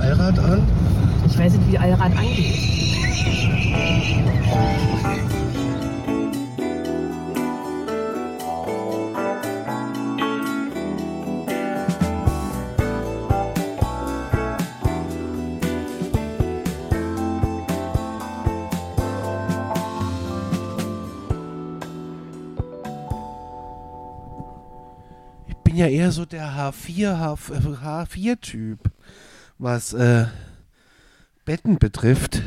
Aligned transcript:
Allrad 0.00 0.38
an. 0.38 0.62
Ich 1.26 1.38
weiß 1.38 1.52
nicht, 1.54 1.70
wie 1.70 1.78
Allrad 1.78 2.16
angeht. 2.16 2.54
Ich 25.48 25.56
bin 25.62 25.76
ja 25.76 25.86
eher 25.88 26.10
so 26.10 26.24
der 26.24 26.48
H4, 26.52 27.36
H4-Typ, 27.82 28.78
was 29.58 29.92
äh, 29.92 30.26
Betten 31.44 31.78
betrifft. 31.78 32.42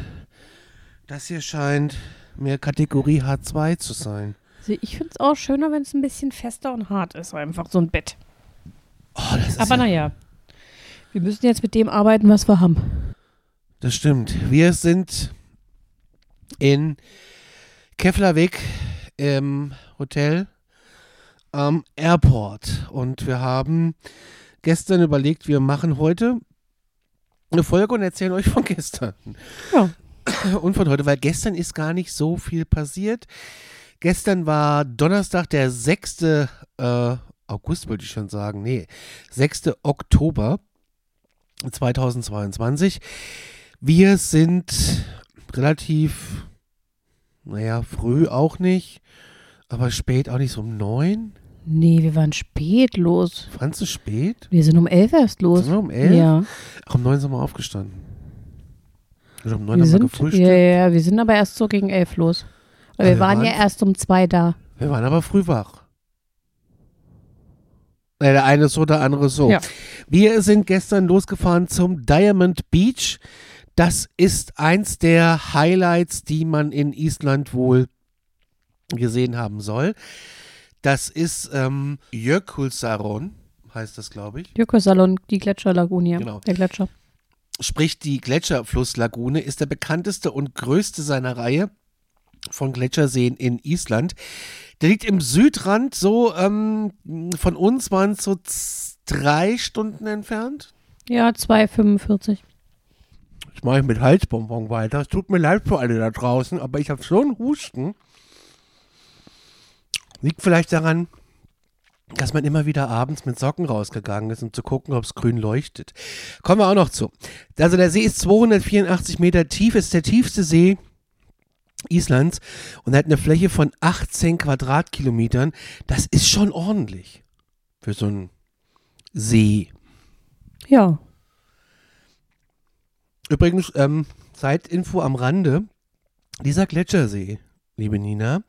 Das 1.08 1.28
hier 1.28 1.42
scheint 1.42 1.96
mehr 2.36 2.58
Kategorie 2.58 3.22
H2 3.22 3.78
zu 3.80 3.94
sein. 3.94 4.36
Also 4.60 4.74
ich 4.82 4.98
finde 4.98 5.12
es 5.12 5.20
auch 5.20 5.36
schöner, 5.36 5.72
wenn 5.72 5.82
es 5.82 5.94
ein 5.94 6.02
bisschen 6.02 6.32
fester 6.32 6.74
und 6.74 6.90
hart 6.90 7.16
ist, 7.16 7.34
einfach 7.34 7.70
so 7.70 7.80
ein 7.80 7.90
Bett. 7.90 8.18
Oh, 9.16 9.22
Aber 9.58 9.76
ja, 9.76 9.78
naja, 9.78 10.12
wir 11.12 11.22
müssen 11.22 11.46
jetzt 11.46 11.64
mit 11.64 11.74
dem 11.74 11.90
arbeiten, 11.90 12.30
was 12.30 12.48
wir 12.48 12.60
haben. 12.60 12.78
Das 13.80 13.96
stimmt. 13.96 14.52
Wir 14.52 14.74
sind 14.74 15.34
in 16.60 16.98
Keflavik 17.98 18.60
im 19.18 19.74
Hotel 19.98 20.48
am 21.52 21.84
Airport 21.96 22.90
und 22.92 23.26
wir 23.26 23.40
haben 23.40 23.96
gestern 24.62 25.02
überlegt, 25.02 25.48
wir 25.48 25.60
machen 25.60 25.98
heute 25.98 26.38
eine 27.52 27.64
Folge 27.64 27.94
und 27.96 28.02
erzählen 28.02 28.32
euch 28.32 28.48
von 28.48 28.64
gestern. 28.64 29.14
Ja. 29.74 29.90
Und 30.62 30.76
von 30.76 30.88
heute, 30.90 31.06
weil 31.06 31.18
gestern 31.18 31.56
ist 31.56 31.74
gar 31.74 31.94
nicht 31.94 32.14
so 32.14 32.38
viel 32.38 32.66
passiert. 32.66 33.26
Gestern 34.00 34.46
war 34.46 34.86
Donnerstag, 34.86 35.50
der 35.50 35.72
6. 35.72 36.22
Äh, 36.22 36.48
August, 37.48 37.90
würde 37.90 38.04
ich 38.04 38.12
schon 38.12 38.30
sagen. 38.30 38.62
Nee, 38.62 38.88
6. 39.32 39.72
Oktober 39.82 40.60
2022. 41.70 43.00
Wir 43.82 44.18
sind 44.18 45.04
relativ, 45.54 46.46
naja, 47.44 47.82
früh 47.82 48.28
auch 48.28 48.60
nicht, 48.60 49.02
aber 49.68 49.90
spät 49.90 50.30
auch 50.30 50.38
nicht 50.38 50.52
so 50.52 50.62
um 50.62 50.78
neun. 50.78 51.34
Nee, 51.66 52.02
wir 52.02 52.16
waren 52.16 52.32
spät 52.34 52.98
los. 52.98 53.48
Fandst 53.58 53.82
du 53.82 53.86
spät? 53.86 54.48
Wir 54.50 54.64
sind 54.64 54.78
um 54.78 54.88
elf 54.88 55.14
erst 55.14 55.42
los. 55.42 55.66
Sind 55.66 55.74
wir 55.74 55.80
um 55.80 55.90
elf? 55.92 56.16
Ja. 56.16 56.44
Ach, 56.88 56.96
um 56.96 57.04
neun 57.04 57.20
sind 57.20 57.32
wir 57.32 57.42
aufgestanden. 57.42 57.94
Oder 59.46 59.56
um 59.56 59.66
neun 59.66 59.68
Wir 59.68 59.72
haben 59.74 59.80
wir 59.82 59.86
sind, 59.88 60.12
gefrühstückt. 60.12 60.48
ja, 60.48 60.54
ja, 60.54 60.92
wir 60.92 61.02
sind 61.02 61.20
aber 61.20 61.36
erst 61.36 61.56
so 61.56 61.68
gegen 61.68 61.90
elf 61.90 62.16
los. 62.18 62.46
Weil 62.98 63.08
wir 63.08 63.14
wir 63.16 63.20
waren 63.20 63.38
waren- 63.38 63.46
ja 63.46 63.52
erst 63.54 63.84
um 63.84 63.94
zwei 63.96 64.26
da. 64.28 64.56
Wir 64.78 64.90
waren 64.90 65.04
aber 65.06 65.22
früh 65.22 65.46
wach. 65.46 65.84
Äh, 68.20 68.34
Der 68.34 68.46
eine 68.46 68.68
so, 68.68 68.86
der 68.86 69.02
andere 69.02 69.30
so. 69.30 69.50
Ja. 69.50 69.60
Wir 70.08 70.42
sind 70.42 70.66
gestern 70.68 71.06
losgefahren 71.08 71.68
zum 71.68 72.06
Diamond 72.06 72.70
Beach. 72.72 73.20
Das 73.76 74.10
ist 74.18 74.58
eins 74.60 74.98
der 74.98 75.54
Highlights, 75.54 76.24
die 76.24 76.44
man 76.44 76.72
in 76.74 76.92
Island 76.92 77.54
wohl 77.54 77.86
gesehen 78.90 79.38
haben 79.38 79.62
soll. 79.62 79.94
Das 80.82 81.10
ist 81.10 81.50
ähm, 81.54 82.00
Jökulsárlón, 82.12 83.32
heißt 83.74 83.98
das, 83.98 84.10
glaube 84.10 84.42
ich. 84.42 84.48
Jökulsalon, 84.58 85.20
die 85.30 85.40
Gletscherlagune, 85.40 86.10
ja. 86.10 86.18
Genau. 86.20 86.40
Der 86.40 86.54
Gletscher. 86.54 86.88
Sprich, 87.60 88.00
die 88.00 88.22
Gletscherflusslagune 88.22 89.42
ist 89.42 89.60
der 89.60 89.66
bekannteste 89.66 90.32
und 90.32 90.56
größte 90.56 91.02
seiner 91.04 91.36
Reihe 91.36 91.70
von 92.50 92.72
Gletscherseen 92.72 93.36
in 93.36 93.60
Island. 93.60 94.16
Der 94.82 94.90
liegt 94.90 95.04
im 95.04 95.20
Südrand, 95.20 95.94
so 95.94 96.34
ähm, 96.36 96.94
von 97.38 97.58
uns 97.58 97.92
waren 97.92 98.12
es 98.12 98.24
so 98.24 98.38
drei 99.06 99.58
Stunden 99.58 100.08
entfernt. 100.08 100.74
Ja, 101.10 101.30
2,45. 101.30 102.38
Jetzt 103.54 103.64
mache 103.66 103.80
ich 103.80 103.86
mit 103.86 104.00
Halsbonbon 104.00 104.70
weiter. 104.70 105.02
Es 105.02 105.08
tut 105.10 105.30
mir 105.30 105.38
leid 105.38 105.64
für 105.68 105.80
alle 105.80 105.98
da 105.98 106.12
draußen, 106.12 106.60
aber 106.60 106.80
ich 106.80 106.90
habe 106.90 107.04
so 107.04 107.20
einen 107.20 107.38
Husten. 107.38 107.96
Liegt 110.22 110.42
vielleicht 110.42 110.72
daran, 110.74 111.08
dass 112.16 112.34
man 112.34 112.44
immer 112.44 112.66
wieder 112.66 112.90
abends 112.90 113.26
mit 113.26 113.38
Socken 113.38 113.66
rausgegangen 113.66 114.32
ist, 114.32 114.42
um 114.42 114.52
zu 114.52 114.64
gucken, 114.64 114.94
ob 114.94 115.04
es 115.04 115.14
grün 115.14 115.38
leuchtet. 115.38 115.94
Kommen 116.42 116.60
wir 116.60 116.68
auch 116.68 116.76
noch 116.76 116.90
zu. 116.90 117.12
Also 117.58 117.78
der 117.78 117.92
See 117.92 118.02
ist 118.02 118.20
284 118.20 119.20
Meter 119.20 119.48
tief, 119.48 119.76
ist 119.76 119.94
der 119.94 120.02
tiefste 120.02 120.44
See 120.44 120.78
Islands 121.88 122.40
und 122.84 122.96
hat 122.96 123.06
eine 123.06 123.18
Fläche 123.18 123.50
von 123.50 123.72
18 123.80 124.38
Quadratkilometern. 124.38 125.54
Das 125.88 126.08
ist 126.08 126.28
schon 126.28 126.52
ordentlich 126.52 127.24
für 127.80 127.94
so 127.94 128.08
einen 128.08 128.30
See. 129.14 129.72
Ja. 130.68 131.00
Übrigens, 133.30 133.72
ähm, 133.76 134.06
Zeitinfo 134.34 135.02
am 135.02 135.16
Rande. 135.16 135.64
Dieser 136.42 136.66
Gletschersee, 136.66 137.40
liebe 137.76 138.00
Nina, 138.00 138.44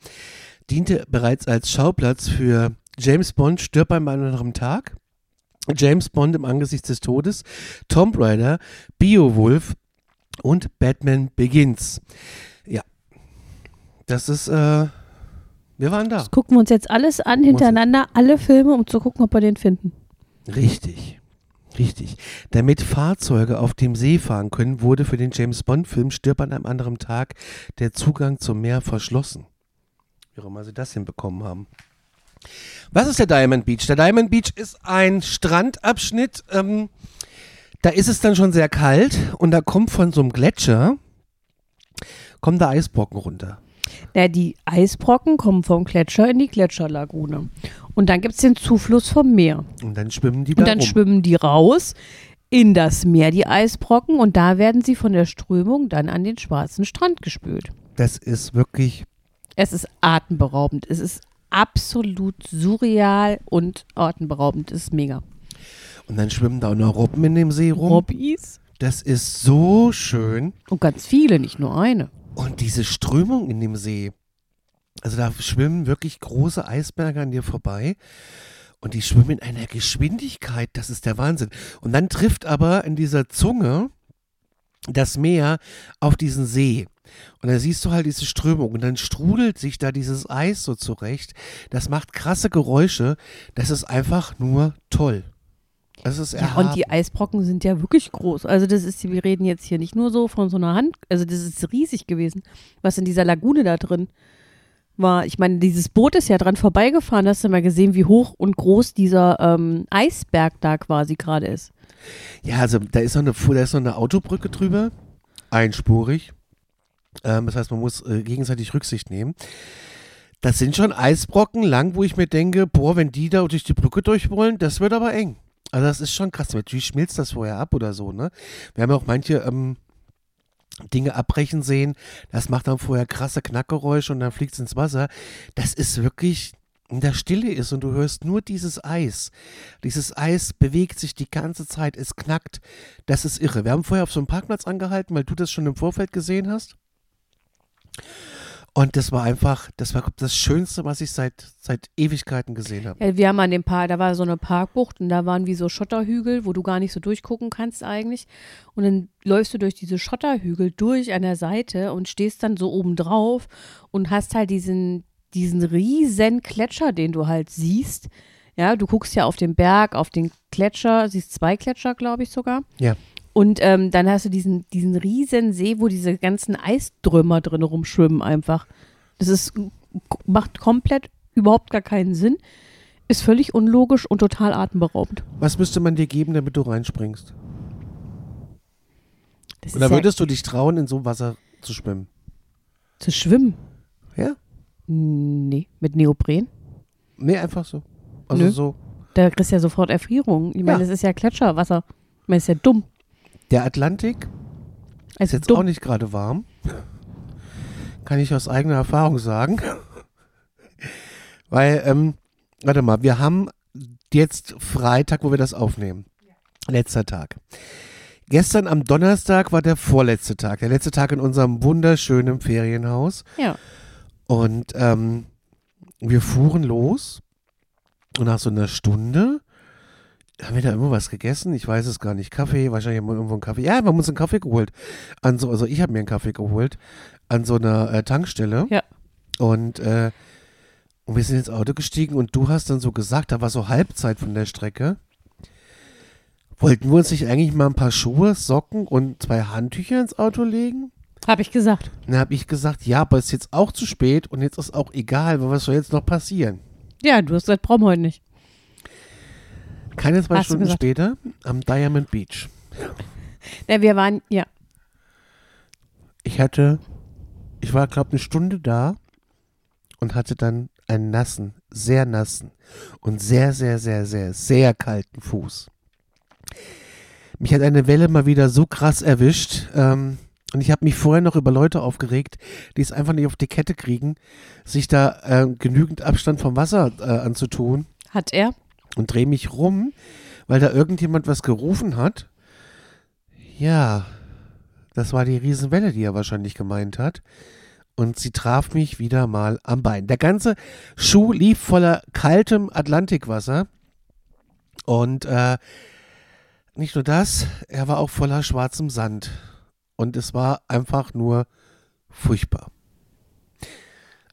diente 0.70 1.04
bereits 1.08 1.48
als 1.48 1.70
Schauplatz 1.70 2.28
für 2.28 2.72
James 2.98 3.32
Bond 3.32 3.60
stirbt 3.60 3.92
an 3.92 4.08
einem 4.08 4.24
anderen 4.26 4.52
Tag, 4.52 4.96
James 5.74 6.08
Bond 6.08 6.36
im 6.36 6.44
Angesicht 6.44 6.88
des 6.88 7.00
Todes, 7.00 7.42
Tomb 7.88 8.18
Raider, 8.18 8.58
Beowulf 8.98 9.74
und 10.42 10.78
Batman 10.78 11.30
Begins. 11.34 12.00
Ja, 12.66 12.82
das 14.06 14.28
ist, 14.28 14.48
äh, 14.48 14.86
wir 15.78 15.90
waren 15.90 16.08
da. 16.08 16.18
Das 16.18 16.30
gucken 16.30 16.56
wir 16.56 16.60
uns 16.60 16.70
jetzt 16.70 16.90
alles 16.90 17.20
an, 17.20 17.42
hintereinander, 17.42 18.08
alle 18.12 18.38
Filme, 18.38 18.74
um 18.74 18.86
zu 18.86 19.00
gucken, 19.00 19.24
ob 19.24 19.32
wir 19.32 19.40
den 19.40 19.56
finden. 19.56 19.92
Richtig. 20.48 21.20
Richtig. 21.78 22.16
Damit 22.50 22.82
Fahrzeuge 22.82 23.60
auf 23.60 23.74
dem 23.74 23.94
See 23.94 24.18
fahren 24.18 24.50
können, 24.50 24.82
wurde 24.82 25.04
für 25.04 25.16
den 25.16 25.30
James 25.32 25.62
Bond-Film 25.62 26.10
Stirb 26.10 26.40
an 26.40 26.52
einem 26.52 26.66
anderen 26.66 26.98
Tag 26.98 27.34
der 27.78 27.92
Zugang 27.92 28.38
zum 28.38 28.60
Meer 28.60 28.80
verschlossen. 28.80 29.46
Auch 30.40 30.46
immer 30.46 30.64
sie 30.64 30.72
das 30.72 30.92
hinbekommen 30.92 31.44
haben. 31.44 31.66
Was 32.92 33.06
ist 33.06 33.18
der 33.18 33.26
Diamond 33.26 33.66
Beach? 33.66 33.86
Der 33.86 33.96
Diamond 33.96 34.30
Beach 34.30 34.52
ist 34.56 34.78
ein 34.82 35.20
Strandabschnitt. 35.20 36.44
Ähm, 36.50 36.88
da 37.82 37.90
ist 37.90 38.08
es 38.08 38.20
dann 38.20 38.34
schon 38.36 38.52
sehr 38.52 38.68
kalt 38.68 39.18
und 39.38 39.50
da 39.50 39.60
kommt 39.60 39.90
von 39.90 40.12
so 40.12 40.20
einem 40.20 40.32
Gletscher 40.32 40.96
kommen 42.40 42.58
da 42.58 42.70
Eisbrocken 42.70 43.18
runter. 43.18 43.58
Ja, 44.14 44.28
die 44.28 44.56
Eisbrocken 44.64 45.36
kommen 45.36 45.62
vom 45.62 45.84
Gletscher 45.84 46.30
in 46.30 46.38
die 46.38 46.48
Gletscherlagune. 46.48 47.50
Und 47.94 48.08
dann 48.08 48.22
gibt 48.22 48.34
es 48.34 48.40
den 48.40 48.56
Zufluss 48.56 49.10
vom 49.10 49.34
Meer. 49.34 49.64
Und 49.82 49.94
dann 49.94 50.10
schwimmen 50.10 50.44
die 50.46 50.54
da 50.54 50.62
Und 50.62 50.68
dann 50.68 50.78
rum. 50.78 50.86
schwimmen 50.86 51.22
die 51.22 51.34
raus 51.34 51.94
in 52.48 52.72
das 52.72 53.04
Meer, 53.04 53.30
die 53.30 53.46
Eisbrocken. 53.46 54.18
Und 54.18 54.36
da 54.38 54.56
werden 54.56 54.80
sie 54.82 54.94
von 54.94 55.12
der 55.12 55.26
Strömung 55.26 55.90
dann 55.90 56.08
an 56.08 56.24
den 56.24 56.38
schwarzen 56.38 56.86
Strand 56.86 57.20
gespült. 57.20 57.68
Das 57.96 58.16
ist 58.16 58.54
wirklich 58.54 59.04
Es 59.56 59.72
ist 59.72 59.86
atemberaubend. 60.00 60.86
Es 60.88 60.98
ist 60.98 61.22
absolut 61.50 62.34
surreal 62.48 63.40
und 63.44 63.84
atemberaubend. 63.94 64.70
Es 64.70 64.84
ist 64.84 64.92
mega. 64.92 65.22
und 66.06 66.16
dann 66.16 66.30
schwimmen 66.30 66.60
da 66.60 66.70
auch 66.70 66.74
noch 66.74 66.94
Robben 66.96 67.22
in 67.24 67.34
dem 67.34 67.52
See 67.52 67.70
rum. 67.70 67.90
Hobbys. 67.90 68.60
Das 68.78 69.02
ist 69.02 69.42
so 69.42 69.92
schön. 69.92 70.54
Und 70.68 70.80
ganz 70.80 71.06
viele, 71.06 71.38
nicht 71.38 71.58
nur 71.58 71.78
eine. 71.78 72.10
Und 72.34 72.60
diese 72.60 72.82
Strömung 72.84 73.50
in 73.50 73.60
dem 73.60 73.76
See, 73.76 74.12
also 75.02 75.16
da 75.16 75.32
schwimmen 75.38 75.86
wirklich 75.86 76.18
große 76.20 76.66
Eisberge 76.66 77.20
an 77.20 77.30
dir 77.30 77.42
vorbei. 77.42 77.96
Und 78.80 78.94
die 78.94 79.02
schwimmen 79.02 79.30
in 79.30 79.42
einer 79.42 79.66
Geschwindigkeit, 79.66 80.70
das 80.72 80.88
ist 80.88 81.04
der 81.04 81.18
Wahnsinn. 81.18 81.50
Und 81.82 81.92
dann 81.92 82.08
trifft 82.08 82.46
aber 82.46 82.84
in 82.84 82.96
dieser 82.96 83.28
Zunge 83.28 83.90
das 84.88 85.18
Meer 85.18 85.58
auf 86.00 86.16
diesen 86.16 86.46
See. 86.46 86.86
Und 87.42 87.48
da 87.50 87.58
siehst 87.58 87.84
du 87.84 87.90
halt 87.90 88.06
diese 88.06 88.26
Strömung 88.26 88.72
und 88.72 88.82
dann 88.82 88.96
strudelt 88.96 89.58
sich 89.58 89.78
da 89.78 89.92
dieses 89.92 90.28
Eis 90.28 90.62
so 90.62 90.74
zurecht. 90.74 91.32
Das 91.70 91.88
macht 91.88 92.12
krasse 92.12 92.50
Geräusche. 92.50 93.16
Das 93.54 93.70
ist 93.70 93.84
einfach 93.84 94.38
nur 94.38 94.74
toll. 94.90 95.24
Das 96.02 96.18
ist 96.18 96.32
Ja, 96.32 96.40
erhaben. 96.40 96.68
und 96.68 96.76
die 96.76 96.88
Eisbrocken 96.88 97.44
sind 97.44 97.62
ja 97.62 97.80
wirklich 97.80 98.10
groß. 98.10 98.46
Also 98.46 98.66
das 98.66 98.84
ist, 98.84 99.02
wir 99.04 99.22
reden 99.22 99.44
jetzt 99.44 99.64
hier 99.64 99.78
nicht 99.78 99.94
nur 99.94 100.10
so 100.10 100.28
von 100.28 100.48
so 100.48 100.56
einer 100.56 100.74
Hand, 100.74 100.96
also 101.10 101.24
das 101.26 101.40
ist 101.40 101.72
riesig 101.72 102.06
gewesen, 102.06 102.42
was 102.80 102.96
in 102.96 103.04
dieser 103.04 103.24
Lagune 103.26 103.64
da 103.64 103.76
drin 103.76 104.08
war. 104.96 105.26
Ich 105.26 105.38
meine, 105.38 105.58
dieses 105.58 105.90
Boot 105.90 106.14
ist 106.14 106.28
ja 106.28 106.38
dran 106.38 106.56
vorbeigefahren, 106.56 107.28
hast 107.28 107.44
du 107.44 107.50
mal 107.50 107.60
gesehen, 107.62 107.94
wie 107.94 108.06
hoch 108.06 108.34
und 108.38 108.56
groß 108.56 108.94
dieser 108.94 109.38
ähm, 109.40 109.84
Eisberg 109.90 110.54
da 110.60 110.78
quasi 110.78 111.16
gerade 111.16 111.46
ist. 111.48 111.70
Ja, 112.42 112.60
also 112.60 112.78
da 112.78 113.00
ist 113.00 113.14
noch 113.14 113.22
eine, 113.22 113.32
da 113.32 113.60
ist 113.62 113.74
noch 113.74 113.80
eine 113.80 113.96
Autobrücke 113.96 114.48
drüber, 114.48 114.90
einspurig. 115.50 116.32
Ähm, 117.24 117.46
das 117.46 117.56
heißt, 117.56 117.70
man 117.70 117.80
muss 117.80 118.04
äh, 118.06 118.22
gegenseitig 118.22 118.74
Rücksicht 118.74 119.10
nehmen. 119.10 119.34
Das 120.40 120.58
sind 120.58 120.74
schon 120.74 120.92
Eisbrocken 120.92 121.62
lang, 121.62 121.94
wo 121.94 122.02
ich 122.02 122.16
mir 122.16 122.26
denke, 122.26 122.66
boah, 122.66 122.96
wenn 122.96 123.12
die 123.12 123.28
da 123.28 123.46
durch 123.46 123.64
die 123.64 123.74
Brücke 123.74 124.02
durch 124.02 124.30
wollen, 124.30 124.58
das 124.58 124.80
wird 124.80 124.92
aber 124.92 125.12
eng. 125.12 125.36
Also 125.70 125.86
das 125.86 126.00
ist 126.00 126.14
schon 126.14 126.30
krass. 126.30 126.54
Natürlich 126.54 126.86
schmilzt 126.86 127.18
das 127.18 127.32
vorher 127.32 127.58
ab 127.58 127.74
oder 127.74 127.92
so, 127.92 128.12
ne? 128.12 128.30
Wir 128.74 128.82
haben 128.82 128.90
ja 128.90 128.96
auch 128.96 129.06
manche 129.06 129.36
ähm, 129.38 129.76
Dinge 130.92 131.14
abbrechen 131.14 131.62
sehen. 131.62 131.94
Das 132.30 132.48
macht 132.48 132.68
dann 132.68 132.78
vorher 132.78 133.06
krasse 133.06 133.42
Knackgeräusche 133.42 134.12
und 134.12 134.20
dann 134.20 134.32
fliegt 134.32 134.54
es 134.54 134.58
ins 134.58 134.76
Wasser. 134.76 135.08
Das 135.54 135.74
ist 135.74 136.02
wirklich 136.02 136.52
in 136.88 137.00
der 137.00 137.12
Stille 137.12 137.52
ist 137.52 137.72
und 137.72 137.84
du 137.84 137.92
hörst 137.92 138.24
nur 138.24 138.42
dieses 138.42 138.82
Eis. 138.82 139.30
Dieses 139.84 140.16
Eis 140.16 140.52
bewegt 140.52 140.98
sich 140.98 141.14
die 141.14 141.30
ganze 141.30 141.66
Zeit, 141.66 141.96
es 141.96 142.16
knackt. 142.16 142.60
Das 143.06 143.24
ist 143.24 143.38
irre. 143.40 143.64
Wir 143.64 143.72
haben 143.72 143.84
vorher 143.84 144.02
auf 144.02 144.12
so 144.12 144.18
einem 144.18 144.26
Parkplatz 144.26 144.66
angehalten, 144.66 145.14
weil 145.14 145.24
du 145.24 145.36
das 145.36 145.52
schon 145.52 145.66
im 145.66 145.76
Vorfeld 145.76 146.12
gesehen 146.12 146.50
hast. 146.50 146.76
Und 148.72 148.96
das 148.96 149.10
war 149.10 149.24
einfach, 149.24 149.68
das 149.76 149.94
war 149.94 150.04
das 150.16 150.36
Schönste, 150.36 150.84
was 150.84 151.00
ich 151.00 151.10
seit, 151.10 151.44
seit 151.58 151.90
Ewigkeiten 151.96 152.54
gesehen 152.54 152.86
habe. 152.86 153.04
Ja, 153.04 153.16
wir 153.16 153.28
haben 153.28 153.40
an 153.40 153.50
dem 153.50 153.64
Park, 153.64 153.88
da 153.88 153.98
war 153.98 154.14
so 154.14 154.22
eine 154.22 154.36
Parkbucht 154.36 155.00
und 155.00 155.08
da 155.08 155.26
waren 155.26 155.46
wie 155.46 155.56
so 155.56 155.68
Schotterhügel, 155.68 156.44
wo 156.44 156.52
du 156.52 156.62
gar 156.62 156.78
nicht 156.78 156.92
so 156.92 157.00
durchgucken 157.00 157.50
kannst 157.50 157.82
eigentlich. 157.82 158.26
Und 158.74 158.84
dann 158.84 159.08
läufst 159.24 159.52
du 159.52 159.58
durch 159.58 159.74
diese 159.74 159.98
Schotterhügel 159.98 160.70
durch 160.70 161.12
an 161.12 161.22
der 161.22 161.34
Seite 161.34 161.92
und 161.92 162.08
stehst 162.08 162.44
dann 162.44 162.56
so 162.56 162.70
oben 162.70 162.94
drauf 162.94 163.48
und 163.90 164.10
hast 164.10 164.36
halt 164.36 164.50
diesen, 164.50 165.02
diesen 165.34 165.64
riesen 165.64 166.40
Gletscher, 166.40 166.92
den 166.92 167.10
du 167.10 167.26
halt 167.26 167.50
siehst. 167.50 168.08
Ja, 168.56 168.76
du 168.76 168.86
guckst 168.86 169.14
ja 169.16 169.24
auf 169.24 169.36
den 169.36 169.56
Berg, 169.56 169.96
auf 169.96 170.10
den 170.10 170.30
Gletscher, 170.52 171.08
siehst 171.08 171.32
zwei 171.32 171.56
Gletscher, 171.56 171.94
glaube 171.96 172.22
ich 172.22 172.30
sogar. 172.30 172.62
Ja. 172.78 172.94
Und 173.32 173.60
ähm, 173.62 173.90
dann 173.90 174.08
hast 174.08 174.24
du 174.24 174.28
diesen, 174.28 174.66
diesen 174.72 174.96
riesen 174.96 175.52
See, 175.52 175.76
wo 175.78 175.88
diese 175.88 176.18
ganzen 176.18 176.56
Eisströmer 176.56 177.40
drin 177.40 177.62
rumschwimmen 177.62 178.22
einfach. 178.22 178.66
Das 179.18 179.28
ist, 179.28 179.52
macht 180.26 180.58
komplett 180.58 181.10
überhaupt 181.34 181.70
gar 181.70 181.82
keinen 181.82 182.14
Sinn. 182.14 182.36
Ist 183.08 183.22
völlig 183.22 183.54
unlogisch 183.54 184.06
und 184.08 184.18
total 184.18 184.52
atemberaubend. 184.52 185.24
Was 185.38 185.58
müsste 185.58 185.80
man 185.80 185.94
dir 185.96 186.06
geben, 186.06 186.34
damit 186.34 186.56
du 186.56 186.62
reinspringst? 186.62 187.34
Das 189.62 189.76
Oder 189.76 189.86
ja 189.86 189.90
würdest 189.92 190.18
du 190.20 190.26
dich 190.26 190.42
trauen, 190.42 190.76
in 190.76 190.86
so 190.86 191.04
Wasser 191.04 191.36
zu 191.60 191.72
schwimmen? 191.72 192.06
zu 192.98 193.10
schwimmen? 193.10 193.54
Ja? 194.16 194.36
Nee, 194.86 195.68
mit 195.80 195.96
Neopren. 195.96 196.48
Nee, 197.16 197.38
einfach 197.38 197.64
so. 197.64 197.82
Also 198.28 198.44
Nö. 198.44 198.50
so. 198.50 198.74
Da 199.14 199.30
kriegst 199.30 199.50
du 199.50 199.56
ja 199.56 199.60
sofort 199.60 199.88
Erfrierung. 199.90 200.50
Ich 200.50 200.62
meine, 200.62 200.72
Ja. 200.72 200.78
das 200.80 200.88
ist 200.90 201.02
ja 201.02 201.12
Gletscherwasser. 201.12 201.84
Ich 202.22 202.28
meine, 202.28 202.36
das 202.38 202.44
ist 202.44 202.48
ja 202.48 202.54
dumm. 202.54 202.84
Der 203.50 203.64
Atlantik 203.64 204.28
ist 205.10 205.20
Also 205.20 205.36
jetzt 205.36 205.50
auch 205.50 205.56
dumm. 205.56 205.66
nicht 205.66 205.80
gerade 205.80 206.12
warm. 206.12 206.44
Kann 208.04 208.18
ich 208.18 208.32
aus 208.34 208.48
eigener 208.48 208.76
Erfahrung 208.76 209.18
sagen. 209.18 209.60
Weil, 211.48 211.82
ähm, 211.84 212.14
warte 212.62 212.82
mal, 212.82 213.02
wir 213.02 213.18
haben 213.18 213.48
jetzt 214.12 214.54
Freitag, 214.58 215.24
wo 215.24 215.30
wir 215.30 215.38
das 215.38 215.54
aufnehmen. 215.54 216.04
Letzter 216.68 217.04
Tag. 217.04 217.36
Gestern 218.28 218.68
am 218.68 218.84
Donnerstag 218.84 219.50
war 219.50 219.60
der 219.62 219.74
vorletzte 219.74 220.36
Tag, 220.36 220.60
der 220.60 220.68
letzte 220.68 220.92
Tag 220.92 221.10
in 221.10 221.18
unserem 221.18 221.64
wunderschönen 221.64 222.40
Ferienhaus. 222.40 223.24
Ja. 223.36 223.56
Und 224.28 224.72
ähm, 224.76 225.26
wir 225.98 226.20
fuhren 226.20 226.62
los 226.62 227.20
und 228.18 228.26
nach 228.26 228.38
so 228.38 228.50
einer 228.50 228.68
Stunde 228.68 229.40
haben 230.42 230.54
wir 230.54 230.62
da 230.62 230.70
irgendwo 230.70 230.90
was 230.90 231.10
gegessen? 231.10 231.52
Ich 231.52 231.66
weiß 231.66 231.86
es 231.86 231.98
gar 231.98 232.14
nicht. 232.14 232.30
Kaffee, 232.30 232.70
wahrscheinlich 232.70 233.00
haben 233.00 233.06
wir 233.06 233.14
irgendwo 233.14 233.34
einen 233.34 233.40
Kaffee. 233.40 233.62
Ja, 233.62 233.82
wir 233.82 233.88
haben 233.88 233.98
uns 233.98 234.08
einen 234.08 234.16
Kaffee 234.16 234.40
geholt. 234.40 234.72
An 235.22 235.38
so, 235.38 235.50
also 235.50 235.66
ich 235.66 235.80
habe 235.80 235.92
mir 235.92 235.98
einen 235.98 236.08
Kaffee 236.08 236.32
geholt 236.32 236.78
an 237.28 237.44
so 237.44 237.56
einer 237.56 237.92
äh, 237.92 238.02
Tankstelle. 238.02 238.66
Ja. 238.70 238.82
Und, 239.38 239.78
äh, 239.78 240.10
und 241.04 241.16
wir 241.16 241.24
sind 241.24 241.38
ins 241.38 241.50
Auto 241.50 241.72
gestiegen 241.74 242.14
und 242.14 242.34
du 242.36 242.48
hast 242.48 242.68
dann 242.68 242.80
so 242.80 242.92
gesagt, 242.92 243.32
da 243.32 243.40
war 243.40 243.50
so 243.50 243.68
Halbzeit 243.68 244.18
von 244.18 244.34
der 244.34 244.46
Strecke. 244.46 244.96
Wollten 246.58 246.90
wir 246.90 246.96
uns 246.96 247.10
nicht 247.10 247.26
eigentlich 247.26 247.54
mal 247.54 247.66
ein 247.66 247.74
paar 247.74 247.90
Schuhe, 247.90 248.34
Socken 248.34 248.86
und 248.86 249.22
zwei 249.22 249.42
Handtücher 249.42 250.00
ins 250.00 250.18
Auto 250.18 250.42
legen? 250.42 250.92
Habe 251.26 251.42
ich 251.42 251.50
gesagt. 251.50 251.90
Dann 252.06 252.16
habe 252.16 252.34
ich 252.34 252.46
gesagt, 252.46 252.86
ja, 252.86 253.02
aber 253.02 253.18
es 253.18 253.26
ist 253.26 253.32
jetzt 253.32 253.52
auch 253.52 253.72
zu 253.72 253.86
spät 253.86 254.26
und 254.26 254.42
jetzt 254.42 254.58
ist 254.58 254.74
auch 254.74 254.92
egal, 254.92 255.40
was 255.48 255.64
soll 255.64 255.74
jetzt 255.74 255.92
noch 255.92 256.04
passieren? 256.04 256.60
Ja, 257.02 257.22
du 257.22 257.34
hast 257.34 257.44
gesagt, 257.44 257.62
brauchen 257.62 257.82
wir 257.82 257.86
heute 257.86 258.02
nicht. 258.02 258.22
Keine 260.00 260.22
zwei 260.22 260.38
Hast 260.38 260.46
Stunden 260.46 260.70
später 260.70 261.18
am 261.44 261.60
Diamond 261.60 262.10
Beach. 262.10 262.48
Ja, 263.68 263.82
wir 263.82 263.96
waren, 263.96 264.22
ja. 264.30 264.44
Ich 266.22 266.40
hatte, 266.40 266.78
ich 267.60 267.74
war, 267.74 267.86
glaube 267.86 268.12
eine 268.12 268.18
Stunde 268.18 268.60
da 268.60 268.94
und 269.98 270.14
hatte 270.14 270.36
dann 270.36 270.70
einen 270.88 271.10
nassen, 271.10 271.52
sehr 271.70 272.06
nassen 272.06 272.50
und 273.00 273.20
sehr, 273.20 273.52
sehr, 273.52 273.78
sehr, 273.78 274.06
sehr, 274.06 274.32
sehr 274.32 274.72
kalten 274.72 275.20
Fuß. 275.20 275.70
Mich 277.38 277.52
hat 277.52 277.60
eine 277.60 277.86
Welle 277.86 278.08
mal 278.08 278.24
wieder 278.24 278.48
so 278.48 278.64
krass 278.64 279.02
erwischt. 279.02 279.68
Ähm, 279.74 280.16
und 280.54 280.62
ich 280.62 280.70
habe 280.70 280.84
mich 280.86 280.94
vorher 280.94 281.20
noch 281.20 281.36
über 281.36 281.50
Leute 281.50 281.82
aufgeregt, 281.82 282.38
die 282.78 282.80
es 282.80 282.90
einfach 282.90 283.12
nicht 283.12 283.26
auf 283.26 283.36
die 283.36 283.48
Kette 283.48 283.74
kriegen, 283.74 284.14
sich 284.64 284.88
da 284.88 285.20
äh, 285.24 285.46
genügend 285.58 286.00
Abstand 286.00 286.40
vom 286.40 286.56
Wasser 286.56 286.90
äh, 287.00 287.02
anzutun. 287.02 287.84
Hat 288.08 288.32
er? 288.32 288.54
Und 288.96 289.12
drehe 289.12 289.26
mich 289.26 289.52
rum, 289.52 289.92
weil 290.46 290.60
da 290.60 290.70
irgendjemand 290.70 291.26
was 291.26 291.42
gerufen 291.42 291.96
hat. 291.96 292.28
Ja, 293.58 294.06
das 294.94 295.12
war 295.12 295.24
die 295.24 295.36
Riesenwelle, 295.36 295.92
die 295.92 296.02
er 296.02 296.14
wahrscheinlich 296.14 296.54
gemeint 296.54 296.98
hat. 296.98 297.22
Und 297.96 298.18
sie 298.18 298.30
traf 298.30 298.72
mich 298.72 298.98
wieder 298.98 299.26
mal 299.26 299.58
am 299.62 299.82
Bein. 299.82 300.06
Der 300.06 300.16
ganze 300.16 300.54
Schuh 300.96 301.32
lief 301.32 301.58
voller 301.58 302.02
kaltem 302.12 302.70
Atlantikwasser. 302.72 303.66
Und 304.86 305.26
äh, 305.26 305.58
nicht 306.74 306.94
nur 306.94 307.04
das, 307.04 307.46
er 307.68 307.88
war 307.88 307.98
auch 307.98 308.10
voller 308.10 308.42
schwarzem 308.42 308.88
Sand. 308.88 309.30
Und 309.96 310.16
es 310.16 310.32
war 310.32 310.62
einfach 310.66 311.12
nur 311.12 311.46
furchtbar. 312.08 312.68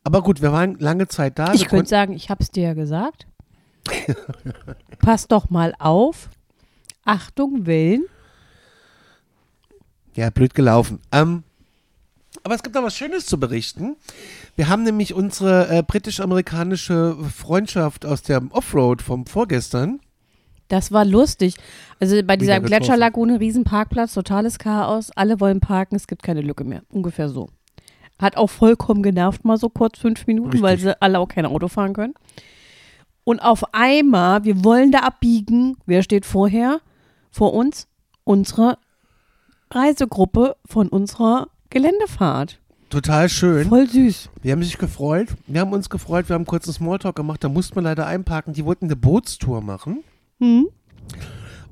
Aber 0.04 0.22
gut, 0.22 0.42
wir 0.42 0.54
waren 0.54 0.80
lange 0.80 1.10
Zeit 1.10 1.38
da. 1.38 1.54
ich 1.54 1.68
könnte 1.68 1.90
sagen, 1.90 2.14
ich 2.14 2.30
habe 2.30 2.42
es 2.42 2.50
dir 2.50 2.64
ja 2.64 2.74
gesagt. 2.74 3.28
Pass 5.00 5.28
doch 5.28 5.50
mal 5.50 5.74
auf. 5.80 6.30
Achtung, 7.06 7.66
Wellen. 7.66 8.06
Ja, 10.16 10.30
blöd 10.30 10.54
gelaufen. 10.54 11.00
Ähm, 11.12 11.44
aber 12.44 12.56
es 12.56 12.64
gibt 12.64 12.76
noch 12.76 12.84
was 12.84 12.96
Schönes 12.96 13.26
zu 13.26 13.40
berichten. 13.40 13.96
Wir 14.56 14.70
haben 14.70 14.84
nämlich 14.84 15.14
unsere 15.14 15.70
äh, 15.70 15.84
britisch-amerikanische 15.84 17.16
Freundschaft 17.36 18.06
aus 18.06 18.22
der 18.22 18.42
Offroad 18.52 19.02
vom 19.02 19.26
vorgestern. 19.26 20.00
Das 20.68 20.92
war 20.92 21.06
lustig. 21.06 21.56
Also 22.00 22.22
bei 22.24 22.36
dieser. 22.36 22.60
Gletscherlagune, 22.60 23.40
Riesenparkplatz, 23.40 24.14
totales 24.14 24.60
Chaos. 24.60 25.12
Alle 25.16 25.40
wollen 25.40 25.60
parken, 25.60 25.96
es 25.96 26.08
gibt 26.08 26.24
keine 26.24 26.42
Lücke 26.42 26.64
mehr. 26.64 26.84
Ungefähr 26.90 27.30
so. 27.30 27.50
Hat 28.20 28.36
auch 28.36 28.50
vollkommen 28.50 29.04
genervt, 29.04 29.46
mal 29.46 29.58
so 29.58 29.70
kurz 29.70 30.00
fünf 30.00 30.26
Minuten, 30.26 30.62
weil 30.62 30.76
Richtig. 30.76 30.92
sie 30.92 31.02
alle 31.02 31.20
auch 31.20 31.28
kein 31.28 31.46
Auto 31.46 31.68
fahren 31.68 31.94
können. 31.94 32.16
Und 33.28 33.42
auf 33.42 33.74
einmal, 33.74 34.46
wir 34.46 34.64
wollen 34.64 34.94
da 34.94 35.00
abbiegen. 35.00 35.76
Wer 35.86 36.02
steht 36.02 36.26
vorher? 36.26 36.80
Vor 37.30 37.54
uns? 37.54 37.90
Unsere 38.24 38.78
Reisegruppe 39.70 40.56
von 40.66 40.88
unserer 40.88 41.50
Geländefahrt. 41.70 42.62
Total 42.90 43.28
schön. 43.28 43.68
Voll 43.68 43.90
süß. 43.90 44.30
Die 44.46 44.50
haben 44.54 44.64
sich 44.64 44.78
gefreut. 44.78 45.28
Wir 45.46 45.60
haben 45.60 45.74
uns 45.74 45.90
gefreut. 45.90 46.30
Wir 46.30 46.36
haben 46.36 46.46
kurz 46.46 46.68
einen 46.68 46.76
Smalltalk 46.76 47.18
gemacht. 47.18 47.44
Da 47.44 47.50
mussten 47.50 47.76
wir 47.76 47.82
leider 47.82 48.08
einparken. 48.08 48.54
Die 48.54 48.64
wollten 48.64 48.86
eine 48.86 48.96
Bootstour 48.96 49.60
machen. 49.60 50.06
Hm? 50.40 50.70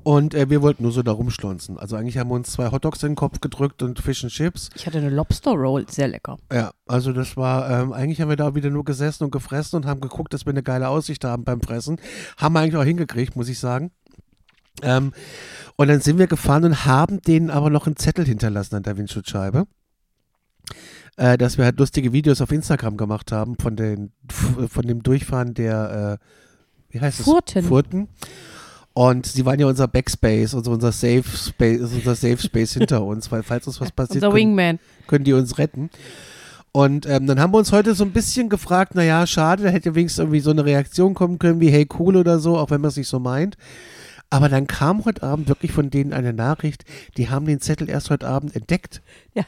Und 0.06 0.34
äh, 0.34 0.48
wir 0.48 0.62
wollten 0.62 0.84
nur 0.84 0.92
so 0.92 1.02
da 1.02 1.10
rumschlonzen. 1.10 1.80
Also 1.80 1.96
eigentlich 1.96 2.16
haben 2.16 2.30
wir 2.30 2.36
uns 2.36 2.52
zwei 2.52 2.70
Hotdogs 2.70 3.02
in 3.02 3.08
den 3.08 3.14
Kopf 3.16 3.40
gedrückt 3.40 3.82
und 3.82 3.98
Fish 3.98 4.22
and 4.22 4.32
Chips. 4.32 4.70
Ich 4.76 4.86
hatte 4.86 4.98
eine 4.98 5.10
Lobster 5.10 5.50
Roll, 5.50 5.84
sehr 5.90 6.06
lecker. 6.06 6.38
Ja, 6.52 6.70
also 6.86 7.12
das 7.12 7.36
war, 7.36 7.68
ähm, 7.68 7.92
eigentlich 7.92 8.20
haben 8.20 8.28
wir 8.28 8.36
da 8.36 8.54
wieder 8.54 8.70
nur 8.70 8.84
gesessen 8.84 9.24
und 9.24 9.32
gefressen 9.32 9.78
und 9.78 9.84
haben 9.84 10.00
geguckt, 10.00 10.32
dass 10.32 10.46
wir 10.46 10.52
eine 10.52 10.62
geile 10.62 10.90
Aussicht 10.90 11.24
haben 11.24 11.42
beim 11.42 11.60
Fressen. 11.60 11.98
Haben 12.36 12.52
wir 12.52 12.60
eigentlich 12.60 12.76
auch 12.76 12.84
hingekriegt, 12.84 13.34
muss 13.34 13.48
ich 13.48 13.58
sagen. 13.58 13.90
Ähm, 14.82 15.12
und 15.74 15.88
dann 15.88 16.00
sind 16.00 16.18
wir 16.18 16.28
gefahren 16.28 16.62
und 16.62 16.84
haben 16.84 17.20
denen 17.22 17.50
aber 17.50 17.68
noch 17.68 17.86
einen 17.86 17.96
Zettel 17.96 18.24
hinterlassen 18.24 18.76
an 18.76 18.84
der 18.84 18.96
Windschutzscheibe. 18.96 19.66
Äh, 21.16 21.36
dass 21.36 21.58
wir 21.58 21.64
halt 21.64 21.80
lustige 21.80 22.12
Videos 22.12 22.40
auf 22.40 22.52
Instagram 22.52 22.96
gemacht 22.96 23.32
haben 23.32 23.56
von, 23.58 23.74
den, 23.74 24.12
von 24.28 24.86
dem 24.86 25.02
Durchfahren 25.02 25.54
der, 25.54 26.20
äh, 26.20 26.92
wie 26.94 27.00
heißt 27.00 27.18
es? 27.18 27.24
Furten. 27.24 27.64
Furten. 27.64 28.08
Und 28.96 29.26
sie 29.26 29.44
waren 29.44 29.60
ja 29.60 29.66
unser 29.66 29.88
Backspace, 29.88 30.54
also 30.54 30.70
unser 30.70 30.90
Safe 30.90 31.22
Space, 31.22 31.80
unser 31.82 32.14
Safe 32.14 32.38
Space 32.38 32.72
hinter 32.78 33.04
uns, 33.04 33.30
weil 33.30 33.42
falls 33.42 33.66
uns 33.66 33.78
was 33.78 33.92
passiert, 33.92 34.22
können, 34.22 34.34
Wingman. 34.34 34.78
können 35.06 35.22
die 35.22 35.34
uns 35.34 35.58
retten. 35.58 35.90
Und 36.72 37.04
ähm, 37.04 37.26
dann 37.26 37.38
haben 37.38 37.52
wir 37.52 37.58
uns 37.58 37.72
heute 37.72 37.94
so 37.94 38.04
ein 38.04 38.12
bisschen 38.12 38.48
gefragt, 38.48 38.94
naja, 38.94 39.26
schade, 39.26 39.64
da 39.64 39.68
hätte 39.68 39.94
wenigstens 39.94 40.20
irgendwie 40.20 40.40
so 40.40 40.50
eine 40.50 40.64
Reaktion 40.64 41.12
kommen 41.12 41.38
können 41.38 41.60
wie, 41.60 41.68
hey, 41.68 41.86
cool 41.98 42.16
oder 42.16 42.38
so, 42.38 42.56
auch 42.56 42.70
wenn 42.70 42.80
man 42.80 42.88
es 42.88 42.96
nicht 42.96 43.08
so 43.08 43.18
meint. 43.18 43.58
Aber 44.30 44.48
dann 44.48 44.66
kam 44.66 45.04
heute 45.04 45.24
Abend 45.24 45.46
wirklich 45.48 45.72
von 45.72 45.90
denen 45.90 46.14
eine 46.14 46.32
Nachricht, 46.32 46.86
die 47.18 47.28
haben 47.28 47.44
den 47.44 47.60
Zettel 47.60 47.90
erst 47.90 48.08
heute 48.08 48.26
Abend 48.26 48.56
entdeckt. 48.56 49.02
Ja, 49.34 49.44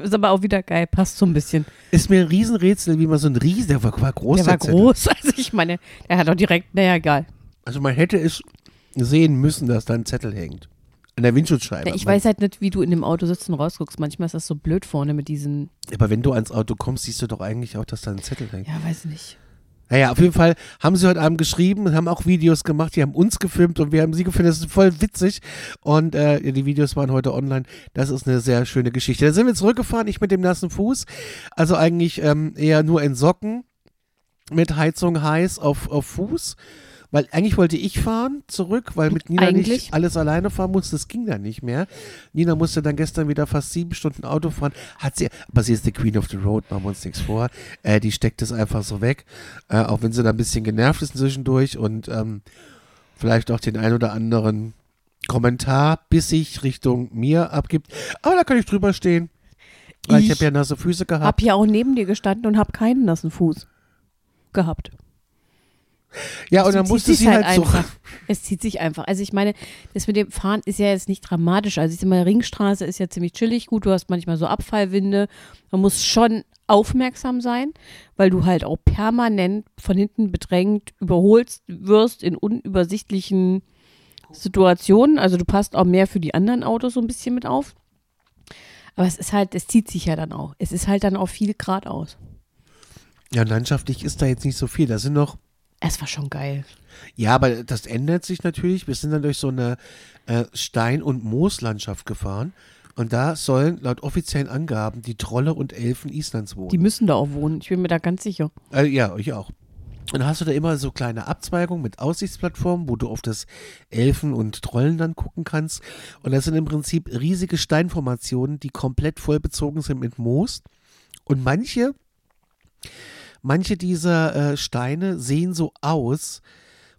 ist 0.00 0.14
aber 0.14 0.30
auch 0.30 0.42
wieder 0.42 0.62
geil, 0.62 0.86
passt 0.86 1.18
so 1.18 1.26
ein 1.26 1.34
bisschen. 1.34 1.66
Ist 1.90 2.08
mir 2.08 2.20
ein 2.20 2.28
Riesenrätsel, 2.28 3.00
wie 3.00 3.08
man 3.08 3.18
so 3.18 3.26
ein 3.26 3.34
Riesen, 3.34 3.66
der 3.66 3.82
war, 3.82 4.00
war 4.00 4.12
groß. 4.12 4.36
der 4.36 4.46
war 4.46 4.60
Zettel. 4.60 4.76
groß, 4.76 5.08
also 5.22 5.32
ich 5.36 5.52
meine, 5.52 5.80
der 6.08 6.18
hat 6.18 6.28
doch 6.28 6.36
direkt, 6.36 6.72
naja, 6.72 6.94
egal. 6.94 7.26
Also 7.64 7.80
man 7.80 7.94
hätte 7.94 8.16
es 8.16 8.42
sehen 8.94 9.36
müssen, 9.36 9.68
dass 9.68 9.84
da 9.84 9.94
ein 9.94 10.06
Zettel 10.06 10.34
hängt. 10.34 10.68
An 11.14 11.24
der 11.24 11.34
Windschutzscheibe. 11.34 11.90
Ich 11.94 12.06
weiß 12.06 12.24
halt 12.24 12.40
nicht, 12.40 12.62
wie 12.62 12.70
du 12.70 12.80
in 12.80 12.88
dem 12.88 13.04
Auto 13.04 13.26
sitzt 13.26 13.48
und 13.48 13.54
rausguckst. 13.54 14.00
Manchmal 14.00 14.26
ist 14.26 14.34
das 14.34 14.46
so 14.46 14.54
blöd 14.54 14.86
vorne 14.86 15.12
mit 15.12 15.28
diesen. 15.28 15.68
Aber 15.92 16.08
wenn 16.08 16.22
du 16.22 16.32
ans 16.32 16.50
Auto 16.50 16.74
kommst, 16.74 17.04
siehst 17.04 17.20
du 17.20 17.26
doch 17.26 17.40
eigentlich 17.40 17.76
auch, 17.76 17.84
dass 17.84 18.00
da 18.00 18.12
ein 18.12 18.22
Zettel 18.22 18.48
hängt. 18.50 18.66
Ja, 18.66 18.80
weiß 18.82 19.04
nicht. 19.04 19.36
Naja, 19.92 20.10
auf 20.10 20.18
jeden 20.18 20.32
Fall 20.32 20.54
haben 20.80 20.96
sie 20.96 21.06
heute 21.06 21.20
Abend 21.20 21.36
geschrieben, 21.36 21.94
haben 21.94 22.08
auch 22.08 22.24
Videos 22.24 22.64
gemacht, 22.64 22.96
die 22.96 23.02
haben 23.02 23.14
uns 23.14 23.38
gefilmt 23.38 23.78
und 23.78 23.92
wir 23.92 24.00
haben 24.00 24.14
sie 24.14 24.24
gefilmt. 24.24 24.48
Das 24.48 24.60
ist 24.60 24.70
voll 24.70 25.02
witzig. 25.02 25.40
Und 25.82 26.14
äh, 26.14 26.50
die 26.50 26.64
Videos 26.64 26.96
waren 26.96 27.10
heute 27.12 27.34
online. 27.34 27.64
Das 27.92 28.08
ist 28.08 28.26
eine 28.26 28.40
sehr 28.40 28.64
schöne 28.64 28.90
Geschichte. 28.90 29.26
Da 29.26 29.34
sind 29.34 29.46
wir 29.46 29.54
zurückgefahren, 29.54 30.08
ich 30.08 30.18
mit 30.18 30.30
dem 30.30 30.40
nassen 30.40 30.70
Fuß. 30.70 31.04
Also 31.50 31.76
eigentlich 31.76 32.22
ähm, 32.22 32.54
eher 32.56 32.82
nur 32.82 33.02
in 33.02 33.14
Socken 33.14 33.64
mit 34.50 34.76
Heizung 34.76 35.22
heiß 35.22 35.58
auf, 35.58 35.90
auf 35.90 36.06
Fuß. 36.06 36.56
Weil 37.12 37.28
eigentlich 37.30 37.58
wollte 37.58 37.76
ich 37.76 38.00
fahren 38.00 38.42
zurück, 38.46 38.92
weil 38.96 39.10
mit 39.10 39.28
Nina 39.28 39.42
Eigentlich? 39.42 39.68
nicht 39.68 39.94
alles 39.94 40.16
alleine 40.16 40.48
fahren 40.50 40.72
musste. 40.72 40.96
Das 40.96 41.08
ging 41.08 41.26
dann 41.26 41.42
nicht 41.42 41.62
mehr. 41.62 41.86
Nina 42.32 42.54
musste 42.54 42.82
dann 42.82 42.96
gestern 42.96 43.28
wieder 43.28 43.46
fast 43.46 43.70
sieben 43.72 43.94
Stunden 43.94 44.24
Auto 44.24 44.50
fahren. 44.50 44.72
Hat 44.98 45.16
sie, 45.16 45.28
aber 45.48 45.62
sie 45.62 45.74
ist 45.74 45.84
die 45.84 45.92
Queen 45.92 46.16
of 46.16 46.28
the 46.28 46.38
Road, 46.38 46.64
machen 46.70 46.84
wir 46.84 46.88
uns 46.88 47.04
nichts 47.04 47.20
vor. 47.20 47.48
Äh, 47.82 48.00
die 48.00 48.12
steckt 48.12 48.40
es 48.40 48.50
einfach 48.50 48.82
so 48.82 49.02
weg. 49.02 49.26
Äh, 49.68 49.82
auch 49.82 50.00
wenn 50.00 50.12
sie 50.12 50.22
da 50.22 50.30
ein 50.30 50.36
bisschen 50.38 50.64
genervt 50.64 51.02
ist 51.02 51.16
zwischendurch 51.16 51.76
und 51.76 52.08
ähm, 52.08 52.40
vielleicht 53.14 53.50
auch 53.50 53.60
den 53.60 53.76
ein 53.76 53.92
oder 53.92 54.12
anderen 54.12 54.72
Kommentar 55.28 56.00
bissig 56.08 56.62
Richtung 56.62 57.10
mir 57.12 57.52
abgibt. 57.52 57.92
Aber 58.22 58.36
da 58.36 58.42
kann 58.44 58.56
ich 58.56 58.64
drüber 58.64 58.94
stehen. 58.94 59.28
Weil 60.08 60.20
ich, 60.20 60.26
Ich 60.26 60.30
habe 60.32 60.44
ja 60.44 60.50
nasse 60.50 60.76
Füße 60.78 61.04
gehabt. 61.04 61.24
Hab 61.24 61.42
ja 61.42 61.54
auch 61.54 61.66
neben 61.66 61.94
dir 61.94 62.06
gestanden 62.06 62.46
und 62.46 62.56
hab 62.56 62.72
keinen 62.72 63.04
nassen 63.04 63.30
Fuß 63.30 63.66
gehabt. 64.54 64.90
Ja, 66.50 66.64
und 66.64 66.74
dann 66.74 66.84
Es 66.84 66.90
musste 66.90 67.14
sie 67.14 67.28
halt, 67.28 67.44
einfach. 67.44 67.84
so. 67.84 67.90
Es 68.28 68.42
zieht 68.42 68.62
sich 68.62 68.80
einfach. 68.80 69.04
Also 69.06 69.22
ich 69.22 69.32
meine, 69.32 69.54
das 69.94 70.06
mit 70.06 70.16
dem 70.16 70.30
Fahren 70.30 70.60
ist 70.64 70.78
ja 70.78 70.86
jetzt 70.86 71.08
nicht 71.08 71.20
dramatisch. 71.20 71.78
Also 71.78 71.94
ich 71.94 72.00
sag 72.00 72.08
mal, 72.08 72.22
Ringstraße 72.22 72.84
ist 72.84 72.98
ja 72.98 73.08
ziemlich 73.08 73.32
chillig. 73.32 73.66
Gut, 73.66 73.86
du 73.86 73.90
hast 73.90 74.10
manchmal 74.10 74.36
so 74.36 74.46
Abfallwinde. 74.46 75.28
Man 75.70 75.80
muss 75.80 76.04
schon 76.04 76.44
aufmerksam 76.66 77.40
sein, 77.40 77.72
weil 78.16 78.30
du 78.30 78.44
halt 78.44 78.64
auch 78.64 78.76
permanent 78.84 79.66
von 79.78 79.96
hinten 79.96 80.30
bedrängt 80.30 80.90
überholst 81.00 81.62
wirst 81.66 82.22
in 82.22 82.36
unübersichtlichen 82.36 83.62
Situationen. 84.30 85.18
Also 85.18 85.36
du 85.36 85.44
passt 85.44 85.76
auch 85.76 85.84
mehr 85.84 86.06
für 86.06 86.20
die 86.20 86.34
anderen 86.34 86.64
Autos 86.64 86.94
so 86.94 87.00
ein 87.00 87.06
bisschen 87.06 87.34
mit 87.34 87.46
auf. 87.46 87.74
Aber 88.94 89.06
es 89.06 89.16
ist 89.16 89.32
halt, 89.32 89.54
es 89.54 89.66
zieht 89.66 89.90
sich 89.90 90.06
ja 90.06 90.16
dann 90.16 90.32
auch. 90.32 90.54
Es 90.58 90.72
ist 90.72 90.88
halt 90.88 91.04
dann 91.04 91.16
auch 91.16 91.28
viel 91.28 91.54
geradeaus. 91.54 92.18
Ja, 93.32 93.44
landschaftlich 93.44 94.04
ist 94.04 94.20
da 94.20 94.26
jetzt 94.26 94.44
nicht 94.44 94.56
so 94.58 94.66
viel. 94.66 94.86
Da 94.86 94.98
sind 94.98 95.14
noch 95.14 95.38
Es 95.84 96.00
war 96.00 96.06
schon 96.06 96.30
geil. 96.30 96.64
Ja, 97.16 97.34
aber 97.34 97.64
das 97.64 97.86
ändert 97.86 98.24
sich 98.24 98.44
natürlich. 98.44 98.86
Wir 98.86 98.94
sind 98.94 99.10
dann 99.10 99.22
durch 99.22 99.38
so 99.38 99.48
eine 99.48 99.76
äh, 100.26 100.44
Stein- 100.54 101.02
und 101.02 101.24
Mooslandschaft 101.24 102.06
gefahren. 102.06 102.52
Und 102.94 103.12
da 103.12 103.36
sollen 103.36 103.78
laut 103.80 104.02
offiziellen 104.02 104.48
Angaben 104.48 105.02
die 105.02 105.16
Trolle 105.16 105.54
und 105.54 105.72
Elfen 105.72 106.12
Islands 106.12 106.56
wohnen. 106.56 106.68
Die 106.68 106.78
müssen 106.78 107.06
da 107.06 107.14
auch 107.14 107.30
wohnen. 107.30 107.60
Ich 107.62 107.68
bin 107.68 107.82
mir 107.82 107.88
da 107.88 107.98
ganz 107.98 108.22
sicher. 108.22 108.50
äh, 108.72 108.84
ja, 108.86 109.16
ich 109.16 109.32
auch. 109.32 109.50
Und 110.12 110.18
dann 110.20 110.26
hast 110.26 110.42
du 110.42 110.44
da 110.44 110.52
immer 110.52 110.76
so 110.76 110.92
kleine 110.92 111.26
Abzweigungen 111.26 111.82
mit 111.82 111.98
Aussichtsplattformen, 111.98 112.88
wo 112.88 112.96
du 112.96 113.08
auf 113.08 113.22
das 113.22 113.46
Elfen 113.88 114.34
und 114.34 114.60
Trollen 114.60 114.98
dann 114.98 115.16
gucken 115.16 115.44
kannst. 115.44 115.82
Und 116.22 116.32
das 116.32 116.44
sind 116.44 116.54
im 116.54 116.66
Prinzip 116.66 117.08
riesige 117.08 117.56
Steinformationen, 117.56 118.60
die 118.60 118.68
komplett 118.68 119.20
voll 119.20 119.40
bezogen 119.40 119.80
sind 119.80 120.00
mit 120.00 120.18
Moos. 120.18 120.62
Und 121.24 121.42
manche, 121.42 121.94
manche 123.42 123.76
dieser 123.76 124.52
äh, 124.52 124.56
Steine 124.56 125.18
sehen 125.18 125.52
so 125.52 125.72
aus, 125.80 126.40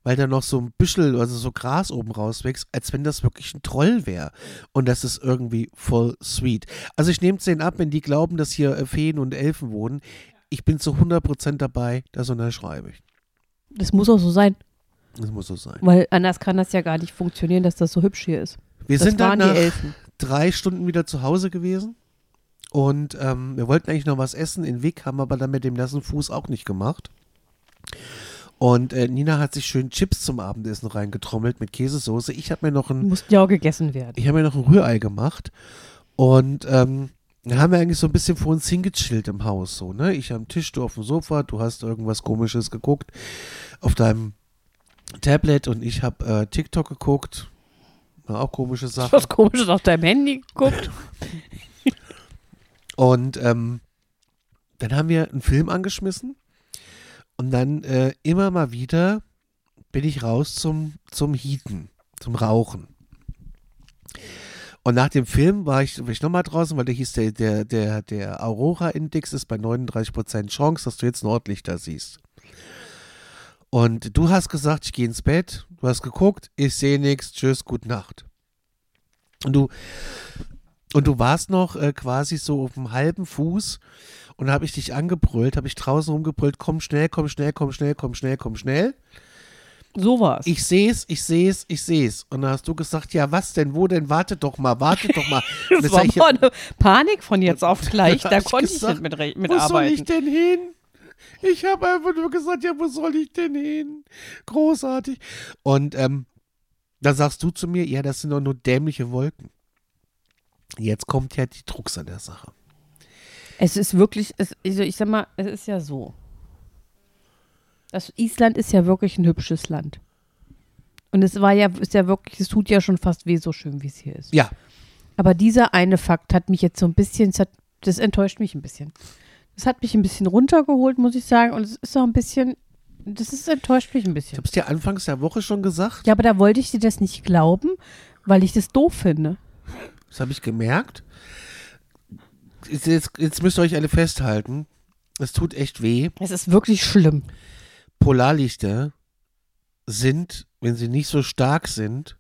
weil 0.03 0.15
da 0.15 0.27
noch 0.27 0.43
so 0.43 0.59
ein 0.59 0.73
Büschel, 0.77 1.19
also 1.19 1.35
so 1.38 1.51
Gras 1.51 1.89
oben 1.91 2.12
rauswächst, 2.12 2.67
als 2.71 2.91
wenn 2.93 3.03
das 3.03 3.23
wirklich 3.23 3.53
ein 3.53 3.63
Troll 3.63 4.05
wäre. 4.05 4.31
Und 4.73 4.88
das 4.88 5.03
ist 5.03 5.23
irgendwie 5.23 5.69
voll 5.73 6.15
sweet. 6.21 6.65
Also 6.95 7.09
ich 7.09 7.21
nehme 7.21 7.38
es 7.38 7.45
denen 7.45 7.62
ab, 7.62 7.75
wenn 7.77 7.89
die 7.89 8.01
glauben, 8.01 8.38
dass 8.38 8.51
hier 8.51 8.77
äh, 8.77 8.85
Feen 8.85 9.17
und 9.17 9.33
Elfen 9.33 9.71
wohnen. 9.71 10.01
Ich 10.50 10.65
bin 10.65 10.79
zu 10.79 10.91
100% 10.91 11.57
dabei, 11.57 12.03
das 12.12 12.29
unterschreibe 12.29 12.89
ich. 12.89 13.01
Das 13.69 13.91
muss 13.93 14.09
auch 14.09 14.19
so 14.19 14.29
sein. 14.29 14.55
Das 15.17 15.31
muss 15.31 15.47
so 15.47 15.55
sein. 15.55 15.77
Weil 15.81 16.07
anders 16.12 16.39
kann 16.39 16.57
das 16.57 16.73
ja 16.73 16.81
gar 16.81 16.97
nicht 16.97 17.12
funktionieren, 17.12 17.63
dass 17.63 17.75
das 17.75 17.91
so 17.91 18.01
hübsch 18.01 18.25
hier 18.25 18.41
ist. 18.41 18.57
Wir 18.88 18.97
Das 18.97 19.07
sind 19.07 19.19
dann 19.19 19.39
nach 19.39 19.55
drei 20.17 20.51
Stunden 20.51 20.85
wieder 20.88 21.05
zu 21.05 21.21
Hause 21.21 21.50
gewesen. 21.50 21.95
Und 22.74 23.15
ähm, 23.22 23.56
wir 23.56 23.68
wollten 23.68 23.92
eigentlich 23.92 24.08
noch 24.08 24.18
was 24.18 24.34
essen 24.34 24.63
in 24.63 24.82
Wick, 24.82 25.06
haben 25.06 25.22
aber 25.22 25.38
dann 25.38 25.51
mit 25.51 25.63
dem 25.63 25.75
nassen 25.75 26.01
Fuß 26.01 26.32
auch 26.32 26.48
nicht 26.48 26.65
gemacht. 26.65 27.12
Und 28.58 28.94
äh, 28.94 29.08
Nina 29.08 29.38
hat 29.38 29.53
sich 29.53 29.68
schön 29.68 29.92
Chips 29.92 30.22
zum 30.22 30.39
Abendessen 30.39 30.88
reingetrommelt 30.88 31.60
mit 31.60 31.72
Käsesoße. 31.72 32.34
Ich 32.34 32.50
habe 32.50 32.65
mir 32.65 32.72
noch 32.72 32.89
ein 32.89 33.08
Mussten 33.08 33.32
ja 33.32 33.44
auch 33.44 33.48
gegessen 33.48 33.94
werden. 33.94 34.13
ich 34.15 34.27
habe 34.27 34.39
mir 34.39 34.44
noch 34.44 34.56
ein 34.56 34.63
Rührei 34.63 34.98
gemacht 34.98 35.51
und 36.15 36.65
ähm, 36.68 37.12
dann 37.44 37.60
haben 37.60 37.74
wir 37.74 37.80
eigentlich 37.80 38.00
so 38.00 38.08
ein 38.08 38.12
bisschen 38.12 38.38
vor 38.38 38.53
uns 38.53 38.68
hingechillt 38.68 39.27
im 39.27 39.44
Haus, 39.44 39.77
so, 39.77 39.94
ne? 39.94 40.15
Ich 40.15 40.34
am 40.34 40.48
Tisch, 40.48 40.72
du 40.72 40.84
auf 40.84 40.96
dem 40.96 41.03
Sofa, 41.03 41.44
du 41.44 41.60
hast 41.60 41.84
irgendwas 41.84 42.24
komisches 42.24 42.72
geguckt 42.72 43.12
auf 43.82 43.94
deinem 43.94 44.34
Tablet 45.22 45.68
und 45.68 45.84
ich 45.84 46.01
habe 46.01 46.25
äh, 46.25 46.48
TikTok 46.48 46.89
geguckt. 46.89 47.51
War 48.25 48.42
auch 48.42 48.51
komische 48.51 48.88
Sachen. 48.88 49.12
Was 49.12 49.30
komisches 49.30 49.70
auf 49.70 49.84
deinem 49.84 50.03
Handy 50.03 50.42
geguckt. 50.42 50.89
Und 52.95 53.38
ähm, 53.38 53.81
dann 54.79 54.95
haben 54.95 55.09
wir 55.09 55.31
einen 55.31 55.41
Film 55.41 55.69
angeschmissen 55.69 56.35
und 57.38 57.51
dann 57.51 57.83
äh, 57.83 58.13
immer 58.23 58.51
mal 58.51 58.71
wieder 58.71 59.23
bin 59.91 60.03
ich 60.03 60.23
raus 60.23 60.55
zum, 60.55 60.93
zum 61.12 61.33
Heaten, 61.33 61.89
zum 62.19 62.35
Rauchen. 62.35 62.88
Und 64.83 64.95
nach 64.95 65.09
dem 65.09 65.25
Film 65.25 65.65
war 65.65 65.81
ich, 65.81 66.00
war 66.00 66.09
ich 66.09 66.21
nochmal 66.21 66.43
draußen, 66.43 66.75
weil 66.75 66.85
der 66.85 66.95
hieß, 66.95 67.13
der, 67.13 67.31
der, 67.31 67.63
der, 67.63 68.01
der 68.01 68.43
Aurora-Index 68.43 69.31
ist 69.31 69.45
bei 69.45 69.55
39% 69.55 70.47
Chance, 70.47 70.83
dass 70.83 70.97
du 70.97 71.05
jetzt 71.05 71.23
Nordlichter 71.23 71.77
siehst. 71.77 72.19
Und 73.69 74.15
du 74.17 74.29
hast 74.29 74.50
gesagt, 74.50 74.85
ich 74.85 74.93
gehe 74.93 75.05
ins 75.05 75.21
Bett, 75.21 75.65
du 75.69 75.88
hast 75.88 76.01
geguckt, 76.01 76.51
ich 76.55 76.75
sehe 76.75 77.00
nichts, 77.00 77.31
tschüss, 77.31 77.63
gute 77.63 77.88
Nacht. 77.88 78.25
Und 79.45 79.53
du, 79.53 79.69
und 80.93 81.07
du 81.07 81.19
warst 81.19 81.50
noch 81.50 81.75
äh, 81.75 81.93
quasi 81.93 82.38
so 82.38 82.63
auf 82.63 82.73
dem 82.73 82.91
halben 82.91 83.25
Fuß 83.25 83.79
und 84.35 84.47
da 84.47 84.53
habe 84.53 84.65
ich 84.65 84.71
dich 84.71 84.93
angebrüllt, 84.93 85.57
habe 85.57 85.67
ich 85.67 85.75
draußen 85.75 86.12
rumgebrüllt, 86.13 86.57
komm 86.57 86.79
schnell, 86.81 87.09
komm 87.09 87.27
schnell, 87.29 87.53
komm 87.53 87.71
schnell, 87.71 87.95
komm 87.95 88.13
schnell, 88.15 88.38
komm 88.38 88.55
schnell. 88.55 88.95
So 89.95 90.19
war's. 90.19 90.47
Ich 90.47 90.63
sehe 90.65 90.89
es, 90.89 91.05
ich 91.07 91.23
sehe 91.23 91.51
es, 91.51 91.65
ich 91.67 91.83
sehe 91.83 92.07
es. 92.07 92.25
Und 92.31 92.41
da 92.41 92.50
hast 92.50 92.67
du 92.67 92.73
gesagt, 92.73 93.13
ja, 93.13 93.31
was 93.31 93.53
denn, 93.53 93.75
wo 93.75 93.88
denn, 93.88 94.09
wartet 94.09 94.43
doch 94.43 94.57
mal, 94.57 94.79
wartet 94.79 95.15
doch 95.15 95.27
mal. 95.29 95.43
Das 95.69 95.81
dann 95.83 95.91
war 95.91 96.05
ich, 96.05 96.19
eine 96.21 96.51
Panik 96.79 97.23
von 97.23 97.43
jetzt 97.43 97.63
auf 97.63 97.79
gleich. 97.81 98.21
Da 98.23 98.39
ich 98.39 98.43
konnte 98.45 98.65
ich 98.65 98.73
gesagt, 98.73 99.01
nicht 99.01 99.03
mit, 99.03 99.19
re- 99.19 99.33
wo 99.38 99.67
soll 99.67 99.83
ich 99.83 100.00
mitarbeiten. 100.00 100.05
denn 100.05 100.25
hin? 100.33 100.59
Ich 101.43 101.63
habe 101.63 101.88
einfach 101.88 102.15
nur 102.15 102.31
gesagt, 102.31 102.63
ja, 102.63 102.71
wo 102.77 102.88
soll 102.88 103.15
ich 103.15 103.31
denn 103.33 103.53
hin? 103.53 104.03
Großartig. 104.47 105.19
Und 105.62 105.93
ähm, 105.93 106.25
da 107.00 107.13
sagst 107.13 107.43
du 107.43 107.51
zu 107.51 107.67
mir, 107.67 107.85
ja, 107.85 108.01
das 108.01 108.21
sind 108.21 108.31
doch 108.31 108.39
nur 108.39 108.55
dämliche 108.55 109.12
Wolken. 109.12 109.51
Jetzt 110.80 111.08
kommt 111.08 111.36
ja 111.36 111.46
die 111.46 111.63
Drucks 111.65 111.98
an 111.98 112.06
der 112.06 112.20
Sache. 112.20 112.51
Es 113.60 113.77
ist 113.77 113.96
wirklich, 113.98 114.34
es, 114.38 114.56
also 114.65 114.82
ich 114.82 114.96
sag 114.96 115.08
mal, 115.08 115.27
es 115.38 115.48
ist 115.48 115.68
ja 115.68 115.80
so. 115.80 116.13
Das 117.92 118.12
Island 118.15 118.58
ist 118.58 118.74
ja 118.74 118.86
wirklich 118.86 119.18
ein 119.18 119.25
hübsches 119.25 119.70
Land. 119.70 120.00
Und 121.12 121.22
es 121.24 121.39
war 121.39 121.51
ja, 121.53 121.68
ist 121.80 121.94
ja 121.94 122.08
wirklich, 122.08 122.39
es 122.39 122.48
tut 122.48 122.70
ja 122.70 122.82
schon 122.82 122.98
fast 122.98 123.27
weh, 123.27 123.38
so 123.38 123.51
schön 123.51 123.84
wie 123.84 123.88
es 123.88 123.98
hier 123.98 124.15
ist. 124.15 124.34
Ja, 124.34 124.50
Aber 125.15 125.36
dieser 125.36 125.75
eine 125.75 126.00
Fakt 126.00 126.34
hat 126.34 126.50
mich 126.50 126.63
jetzt 126.63 126.80
so 126.80 126.88
ein 126.88 126.96
bisschen, 126.96 127.30
das, 127.30 127.39
hat, 127.42 127.50
das 127.82 128.00
enttäuscht 128.00 128.39
mich 128.39 128.56
ein 128.56 128.63
bisschen. 128.63 128.92
Das 129.56 129.68
hat 129.68 129.84
mich 129.84 129.94
ein 129.94 130.01
bisschen 130.01 130.25
runtergeholt, 130.25 130.98
muss 130.98 131.13
ich 131.13 131.25
sagen. 131.25 131.53
Und 131.53 131.62
es 131.62 131.75
ist 131.75 131.96
auch 131.96 132.01
ein 132.03 132.13
bisschen, 132.13 132.58
das 133.06 133.32
ist, 133.32 133.48
enttäuscht 133.48 133.94
mich 133.94 134.06
ein 134.06 134.10
ich 134.10 134.13
bisschen. 134.15 134.38
habe 134.38 134.46
es 134.46 134.51
dir 134.51 134.68
anfangs 134.68 135.06
der 135.06 135.22
Woche 135.22 135.44
schon 135.44 135.62
gesagt. 135.62 136.08
Ja, 136.08 136.13
aber 136.13 136.24
da 136.24 136.39
wollte 136.39 136.60
ich 136.60 136.72
dir 136.72 136.80
das 136.80 137.00
nicht 137.00 137.24
glauben, 137.24 137.70
weil 138.25 138.44
ich 138.44 138.53
das 138.53 138.70
doof 138.70 138.96
finde. 138.96 139.38
Das 140.13 140.20
habe 140.20 140.32
ich 140.32 140.43
gemerkt. 140.43 141.03
Jetzt, 142.70 143.17
jetzt, 143.17 143.41
müsst 143.41 143.58
ihr 143.58 143.63
euch 143.63 143.74
alle 143.74 143.89
festhalten. 143.89 144.67
Es 145.17 145.34
tut 145.34 145.55
echt 145.55 145.82
weh. 145.82 146.12
Es 146.20 146.29
ist 146.29 146.51
wirklich 146.51 146.84
schlimm. 146.84 147.24
Polarlichter 147.98 148.93
sind, 149.88 150.46
wenn 150.62 150.75
sie 150.75 150.88
nicht 150.88 151.08
so 151.08 151.24
stark 151.24 151.67
sind, 151.67 152.20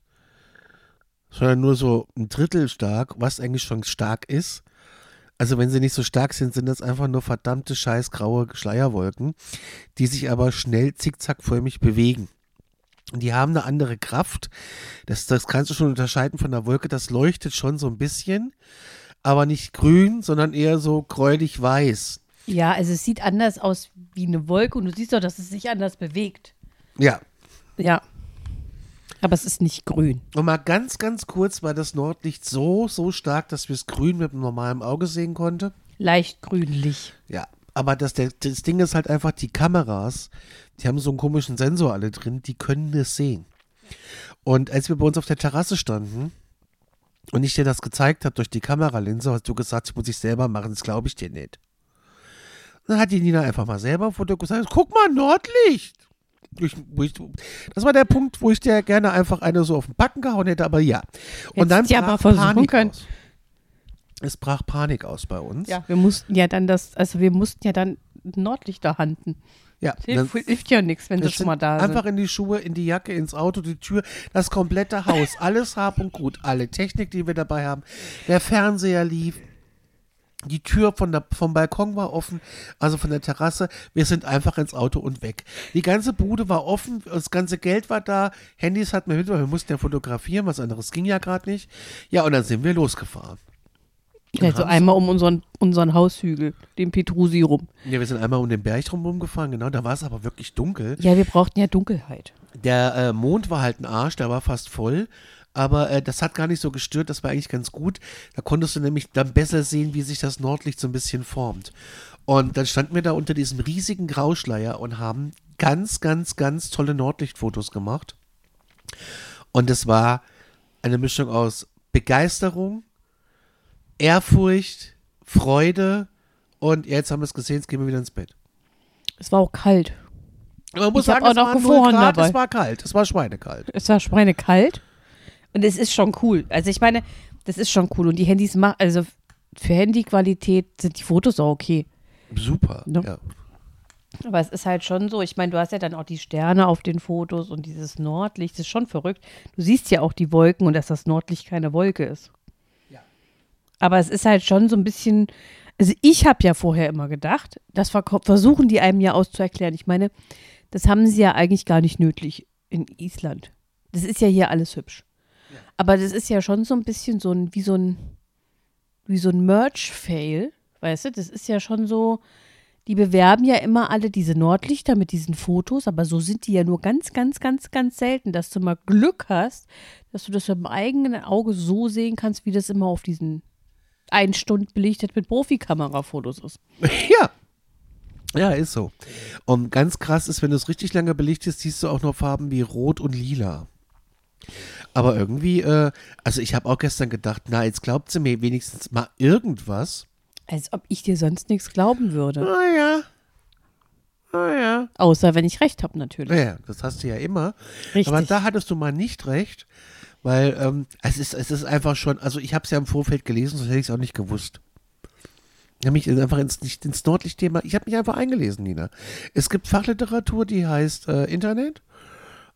sondern 1.29 1.61
nur 1.61 1.75
so 1.75 2.07
ein 2.17 2.29
Drittel 2.29 2.67
stark, 2.67 3.13
was 3.17 3.39
eigentlich 3.39 3.61
schon 3.61 3.83
stark 3.83 4.27
ist. 4.27 4.63
Also 5.37 5.59
wenn 5.59 5.69
sie 5.69 5.79
nicht 5.79 5.93
so 5.93 6.01
stark 6.01 6.33
sind, 6.33 6.55
sind 6.55 6.65
das 6.65 6.81
einfach 6.81 7.07
nur 7.07 7.21
verdammte 7.21 7.75
scheiß 7.75 8.09
graue 8.09 8.47
Schleierwolken, 8.53 9.35
die 9.99 10.07
sich 10.07 10.31
aber 10.31 10.51
schnell 10.51 10.95
zickzackförmig 10.95 11.79
bewegen. 11.79 12.27
Und 13.11 13.21
die 13.21 13.33
haben 13.33 13.51
eine 13.51 13.65
andere 13.65 13.97
Kraft. 13.97 14.49
Das, 15.05 15.25
das 15.25 15.47
kannst 15.47 15.69
du 15.69 15.73
schon 15.73 15.87
unterscheiden 15.89 16.39
von 16.39 16.51
der 16.51 16.65
Wolke. 16.65 16.87
Das 16.87 17.09
leuchtet 17.09 17.53
schon 17.53 17.77
so 17.77 17.87
ein 17.87 17.97
bisschen, 17.97 18.53
aber 19.21 19.45
nicht 19.45 19.73
grün, 19.73 20.21
sondern 20.21 20.53
eher 20.53 20.79
so 20.79 21.01
gräulich-weiß. 21.03 22.21
Ja, 22.45 22.71
also 22.73 22.93
es 22.93 23.03
sieht 23.03 23.23
anders 23.23 23.59
aus 23.59 23.89
wie 24.15 24.27
eine 24.27 24.47
Wolke 24.47 24.77
und 24.77 24.85
du 24.85 24.91
siehst 24.91 25.13
doch, 25.13 25.19
dass 25.19 25.39
es 25.39 25.49
sich 25.49 25.69
anders 25.69 25.95
bewegt. 25.97 26.53
Ja, 26.97 27.19
Ja. 27.77 28.01
Aber 29.21 29.35
es 29.35 29.45
ist 29.45 29.61
nicht 29.61 29.85
grün. 29.85 30.19
Und 30.35 30.43
mal 30.43 30.57
ganz, 30.57 30.97
ganz 30.97 31.27
kurz 31.27 31.63
war 31.63 31.73
das 31.73 31.95
Nordlicht 31.95 32.43
so, 32.43 32.89
so 32.89 33.13
stark, 33.13 33.47
dass 33.47 33.69
wir 33.69 33.73
es 33.73 33.85
grün 33.85 34.17
mit 34.17 34.33
einem 34.33 34.41
normalen 34.41 34.81
Auge 34.81 35.07
sehen 35.07 35.33
konnte. 35.33 35.71
Leicht 35.97 36.41
grünlich. 36.41 37.13
Ja, 37.29 37.47
aber 37.73 37.95
das, 37.95 38.13
der, 38.13 38.29
das 38.39 38.61
Ding 38.61 38.79
ist 38.79 38.95
halt 38.95 39.09
einfach, 39.09 39.31
die 39.31 39.49
Kameras, 39.49 40.29
die 40.79 40.87
haben 40.87 40.99
so 40.99 41.09
einen 41.09 41.17
komischen 41.17 41.57
Sensor 41.57 41.93
alle 41.93 42.11
drin, 42.11 42.41
die 42.41 42.53
können 42.53 42.93
es 42.93 43.15
sehen. 43.15 43.45
Und 44.43 44.71
als 44.71 44.89
wir 44.89 44.95
bei 44.95 45.05
uns 45.05 45.17
auf 45.17 45.25
der 45.25 45.37
Terrasse 45.37 45.77
standen 45.77 46.31
und 47.31 47.43
ich 47.43 47.53
dir 47.53 47.63
das 47.63 47.81
gezeigt 47.81 48.25
habe 48.25 48.35
durch 48.35 48.49
die 48.49 48.59
Kameralinse, 48.59 49.31
hast 49.31 49.47
du 49.47 49.55
gesagt, 49.55 49.87
das 49.87 49.95
muss 49.95 50.07
ich 50.07 50.17
selber 50.17 50.47
machen, 50.47 50.71
das 50.71 50.83
glaube 50.83 51.07
ich 51.07 51.15
dir 51.15 51.29
nicht. 51.29 51.59
Dann 52.87 52.99
hat 52.99 53.11
die 53.11 53.21
Nina 53.21 53.41
einfach 53.41 53.65
mal 53.65 53.79
selber 53.79 54.07
ein 54.07 54.13
Foto 54.13 54.35
gesagt, 54.35 54.67
guck 54.69 54.93
mal, 54.93 55.07
Nordlicht. 55.07 55.95
Ich, 56.59 56.75
ich, 56.99 57.13
das 57.73 57.83
war 57.83 57.93
der 57.93 58.05
Punkt, 58.05 58.41
wo 58.41 58.51
ich 58.51 58.59
dir 58.59 58.83
gerne 58.83 59.11
einfach 59.11 59.41
eine 59.41 59.63
so 59.63 59.77
auf 59.77 59.85
den 59.87 59.95
Backen 59.95 60.21
gehauen 60.21 60.45
hätte, 60.45 60.65
aber 60.65 60.79
ja. 60.79 61.01
Und 61.55 61.71
Hättest 61.71 61.91
dann 61.91 62.01
brach 62.01 62.07
mal 62.07 62.17
versuchen 62.17 62.45
Panik 62.45 62.69
können. 62.69 62.91
aus. 62.91 63.05
Es 64.23 64.37
brach 64.37 64.65
Panik 64.65 65.03
aus 65.03 65.25
bei 65.25 65.39
uns. 65.39 65.67
Ja, 65.67 65.83
wir 65.87 65.97
mussten 65.97 66.33
ja 66.33 66.47
dann 66.47 66.65
das, 66.65 66.95
also 66.95 67.19
wir 67.19 67.29
mussten 67.29 67.67
ja 67.67 67.73
dann 67.73 67.97
Nordlichter 68.23 68.97
handen. 68.97 69.35
ja. 69.81 69.93
Hilft, 70.05 70.33
hilft 70.33 70.71
ja 70.71 70.81
nichts, 70.81 71.09
wenn 71.09 71.21
sie 71.21 71.29
schon 71.29 71.45
mal 71.45 71.57
da 71.57 71.77
einfach 71.77 72.03
sind. 72.03 72.11
in 72.11 72.17
die 72.17 72.27
Schuhe, 72.29 72.59
in 72.59 72.73
die 72.73 72.85
Jacke, 72.85 73.11
ins 73.11 73.33
Auto, 73.33 73.59
die 73.59 73.75
Tür, 73.75 74.01
das 74.31 74.49
komplette 74.49 75.05
Haus, 75.05 75.35
alles 75.39 75.75
Hab 75.75 75.99
und 75.99 76.13
Gut, 76.13 76.39
alle 76.43 76.69
Technik, 76.69 77.11
die 77.11 77.27
wir 77.27 77.33
dabei 77.33 77.65
haben. 77.65 77.83
Der 78.29 78.39
Fernseher 78.39 79.03
lief, 79.03 79.35
die 80.45 80.61
Tür 80.61 80.93
von 80.93 81.11
der, 81.11 81.25
vom 81.33 81.53
Balkon 81.53 81.95
war 81.97 82.13
offen, 82.13 82.39
also 82.79 82.97
von 82.97 83.09
der 83.09 83.21
Terrasse. 83.21 83.67
Wir 83.93 84.05
sind 84.05 84.23
einfach 84.25 84.57
ins 84.57 84.73
Auto 84.73 84.99
und 84.99 85.21
weg. 85.21 85.43
Die 85.73 85.81
ganze 85.81 86.13
Bude 86.13 86.47
war 86.47 86.65
offen, 86.65 87.03
das 87.05 87.29
ganze 87.29 87.57
Geld 87.57 87.89
war 87.89 88.01
da, 88.01 88.31
Handys 88.55 88.93
hatten 88.93 89.11
wir 89.11 89.17
mit, 89.17 89.27
weil 89.27 89.39
wir 89.39 89.47
mussten 89.47 89.73
ja 89.73 89.77
fotografieren, 89.77 90.45
was 90.45 90.59
anderes 90.59 90.91
ging 90.91 91.05
ja 91.05 91.17
gerade 91.17 91.49
nicht. 91.49 91.69
Ja, 92.09 92.23
und 92.23 92.31
dann 92.31 92.43
sind 92.43 92.63
wir 92.63 92.73
losgefahren. 92.73 93.37
Also 94.41 94.63
einmal 94.63 94.95
um 94.95 95.09
unseren, 95.09 95.43
unseren 95.59 95.93
Haushügel, 95.93 96.53
den 96.77 96.91
Petrusi 96.91 97.41
rum. 97.41 97.67
Ja, 97.85 97.99
wir 97.99 98.07
sind 98.07 98.17
einmal 98.21 98.39
um 98.39 98.49
den 98.49 98.63
Berg 98.63 98.83
drum 98.85 99.05
rumgefahren, 99.05 99.51
genau, 99.51 99.69
da 99.69 99.83
war 99.83 99.93
es 99.93 100.03
aber 100.03 100.23
wirklich 100.23 100.53
dunkel. 100.53 100.97
Ja, 100.99 101.15
wir 101.15 101.25
brauchten 101.25 101.59
ja 101.59 101.67
Dunkelheit. 101.67 102.33
Der 102.63 102.95
äh, 102.95 103.13
Mond 103.13 103.49
war 103.49 103.61
halt 103.61 103.79
ein 103.79 103.85
Arsch, 103.85 104.15
der 104.15 104.29
war 104.29 104.41
fast 104.41 104.69
voll. 104.69 105.07
Aber 105.53 105.91
äh, 105.91 106.01
das 106.01 106.21
hat 106.21 106.33
gar 106.33 106.47
nicht 106.47 106.59
so 106.59 106.71
gestört, 106.71 107.09
das 107.09 107.23
war 107.23 107.29
eigentlich 107.29 107.49
ganz 107.49 107.71
gut. 107.71 107.99
Da 108.35 108.41
konntest 108.41 108.75
du 108.75 108.79
nämlich 108.79 109.09
dann 109.11 109.33
besser 109.33 109.63
sehen, 109.63 109.93
wie 109.93 110.01
sich 110.01 110.19
das 110.19 110.39
Nordlicht 110.39 110.79
so 110.79 110.87
ein 110.87 110.91
bisschen 110.93 111.23
formt. 111.23 111.71
Und 112.25 112.57
dann 112.57 112.65
standen 112.65 112.95
wir 112.95 113.01
da 113.01 113.11
unter 113.11 113.33
diesem 113.33 113.59
riesigen 113.59 114.07
Grauschleier 114.07 114.79
und 114.79 114.97
haben 114.97 115.31
ganz, 115.57 115.99
ganz, 115.99 116.35
ganz 116.35 116.69
tolle 116.69 116.95
Nordlichtfotos 116.95 117.69
gemacht. 117.69 118.15
Und 119.51 119.69
es 119.69 119.85
war 119.85 120.23
eine 120.81 120.97
Mischung 120.97 121.29
aus 121.29 121.67
Begeisterung, 121.91 122.83
Ehrfurcht, 124.03 124.95
Freude 125.23 126.09
und 126.59 126.85
jetzt 126.85 127.09
haben 127.09 127.21
wir 127.21 127.25
es 127.25 127.33
gesehen, 127.33 127.55
jetzt 127.55 127.69
gehen 127.69 127.79
wir 127.79 127.87
wieder 127.87 127.99
ins 127.99 128.11
Bett. 128.11 128.35
Es 129.17 129.31
war 129.31 129.39
auch 129.39 129.51
kalt. 129.53 129.93
Man 130.75 130.91
muss 130.91 131.07
Ich 131.07 131.13
sagen, 131.13 131.25
auch 131.25 131.29
es 131.29 131.35
0 131.35 131.53
gefroren 131.53 131.95
Grad, 131.95 132.17
dabei. 132.17 132.27
es 132.27 132.33
war 132.33 132.47
kalt, 132.49 132.83
es 132.83 132.93
war 132.93 133.05
schweinekalt. 133.05 133.69
Es 133.73 133.87
war 133.87 134.01
schweinekalt. 134.01 134.81
Und 135.53 135.63
es 135.63 135.77
ist 135.77 135.93
schon 135.93 136.13
cool. 136.21 136.45
Also 136.49 136.69
ich 136.69 136.81
meine, 136.81 137.01
das 137.45 137.57
ist 137.57 137.69
schon 137.69 137.87
cool. 137.97 138.07
Und 138.07 138.17
die 138.17 138.25
Handys 138.25 138.55
machen, 138.55 138.75
also 138.79 139.03
für 139.55 139.73
Handyqualität 139.73 140.81
sind 140.81 140.99
die 140.99 141.03
Fotos 141.03 141.39
auch 141.39 141.51
okay. 141.51 141.85
Super. 142.35 142.83
Ne? 142.85 143.01
Ja. 143.05 143.17
Aber 144.27 144.39
es 144.41 144.49
ist 144.49 144.65
halt 144.65 144.83
schon 144.83 145.07
so, 145.07 145.21
ich 145.21 145.37
meine, 145.37 145.51
du 145.51 145.59
hast 145.59 145.71
ja 145.71 145.79
dann 145.79 145.93
auch 145.93 146.03
die 146.03 146.17
Sterne 146.17 146.67
auf 146.67 146.81
den 146.81 146.99
Fotos 146.99 147.49
und 147.49 147.65
dieses 147.65 147.99
Nordlicht, 147.99 148.55
das 148.55 148.61
ist 148.61 148.67
schon 148.67 148.87
verrückt. 148.87 149.23
Du 149.55 149.61
siehst 149.61 149.91
ja 149.91 150.01
auch 150.01 150.11
die 150.11 150.33
Wolken 150.33 150.67
und 150.67 150.73
dass 150.73 150.87
das 150.87 151.05
Nordlicht 151.05 151.47
keine 151.47 151.71
Wolke 151.71 152.03
ist. 152.03 152.31
Aber 153.83 153.99
es 153.99 154.07
ist 154.07 154.23
halt 154.23 154.43
schon 154.43 154.69
so 154.69 154.77
ein 154.77 154.85
bisschen, 154.85 155.27
also 155.77 155.91
ich 156.01 156.25
habe 156.25 156.39
ja 156.43 156.53
vorher 156.53 156.87
immer 156.87 157.09
gedacht, 157.09 157.59
das 157.73 157.89
versuchen 157.89 158.69
die 158.69 158.79
einem 158.79 159.01
ja 159.01 159.11
auszuerklären. 159.11 159.73
Ich 159.73 159.87
meine, 159.87 160.09
das 160.71 160.87
haben 160.87 161.05
sie 161.05 161.19
ja 161.19 161.33
eigentlich 161.33 161.65
gar 161.65 161.81
nicht 161.81 161.99
nötig 161.99 162.47
in 162.69 162.85
Island. 162.97 163.51
Das 163.91 164.05
ist 164.05 164.21
ja 164.21 164.29
hier 164.29 164.49
alles 164.49 164.77
hübsch. 164.77 165.03
Aber 165.75 165.97
das 165.97 166.13
ist 166.13 166.29
ja 166.29 166.41
schon 166.41 166.63
so 166.63 166.73
ein 166.75 166.85
bisschen 166.85 167.19
so 167.19 167.33
ein, 167.33 167.53
wie 167.53 167.61
so 167.61 167.75
ein, 167.75 167.97
wie 169.05 169.17
so 169.17 169.31
ein 169.31 169.45
Merch-Fail, 169.45 170.53
weißt 170.79 171.03
du? 171.03 171.11
Das 171.11 171.27
ist 171.27 171.49
ja 171.49 171.59
schon 171.59 171.85
so, 171.85 172.21
die 172.87 172.95
bewerben 172.95 173.43
ja 173.43 173.55
immer 173.55 173.91
alle 173.91 174.09
diese 174.09 174.39
Nordlichter 174.39 174.95
mit 174.95 175.11
diesen 175.11 175.33
Fotos, 175.33 175.89
aber 175.89 176.05
so 176.05 176.21
sind 176.21 176.47
die 176.47 176.53
ja 176.53 176.63
nur 176.63 176.79
ganz, 176.79 177.11
ganz, 177.11 177.41
ganz, 177.41 177.69
ganz 177.69 177.97
selten, 177.97 178.31
dass 178.31 178.49
du 178.49 178.61
mal 178.61 178.77
Glück 178.85 179.25
hast, 179.27 179.67
dass 180.13 180.23
du 180.23 180.31
das 180.31 180.47
mit 180.47 180.59
dem 180.59 180.67
eigenen 180.67 181.21
Auge 181.21 181.51
so 181.51 181.89
sehen 181.89 182.15
kannst, 182.15 182.45
wie 182.45 182.51
das 182.51 182.69
immer 182.69 182.85
auf 182.85 183.01
diesen 183.03 183.43
ein 184.13 184.33
Stund 184.33 184.73
belichtet 184.73 185.15
mit 185.15 185.27
Profikamerafotos 185.27 186.39
ist. 186.39 186.59
Ja. 187.09 187.29
Ja, 188.35 188.49
ist 188.49 188.71
so. 188.71 188.91
Und 189.45 189.69
ganz 189.69 189.99
krass 189.99 190.27
ist, 190.27 190.41
wenn 190.41 190.49
du 190.49 190.55
es 190.55 190.67
richtig 190.67 190.91
lange 190.93 191.13
belichtest, 191.13 191.59
siehst 191.59 191.83
du 191.83 191.89
auch 191.89 192.01
noch 192.01 192.15
Farben 192.15 192.49
wie 192.49 192.61
Rot 192.61 192.99
und 192.99 193.13
Lila. 193.13 193.67
Aber 194.95 195.15
irgendwie, 195.15 195.61
äh, 195.61 195.91
also 196.23 196.41
ich 196.41 196.55
habe 196.55 196.67
auch 196.67 196.79
gestern 196.79 197.09
gedacht, 197.09 197.43
na, 197.49 197.63
jetzt 197.63 197.83
glaubt 197.83 198.09
sie 198.09 198.19
mir 198.19 198.41
wenigstens 198.41 198.91
mal 198.91 199.09
irgendwas. 199.17 200.07
Als 200.47 200.73
ob 200.73 200.83
ich 200.87 201.03
dir 201.03 201.15
sonst 201.15 201.49
nichts 201.49 201.69
glauben 201.69 202.13
würde. 202.13 202.41
Naja. 202.41 203.01
Naja. 204.31 204.87
Außer 204.97 205.35
wenn 205.35 205.45
ich 205.45 205.61
recht 205.61 205.83
habe, 205.83 205.99
natürlich. 205.99 206.31
Naja, 206.31 206.57
das 206.65 206.81
hast 206.81 207.03
du 207.03 207.07
ja 207.07 207.15
immer. 207.15 207.53
Richtig. 207.93 208.07
Aber 208.07 208.23
da 208.23 208.41
hattest 208.41 208.69
du 208.71 208.75
mal 208.75 208.91
nicht 208.91 209.27
recht, 209.27 209.67
weil 210.23 210.57
ähm, 210.59 210.87
es, 211.01 211.17
ist, 211.17 211.33
es 211.33 211.51
ist 211.51 211.65
einfach 211.65 211.95
schon, 211.95 212.17
also 212.19 212.39
ich 212.39 212.53
habe 212.53 212.63
es 212.63 212.71
ja 212.71 212.77
im 212.77 212.85
Vorfeld 212.85 213.25
gelesen, 213.25 213.57
sonst 213.57 213.69
hätte 213.69 213.79
ich 213.79 213.87
es 213.87 213.91
auch 213.91 213.97
nicht 213.97 214.13
gewusst. 214.13 214.61
Ich 215.79 215.87
habe 215.87 215.93
mich 215.93 216.09
einfach 216.09 216.37
ins, 216.37 216.61
nicht 216.61 216.85
ins 216.85 217.05
Nordlicht-Thema, 217.05 217.61
ich 217.63 217.75
habe 217.75 217.85
mich 217.85 217.97
einfach 217.97 218.15
eingelesen, 218.15 218.63
Nina. 218.63 218.89
Es 219.33 219.49
gibt 219.49 219.67
Fachliteratur, 219.67 220.45
die 220.45 220.65
heißt 220.65 221.09
äh, 221.09 221.25
Internet 221.25 221.81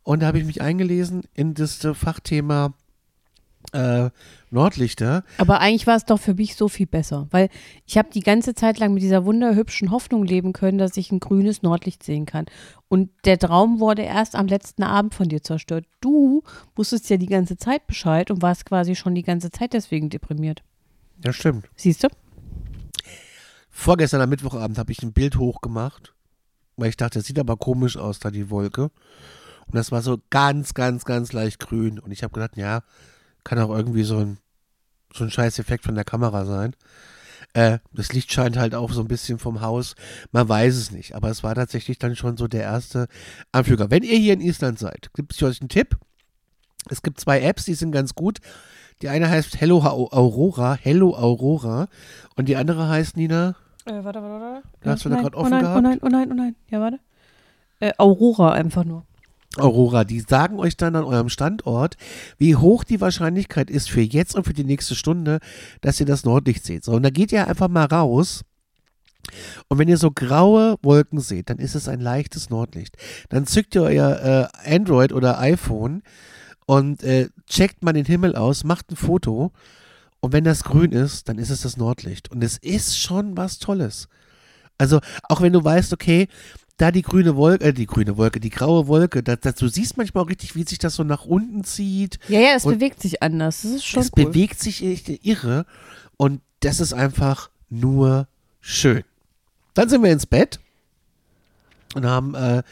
und 0.04 0.22
da 0.22 0.28
habe 0.28 0.40
ich 0.40 0.46
mich 0.46 0.62
eingelesen 0.62 1.24
in 1.34 1.54
das 1.54 1.84
äh, 1.84 1.94
Fachthema 1.94 2.74
äh, 3.74 4.10
Nordlichter. 4.50 5.24
Aber 5.38 5.60
eigentlich 5.60 5.88
war 5.88 5.96
es 5.96 6.06
doch 6.06 6.20
für 6.20 6.34
mich 6.34 6.56
so 6.56 6.70
viel 6.70 6.88
besser, 6.88 7.28
weil 7.32 7.50
ich 7.86 7.98
habe 7.98 8.10
die 8.14 8.22
ganze 8.22 8.56
Zeit 8.56 8.80
lang 8.80 8.94
mit 8.94 9.04
dieser 9.04 9.26
wunderhübschen 9.26 9.92
Hoffnung 9.92 10.24
leben 10.24 10.54
können, 10.54 10.78
dass 10.78 10.96
ich 10.98 11.12
ein 11.12 11.20
grünes 11.20 11.64
Nordlicht 11.64 12.04
sehen 12.04 12.26
kann. 12.26 12.46
Und 12.88 13.10
der 13.26 13.38
Traum 13.38 13.80
wurde 13.80 14.04
erst 14.04 14.36
am 14.36 14.48
letzten 14.48 14.84
Abend 14.84 15.14
von 15.14 15.28
dir 15.28 15.44
zerstört. 15.44 15.86
Du 16.00 16.44
wusstest 16.76 17.10
ja 17.10 17.18
die 17.18 17.26
ganze 17.26 17.58
Zeit 17.58 17.88
Bescheid 17.88 18.32
und 18.32 18.42
warst 18.42 18.66
quasi 18.66 18.96
schon 18.96 19.16
die 19.16 19.24
ganze 19.24 19.52
Zeit 19.52 19.74
deswegen 19.74 20.10
deprimiert. 20.10 20.64
Ja, 21.24 21.34
stimmt. 21.34 21.68
Siehst 21.76 22.04
du? 22.04 22.08
Vorgestern 23.70 24.22
am 24.22 24.30
Mittwochabend 24.30 24.78
habe 24.78 24.92
ich 24.92 25.04
ein 25.04 25.14
Bild 25.14 25.38
hochgemacht, 25.38 26.14
weil 26.78 26.90
ich 26.90 26.98
dachte, 26.98 27.20
das 27.20 27.28
sieht 27.28 27.38
aber 27.38 27.58
komisch 27.58 27.98
aus, 27.98 28.20
da 28.20 28.32
die 28.32 28.50
Wolke. 28.50 28.92
Und 29.68 29.76
das 29.76 29.92
war 29.92 30.02
so 30.02 30.18
ganz, 30.30 30.74
ganz, 30.74 31.04
ganz 31.04 31.34
leicht 31.34 31.60
grün. 31.60 32.00
Und 32.00 32.12
ich 32.12 32.24
habe 32.24 32.34
gedacht, 32.34 32.56
ja, 32.56 32.84
kann 33.48 33.60
auch 33.60 33.70
irgendwie 33.76 34.04
so 34.04 34.18
ein, 34.18 34.38
so 35.14 35.24
ein 35.24 35.32
scheiß 35.32 35.58
Effekt 35.60 35.84
von 35.86 35.96
der 35.96 36.04
Kamera 36.04 36.46
sein. 36.46 36.76
Äh, 37.54 37.80
das 37.94 38.12
Licht 38.12 38.32
scheint 38.32 38.58
halt 38.58 38.76
auch 38.76 38.92
so 38.92 39.02
ein 39.02 39.08
bisschen 39.08 39.40
vom 39.40 39.62
Haus. 39.62 39.96
Man 40.32 40.48
weiß 40.50 40.76
es 40.76 40.92
nicht. 40.92 41.16
Aber 41.16 41.30
es 41.30 41.44
war 41.44 41.56
tatsächlich 41.56 41.98
dann 41.98 42.16
schon 42.16 42.36
so 42.38 42.48
der 42.48 42.64
erste 42.64 43.08
Anflüger. 43.52 43.90
Wenn 43.90 44.04
ihr 44.04 44.18
hier 44.18 44.34
in 44.34 44.42
Island 44.42 44.80
seid, 44.80 45.10
gibt 45.14 45.34
es 45.34 45.42
euch 45.42 45.62
einen 45.62 45.70
Tipp. 45.70 45.98
Es 46.90 47.02
gibt 47.02 47.20
zwei 47.20 47.42
Apps, 47.42 47.66
die 47.66 47.74
sind 47.74 47.92
ganz 47.92 48.14
gut. 48.16 48.40
Die 49.02 49.10
eine 49.10 49.30
heißt 49.30 49.60
Hello 49.62 49.80
Au- 49.84 50.12
Aurora, 50.12 50.78
Hello 50.82 51.16
Aurora. 51.16 51.88
Und 52.36 52.48
die 52.50 52.56
andere 52.58 52.90
heißt, 52.90 53.16
Nina, 53.16 53.56
Äh, 53.86 54.04
warte, 54.04 54.22
warte, 54.22 54.44
warte. 54.44 54.64
Hast 54.84 55.06
du 55.06 55.10
da 55.10 55.16
nein, 55.16 55.24
grad 55.24 55.36
oh 55.36 55.40
offen 55.40 55.52
nein, 55.52 55.62
gehabt? 55.62 55.78
Oh 55.78 55.82
nein, 55.82 56.00
oh 56.02 56.08
nein, 56.10 56.32
oh 56.32 56.36
nein. 56.36 56.56
Ja, 56.70 56.82
warte. 56.82 57.00
Äh, 57.80 57.94
Aurora 57.98 58.52
einfach 58.54 58.84
nur. 58.84 59.06
Aurora, 59.60 60.04
die 60.04 60.20
sagen 60.20 60.60
euch 60.60 60.78
dann 60.78 60.96
an 60.96 61.04
eurem 61.04 61.30
Standort, 61.30 61.98
wie 62.38 62.56
hoch 62.56 62.84
die 62.84 63.02
Wahrscheinlichkeit 63.02 63.70
ist 63.70 63.90
für 63.90 64.02
jetzt 64.02 64.36
und 64.36 64.46
für 64.46 64.54
die 64.54 64.64
nächste 64.64 64.96
Stunde, 64.96 65.40
dass 65.82 66.00
ihr 66.00 66.06
das 66.06 66.24
Nordlicht 66.24 66.66
seht. 66.66 66.84
So, 66.84 66.94
und 66.94 67.04
da 67.04 67.10
geht 67.10 67.32
ihr 67.32 67.48
einfach 67.48 67.68
mal 67.68 67.86
raus. 67.86 68.44
Und 69.68 69.78
wenn 69.78 69.90
ihr 69.90 69.98
so 69.98 70.12
graue 70.12 70.78
Wolken 70.82 71.20
seht, 71.20 71.50
dann 71.50 71.58
ist 71.58 71.76
es 71.76 71.90
ein 71.90 72.00
leichtes 72.00 72.50
Nordlicht. 72.50 72.96
Dann 73.30 73.46
zückt 73.46 73.76
ihr 73.76 73.84
euer 73.84 74.50
äh, 74.66 74.76
Android 74.76 75.12
oder 75.12 75.40
iPhone 75.40 76.02
und 76.66 77.04
äh, 77.04 77.30
checkt 77.48 77.84
mal 77.84 77.94
den 77.94 78.06
Himmel 78.06 78.36
aus, 78.36 78.64
macht 78.64 78.92
ein 78.92 78.96
Foto. 78.96 79.52
Und 80.20 80.34
wenn 80.34 80.44
das 80.44 80.64
grün 80.64 80.92
ist, 80.92 81.30
dann 81.30 81.38
ist 81.38 81.50
es 81.50 81.62
das 81.62 81.78
Nordlicht. 81.78 82.32
Und 82.32 82.44
es 82.44 82.58
ist 82.58 82.98
schon 82.98 83.38
was 83.38 83.60
Tolles. 83.60 84.08
Also, 84.78 85.00
auch 85.24 85.42
wenn 85.42 85.54
du 85.54 85.64
weißt, 85.64 85.94
okay, 85.94 86.28
da 86.78 86.92
die 86.92 87.02
grüne 87.02 87.36
Wolke, 87.36 87.66
äh, 87.66 87.74
die 87.74 87.88
grüne 87.88 88.18
Wolke, 88.18 88.40
die 88.40 88.50
graue 88.52 88.88
Wolke, 88.88 89.24
da, 89.24 89.36
da, 89.36 89.52
du 89.52 89.68
siehst 89.68 89.98
manchmal 89.98 90.24
auch 90.24 90.30
richtig, 90.30 90.56
wie 90.56 90.64
sich 90.64 90.78
das 90.78 90.96
so 90.96 91.04
nach 91.04 91.26
unten 91.26 91.64
zieht. 91.64 92.20
Ja, 92.28 92.40
ja, 92.40 92.50
es 92.56 92.66
Und- 92.66 92.76
bewegt 92.76 93.02
sich 93.02 93.22
anders. 93.24 93.64
Das 93.64 93.72
ist 93.72 93.86
schon 93.86 94.04
es 94.04 94.12
cool. 94.16 94.26
bewegt 94.26 94.60
sich 94.60 94.84
echt 94.84 95.10
irre 95.26 95.66
und 96.18 96.42
das 96.60 96.80
ist 96.80 96.94
einfach 96.94 97.50
nur 97.70 98.28
schön. 98.62 99.04
Dann 99.74 99.90
sind 99.90 100.04
wir 100.04 100.12
ins 100.12 100.26
Bett 100.26 100.60
und 101.96 102.06
haben 102.06 102.36
äh, 102.36 102.64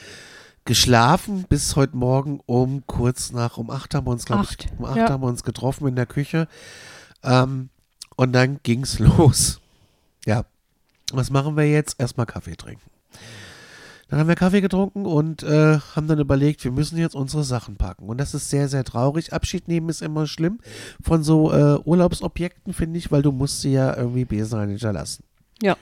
geschlafen 0.65 1.46
bis 1.50 1.76
heute 1.76 1.96
Morgen 1.98 2.39
um 2.46 2.86
kurz 2.88 3.32
nach, 3.32 3.58
um 3.58 3.70
acht 3.70 3.94
haben 3.94 4.08
wir 4.08 4.12
uns, 4.12 4.26
glaube 4.26 4.48
ich, 4.50 4.68
um 4.78 4.86
acht 4.86 4.98
ja. 4.98 5.10
haben 5.10 5.22
wir 5.22 5.28
uns 5.28 5.44
getroffen 5.44 5.88
in 5.88 5.96
der 5.96 6.06
Küche. 6.08 6.48
Ähm, 7.24 7.70
und 8.15 8.34
dann 8.34 8.60
ging's 8.63 9.00
los. 9.00 9.62
Ja. 10.26 10.46
Was 11.12 11.30
machen 11.30 11.56
wir 11.58 11.70
jetzt? 11.70 12.00
Erstmal 12.00 12.26
Kaffee 12.26 12.56
trinken. 12.56 12.82
Dann 14.15 14.21
haben 14.21 14.28
wir 14.30 14.36
Kaffee 14.36 14.62
getrunken 14.62 15.06
und 15.06 15.43
äh, 15.43 15.78
haben 15.93 16.08
dann 16.08 16.19
überlegt, 16.19 16.63
wir 16.63 16.71
müssen 16.71 16.97
jetzt 16.97 17.15
unsere 17.15 17.43
Sachen 17.43 17.75
packen. 17.75 18.08
Und 18.08 18.17
das 18.17 18.34
ist 18.34 18.49
sehr, 18.49 18.69
sehr 18.69 18.86
traurig. 18.86 19.34
Abschied 19.34 19.67
nehmen 19.67 19.89
ist 19.89 20.01
immer 20.01 20.25
schlimm 20.25 20.62
von 21.04 21.21
so 21.21 21.51
äh, 21.51 21.80
Urlaubsobjekten, 21.84 22.71
finde 22.71 22.97
ich, 22.97 23.12
weil 23.12 23.23
du 23.23 23.34
musst 23.34 23.60
sie 23.60 23.73
ja 23.73 23.93
irgendwie 23.93 24.23
Besenrein 24.23 24.69
hinterlassen. 24.69 25.25
Ja. 25.62 25.75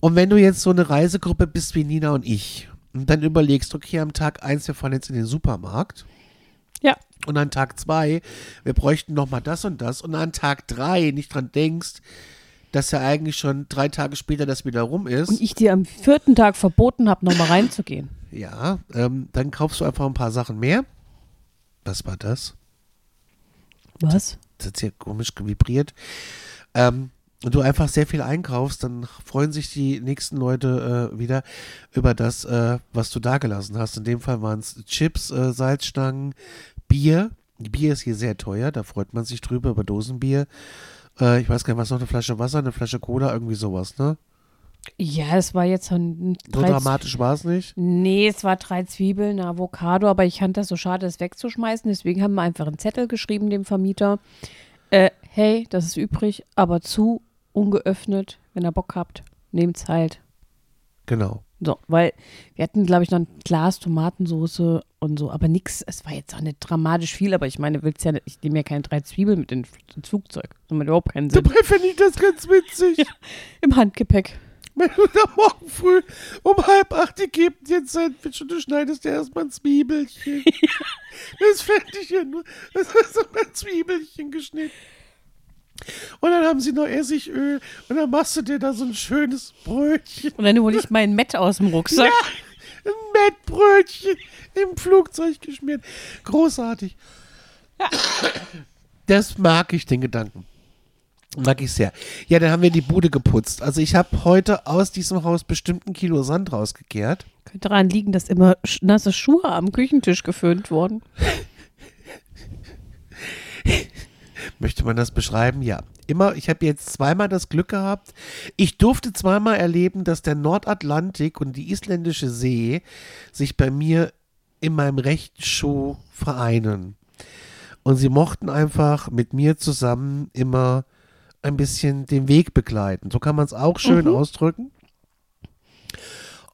Und 0.00 0.14
wenn 0.14 0.28
du 0.28 0.36
jetzt 0.36 0.60
so 0.60 0.68
eine 0.68 0.90
Reisegruppe 0.90 1.46
bist 1.46 1.74
wie 1.74 1.84
Nina 1.84 2.10
und 2.10 2.26
ich 2.26 2.68
und 2.92 3.08
dann 3.08 3.22
überlegst, 3.22 3.74
okay, 3.74 4.00
am 4.00 4.12
Tag 4.12 4.42
1, 4.44 4.68
wir 4.68 4.74
fahren 4.74 4.92
jetzt 4.92 5.08
in 5.08 5.16
den 5.16 5.24
Supermarkt 5.24 6.04
Ja. 6.82 6.98
und 7.26 7.38
an 7.38 7.50
Tag 7.50 7.80
2, 7.80 8.20
wir 8.62 8.74
bräuchten 8.74 9.14
nochmal 9.14 9.40
das 9.40 9.64
und 9.64 9.80
das 9.80 10.02
und 10.02 10.14
an 10.14 10.32
Tag 10.32 10.68
3 10.68 11.12
nicht 11.12 11.32
dran 11.32 11.50
denkst, 11.50 12.02
dass 12.76 12.90
ja 12.90 13.00
eigentlich 13.00 13.36
schon 13.36 13.64
drei 13.70 13.88
Tage 13.88 14.16
später 14.16 14.44
das 14.44 14.66
wieder 14.66 14.82
rum 14.82 15.06
ist. 15.06 15.30
Und 15.30 15.40
ich 15.40 15.54
dir 15.54 15.72
am 15.72 15.86
vierten 15.86 16.34
Tag 16.34 16.56
verboten 16.56 17.08
habe, 17.08 17.24
nochmal 17.24 17.46
reinzugehen. 17.46 18.10
Ja, 18.30 18.80
ähm, 18.92 19.30
dann 19.32 19.50
kaufst 19.50 19.80
du 19.80 19.86
einfach 19.86 20.04
ein 20.04 20.12
paar 20.12 20.30
Sachen 20.30 20.60
mehr. 20.60 20.84
Was 21.86 22.04
war 22.04 22.18
das? 22.18 22.54
Was? 24.00 24.36
Das 24.58 24.66
hat 24.66 24.80
hier 24.80 24.90
komisch 24.90 25.32
vibriert. 25.40 25.94
Ähm, 26.74 27.10
und 27.44 27.54
du 27.54 27.62
einfach 27.62 27.88
sehr 27.88 28.06
viel 28.06 28.20
einkaufst, 28.20 28.82
dann 28.84 29.08
freuen 29.24 29.52
sich 29.52 29.70
die 29.70 30.00
nächsten 30.00 30.36
Leute 30.36 31.10
äh, 31.14 31.18
wieder 31.18 31.44
über 31.92 32.12
das, 32.12 32.44
äh, 32.44 32.78
was 32.92 33.08
du 33.08 33.20
da 33.20 33.38
gelassen 33.38 33.78
hast. 33.78 33.96
In 33.96 34.04
dem 34.04 34.20
Fall 34.20 34.42
waren 34.42 34.58
es 34.58 34.84
Chips, 34.84 35.30
äh, 35.30 35.52
Salzstangen, 35.52 36.34
Bier. 36.88 37.30
Bier 37.58 37.94
ist 37.94 38.02
hier 38.02 38.16
sehr 38.16 38.36
teuer, 38.36 38.70
da 38.70 38.82
freut 38.82 39.14
man 39.14 39.24
sich 39.24 39.40
drüber, 39.40 39.70
über 39.70 39.84
Dosenbier. 39.84 40.46
Äh, 41.20 41.40
ich 41.40 41.48
weiß 41.48 41.64
gar 41.64 41.74
nicht, 41.74 41.80
was 41.80 41.90
noch, 41.90 41.98
eine 41.98 42.06
Flasche 42.06 42.38
Wasser, 42.38 42.58
eine 42.58 42.72
Flasche 42.72 42.98
Cola, 42.98 43.32
irgendwie 43.32 43.54
sowas, 43.54 43.98
ne? 43.98 44.16
Ja, 44.98 45.36
es 45.36 45.54
war 45.54 45.64
jetzt 45.64 45.90
ein 45.90 46.36
So 46.52 46.62
dramatisch 46.62 47.18
war 47.18 47.34
es 47.34 47.44
nicht. 47.44 47.76
Nee, 47.76 48.28
es 48.28 48.44
war 48.44 48.56
drei 48.56 48.84
Zwiebeln, 48.84 49.40
eine 49.40 49.48
Avocado, 49.48 50.06
aber 50.06 50.24
ich 50.24 50.38
fand 50.38 50.56
das 50.56 50.68
so 50.68 50.76
schade, 50.76 51.06
das 51.06 51.18
wegzuschmeißen. 51.18 51.88
Deswegen 51.88 52.22
haben 52.22 52.34
wir 52.34 52.42
einfach 52.42 52.66
einen 52.66 52.78
Zettel 52.78 53.08
geschrieben 53.08 53.50
dem 53.50 53.64
Vermieter. 53.64 54.18
Äh, 54.90 55.10
hey, 55.28 55.66
das 55.70 55.86
ist 55.86 55.96
übrig, 55.96 56.44
aber 56.54 56.80
zu 56.80 57.22
ungeöffnet. 57.52 58.38
Wenn 58.54 58.64
ihr 58.64 58.72
Bock 58.72 58.94
habt, 58.94 59.24
nehmt's 59.50 59.88
halt. 59.88 60.20
Genau. 61.06 61.42
So, 61.60 61.78
weil 61.88 62.12
wir 62.54 62.64
hatten, 62.64 62.84
glaube 62.84 63.04
ich, 63.04 63.10
noch 63.10 63.20
ein 63.20 63.28
Glas 63.44 63.78
Tomatensoße 63.80 64.82
und 64.98 65.18
so, 65.18 65.30
aber 65.30 65.48
nix. 65.48 65.82
Es 65.86 66.04
war 66.04 66.12
jetzt 66.12 66.34
auch 66.34 66.40
nicht 66.42 66.58
dramatisch 66.60 67.14
viel, 67.14 67.32
aber 67.32 67.46
ich 67.46 67.58
meine, 67.58 67.82
willst 67.82 68.04
ja, 68.04 68.12
nicht- 68.12 68.24
ich 68.26 68.42
nehme 68.42 68.58
ja 68.58 68.62
keine 68.62 68.82
drei 68.82 69.00
Zwiebeln 69.00 69.40
mit 69.40 69.52
ins 69.52 69.68
Flugzeug. 70.04 70.54
Das 70.68 70.76
macht 70.76 70.86
überhaupt 70.88 71.12
keinen 71.12 71.30
Sinn. 71.30 71.42
Dabei 71.44 71.62
finde 71.62 71.86
ich 71.88 71.96
das 71.96 72.16
ganz 72.16 72.46
witzig. 72.48 73.06
Im 73.62 73.74
Handgepäck. 73.76 74.38
Wenn 74.74 74.90
du 74.94 75.06
da 75.06 75.22
morgen 75.34 75.68
früh 75.70 76.02
um 76.42 76.54
halb 76.58 76.92
acht 76.92 77.18
die 77.18 77.28
geben 77.28 77.56
dir 77.66 77.78
ein 77.78 77.86
Sandwich 77.86 78.42
und 78.42 78.50
du 78.50 78.60
schneidest 78.60 79.04
dir 79.04 79.12
erstmal 79.12 79.44
ein 79.44 79.50
Zwiebelchen. 79.50 80.44
Das 81.40 81.62
fände 81.62 81.98
ich 82.02 82.10
ja 82.10 82.24
nur. 82.24 82.44
Das 82.74 82.88
ist 82.88 83.14
so 83.14 83.20
ein 83.20 83.54
Zwiebelchen 83.54 84.30
geschnitten. 84.30 84.70
Und 86.20 86.30
dann 86.30 86.44
haben 86.44 86.60
sie 86.60 86.72
noch 86.72 86.86
Essigöl 86.86 87.60
und 87.88 87.96
dann 87.96 88.10
machst 88.10 88.36
du 88.36 88.42
dir 88.42 88.58
da 88.58 88.72
so 88.72 88.84
ein 88.84 88.94
schönes 88.94 89.52
Brötchen. 89.64 90.32
Und 90.36 90.44
dann 90.44 90.58
hole 90.58 90.78
ich 90.78 90.90
meinen 90.90 91.14
Met 91.14 91.36
aus 91.36 91.58
dem 91.58 91.68
Rucksack. 91.68 92.12
Ein 92.84 92.92
Mettbrötchen 93.12 94.16
im 94.54 94.76
Flugzeug 94.76 95.40
geschmiert. 95.40 95.82
Großartig. 96.24 96.96
Das 99.06 99.38
mag 99.38 99.72
ich, 99.72 99.86
den 99.86 100.00
Gedanken. 100.00 100.46
Mag 101.36 101.60
ich 101.60 101.72
sehr. 101.72 101.92
Ja, 102.28 102.38
dann 102.38 102.50
haben 102.50 102.62
wir 102.62 102.70
die 102.70 102.80
Bude 102.80 103.10
geputzt. 103.10 103.60
Also 103.60 103.80
ich 103.80 103.94
habe 103.94 104.24
heute 104.24 104.66
aus 104.66 104.90
diesem 104.90 105.22
Haus 105.22 105.44
bestimmt 105.44 105.86
ein 105.86 105.92
Kilo 105.92 106.22
Sand 106.22 106.52
rausgekehrt. 106.52 107.26
Könnte 107.44 107.68
daran 107.68 107.90
liegen, 107.90 108.12
dass 108.12 108.28
immer 108.28 108.56
nasse 108.80 109.12
Schuhe 109.12 109.44
am 109.44 109.70
Küchentisch 109.70 110.22
geföhnt 110.22 110.70
wurden. 110.70 111.02
Möchte 114.58 114.84
man 114.84 114.96
das 114.96 115.10
beschreiben? 115.10 115.62
Ja. 115.62 115.82
Immer, 116.06 116.34
ich 116.34 116.48
habe 116.48 116.64
jetzt 116.64 116.90
zweimal 116.90 117.28
das 117.28 117.48
Glück 117.48 117.68
gehabt. 117.68 118.14
Ich 118.56 118.78
durfte 118.78 119.12
zweimal 119.12 119.56
erleben, 119.56 120.04
dass 120.04 120.22
der 120.22 120.34
Nordatlantik 120.34 121.40
und 121.40 121.54
die 121.56 121.70
isländische 121.70 122.30
See 122.30 122.82
sich 123.32 123.56
bei 123.56 123.70
mir 123.70 124.12
in 124.60 124.74
meinem 124.74 124.98
rechten 124.98 125.42
Schuh 125.42 125.96
vereinen. 126.12 126.96
Und 127.82 127.96
sie 127.96 128.08
mochten 128.08 128.48
einfach 128.48 129.10
mit 129.10 129.32
mir 129.32 129.58
zusammen 129.58 130.30
immer 130.32 130.84
ein 131.42 131.56
bisschen 131.56 132.06
den 132.06 132.28
Weg 132.28 132.54
begleiten. 132.54 133.10
So 133.10 133.18
kann 133.18 133.36
man 133.36 133.44
es 133.44 133.52
auch 133.52 133.78
schön 133.78 134.08
ausdrücken. 134.08 134.72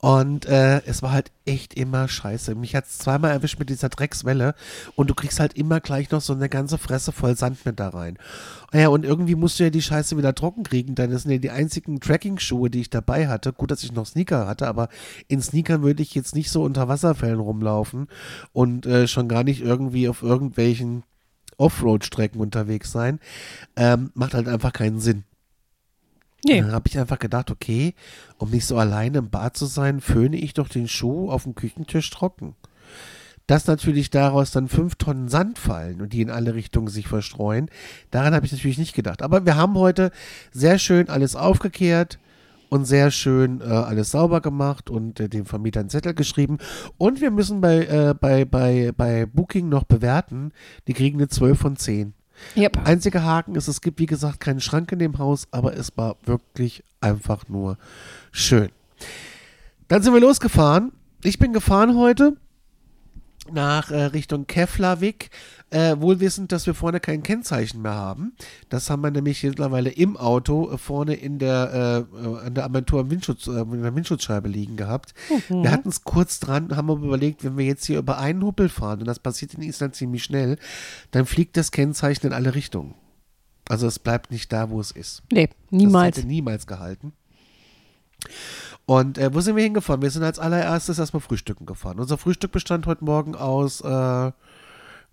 Und 0.03 0.47
äh, 0.47 0.83
es 0.85 1.01
war 1.01 1.12
halt 1.12 1.31
echt 1.45 1.75
immer 1.75 2.09
scheiße. 2.09 2.57
Mich 2.57 2.75
hat 2.75 2.87
es 2.87 2.99
zweimal 2.99 3.31
erwischt 3.31 3.61
mit 3.61 3.71
dieser 3.71 3.88
Dreckswelle 3.88 4.57
und 4.97 5.09
du 5.09 5.15
kriegst 5.15 5.38
halt 5.38 5.53
immer 5.57 5.79
gleich 5.79 6.11
noch 6.11 6.21
so 6.21 6.33
eine 6.33 6.49
ganze 6.49 6.77
Fresse 6.77 7.12
voll 7.12 7.37
Sand 7.37 7.65
mit 7.65 7.79
da 7.79 7.91
rein. 7.91 8.19
Ja, 8.73 8.88
und 8.88 9.05
irgendwie 9.05 9.37
musst 9.37 9.61
du 9.61 9.65
ja 9.65 9.71
die 9.71 9.81
Scheiße 9.81 10.17
wieder 10.17 10.35
trocken 10.35 10.65
kriegen, 10.65 10.97
denn 10.97 11.12
das 11.12 11.23
sind 11.23 11.31
ja 11.31 11.38
die 11.38 11.51
einzigen 11.51 12.01
Tracking-Schuhe, 12.01 12.69
die 12.69 12.81
ich 12.81 12.91
dabei 12.91 13.29
hatte. 13.29 13.53
Gut, 13.53 13.71
dass 13.71 13.85
ich 13.85 13.93
noch 13.93 14.07
Sneaker 14.07 14.49
hatte, 14.49 14.67
aber 14.67 14.88
in 15.29 15.41
Sneakern 15.41 15.83
würde 15.83 16.03
ich 16.03 16.17
jetzt 16.17 16.35
nicht 16.35 16.51
so 16.51 16.65
unter 16.65 16.88
Wasserfällen 16.88 17.38
rumlaufen 17.38 18.09
und 18.53 18.87
äh, 18.87 19.07
schon 19.07 19.29
gar 19.29 19.45
nicht 19.45 19.62
irgendwie 19.62 20.09
auf 20.09 20.25
irgendwelchen 20.25 21.05
Offroad-Strecken 21.59 22.41
unterwegs 22.41 22.91
sein. 22.91 23.21
Ähm, 23.77 24.11
macht 24.15 24.35
halt 24.35 24.49
einfach 24.49 24.73
keinen 24.73 24.99
Sinn. 24.99 25.23
Nee. 26.44 26.61
Dann 26.61 26.72
habe 26.72 26.88
ich 26.88 26.98
einfach 26.98 27.18
gedacht, 27.18 27.50
okay, 27.50 27.94
um 28.38 28.50
nicht 28.50 28.66
so 28.66 28.76
alleine 28.76 29.18
im 29.18 29.31
Bad 29.31 29.57
zu 29.57 29.66
sein, 29.66 30.00
föhne 30.00 30.37
ich 30.37 30.55
doch 30.55 30.68
den 30.68 30.88
Schuh 30.88 31.31
auf 31.31 31.44
dem 31.44 31.55
Küchentisch 31.55 32.11
trocken. 32.11 32.55
Dass 33.46 33.66
natürlich 33.66 34.11
daraus 34.11 34.50
dann 34.50 34.68
fünf 34.68 34.96
Tonnen 34.96 35.28
Sand 35.28 35.59
fallen 35.59 36.00
und 36.00 36.12
die 36.12 36.22
in 36.22 36.31
alle 36.31 36.55
Richtungen 36.55 36.88
sich 36.88 37.07
verstreuen, 37.09 37.70
daran 38.11 38.35
habe 38.35 38.46
ich 38.46 38.52
natürlich 38.52 38.78
nicht 38.78 38.94
gedacht. 38.94 39.22
Aber 39.22 39.44
wir 39.46 39.57
haben 39.57 39.74
heute 39.74 40.11
sehr 40.52 40.78
schön 40.78 41.09
alles 41.09 41.37
aufgekehrt 41.37 42.18
und 42.72 42.87
sehr 42.87 43.11
schön 43.11 43.61
äh, 43.61 43.64
alles 43.64 44.12
sauber 44.12 44.40
gemacht 44.40 44.88
und 44.88 45.20
äh, 45.20 45.28
dem 45.28 45.44
Vermieter 45.44 45.81
einen 45.81 45.90
Zettel 45.90 46.14
geschrieben. 46.14 46.59
Und 46.96 47.20
wir 47.20 47.31
müssen 47.31 47.61
bei, 47.61 47.85
äh, 47.85 48.14
bei, 48.18 48.44
bei, 48.46 48.92
bei 48.96 49.26
Booking 49.26 49.68
noch 49.68 49.85
bewerten, 49.85 50.52
die 50.88 50.94
kriegen 50.94 51.18
eine 51.18 51.28
12 51.28 51.59
von 51.59 51.76
10. 51.76 52.14
Yep. 52.57 52.87
Einziger 52.87 53.23
Haken 53.25 53.55
ist, 53.55 53.68
es 53.68 53.81
gibt 53.81 53.99
wie 53.99 54.07
gesagt 54.07 54.40
keinen 54.40 54.61
Schrank 54.61 54.92
in 54.92 54.99
dem 54.99 55.18
Haus, 55.18 55.47
aber 55.51 55.77
es 55.77 55.97
war 55.97 56.16
wirklich 56.25 56.85
einfach 57.01 57.49
nur 57.49 57.79
schön. 58.31 58.71
Dann 59.88 60.03
sind 60.03 60.14
wir 60.14 60.21
losgefahren. 60.21 60.92
Ich 61.23 61.38
bin 61.38 61.53
gefahren 61.53 61.97
heute 61.97 62.37
nach 63.51 63.90
äh, 63.90 64.05
Richtung 64.05 64.47
Keflavik, 64.47 65.31
äh, 65.72 66.00
wohl 66.00 66.20
wissend, 66.20 66.52
dass 66.52 66.66
wir 66.66 66.74
vorne 66.74 67.00
kein 67.00 67.22
Kennzeichen 67.22 67.82
mehr 67.82 67.94
haben. 67.94 68.32
Das 68.68 68.90
haben 68.90 69.02
wir 69.02 69.11
nämlich 69.11 69.42
mittlerweile 69.42 69.90
im 69.90 70.16
Auto 70.16 70.70
äh, 70.70 70.78
vorne 70.78 71.14
in 71.14 71.38
der, 71.38 72.06
äh, 72.14 72.18
äh, 72.24 72.46
an 72.46 72.54
der 72.54 72.64
Armatur 72.64 73.00
am 73.00 73.11
Windschutz, 73.11 73.46
äh, 73.46 73.61
in 73.61 73.82
der 73.82 73.94
Windschutzscheibe 73.94 74.48
liegen 74.48 74.76
gehabt. 74.76 75.14
Wir 75.48 75.70
hatten 75.70 75.88
es 75.88 76.04
kurz 76.04 76.40
dran, 76.40 76.76
haben 76.76 76.90
aber 76.90 77.04
überlegt, 77.04 77.42
wenn 77.44 77.56
wir 77.56 77.64
jetzt 77.64 77.85
hier 77.87 77.98
über 77.98 78.18
einen 78.18 78.42
Huppel 78.42 78.68
fahren, 78.68 79.00
und 79.00 79.06
das 79.06 79.18
passiert 79.18 79.54
in 79.54 79.62
Island 79.62 79.94
ziemlich 79.94 80.22
schnell, 80.24 80.58
dann 81.11 81.26
fliegt 81.26 81.56
das 81.56 81.70
Kennzeichen 81.72 82.26
in 82.26 82.32
alle 82.32 82.54
Richtungen. 82.54 82.94
Also 83.68 83.87
es 83.87 83.98
bleibt 83.98 84.30
nicht 84.30 84.52
da, 84.52 84.70
wo 84.70 84.80
es 84.80 84.90
ist. 84.90 85.22
Nee, 85.32 85.46
Das 85.46 85.56
niemals. 85.70 86.16
hätte 86.16 86.26
niemals 86.26 86.66
gehalten. 86.66 87.12
Und 88.85 89.16
äh, 89.18 89.32
wo 89.32 89.40
sind 89.40 89.56
wir 89.56 89.62
hingefahren? 89.62 90.02
Wir 90.02 90.11
sind 90.11 90.22
als 90.24 90.38
allererstes 90.38 90.98
erstmal 90.98 91.20
frühstücken 91.20 91.66
gefahren. 91.66 92.00
Unser 92.00 92.18
Frühstück 92.18 92.52
bestand 92.52 92.87
heute 92.87 93.04
Morgen 93.04 93.35
aus 93.35 93.80
äh, 93.80 94.32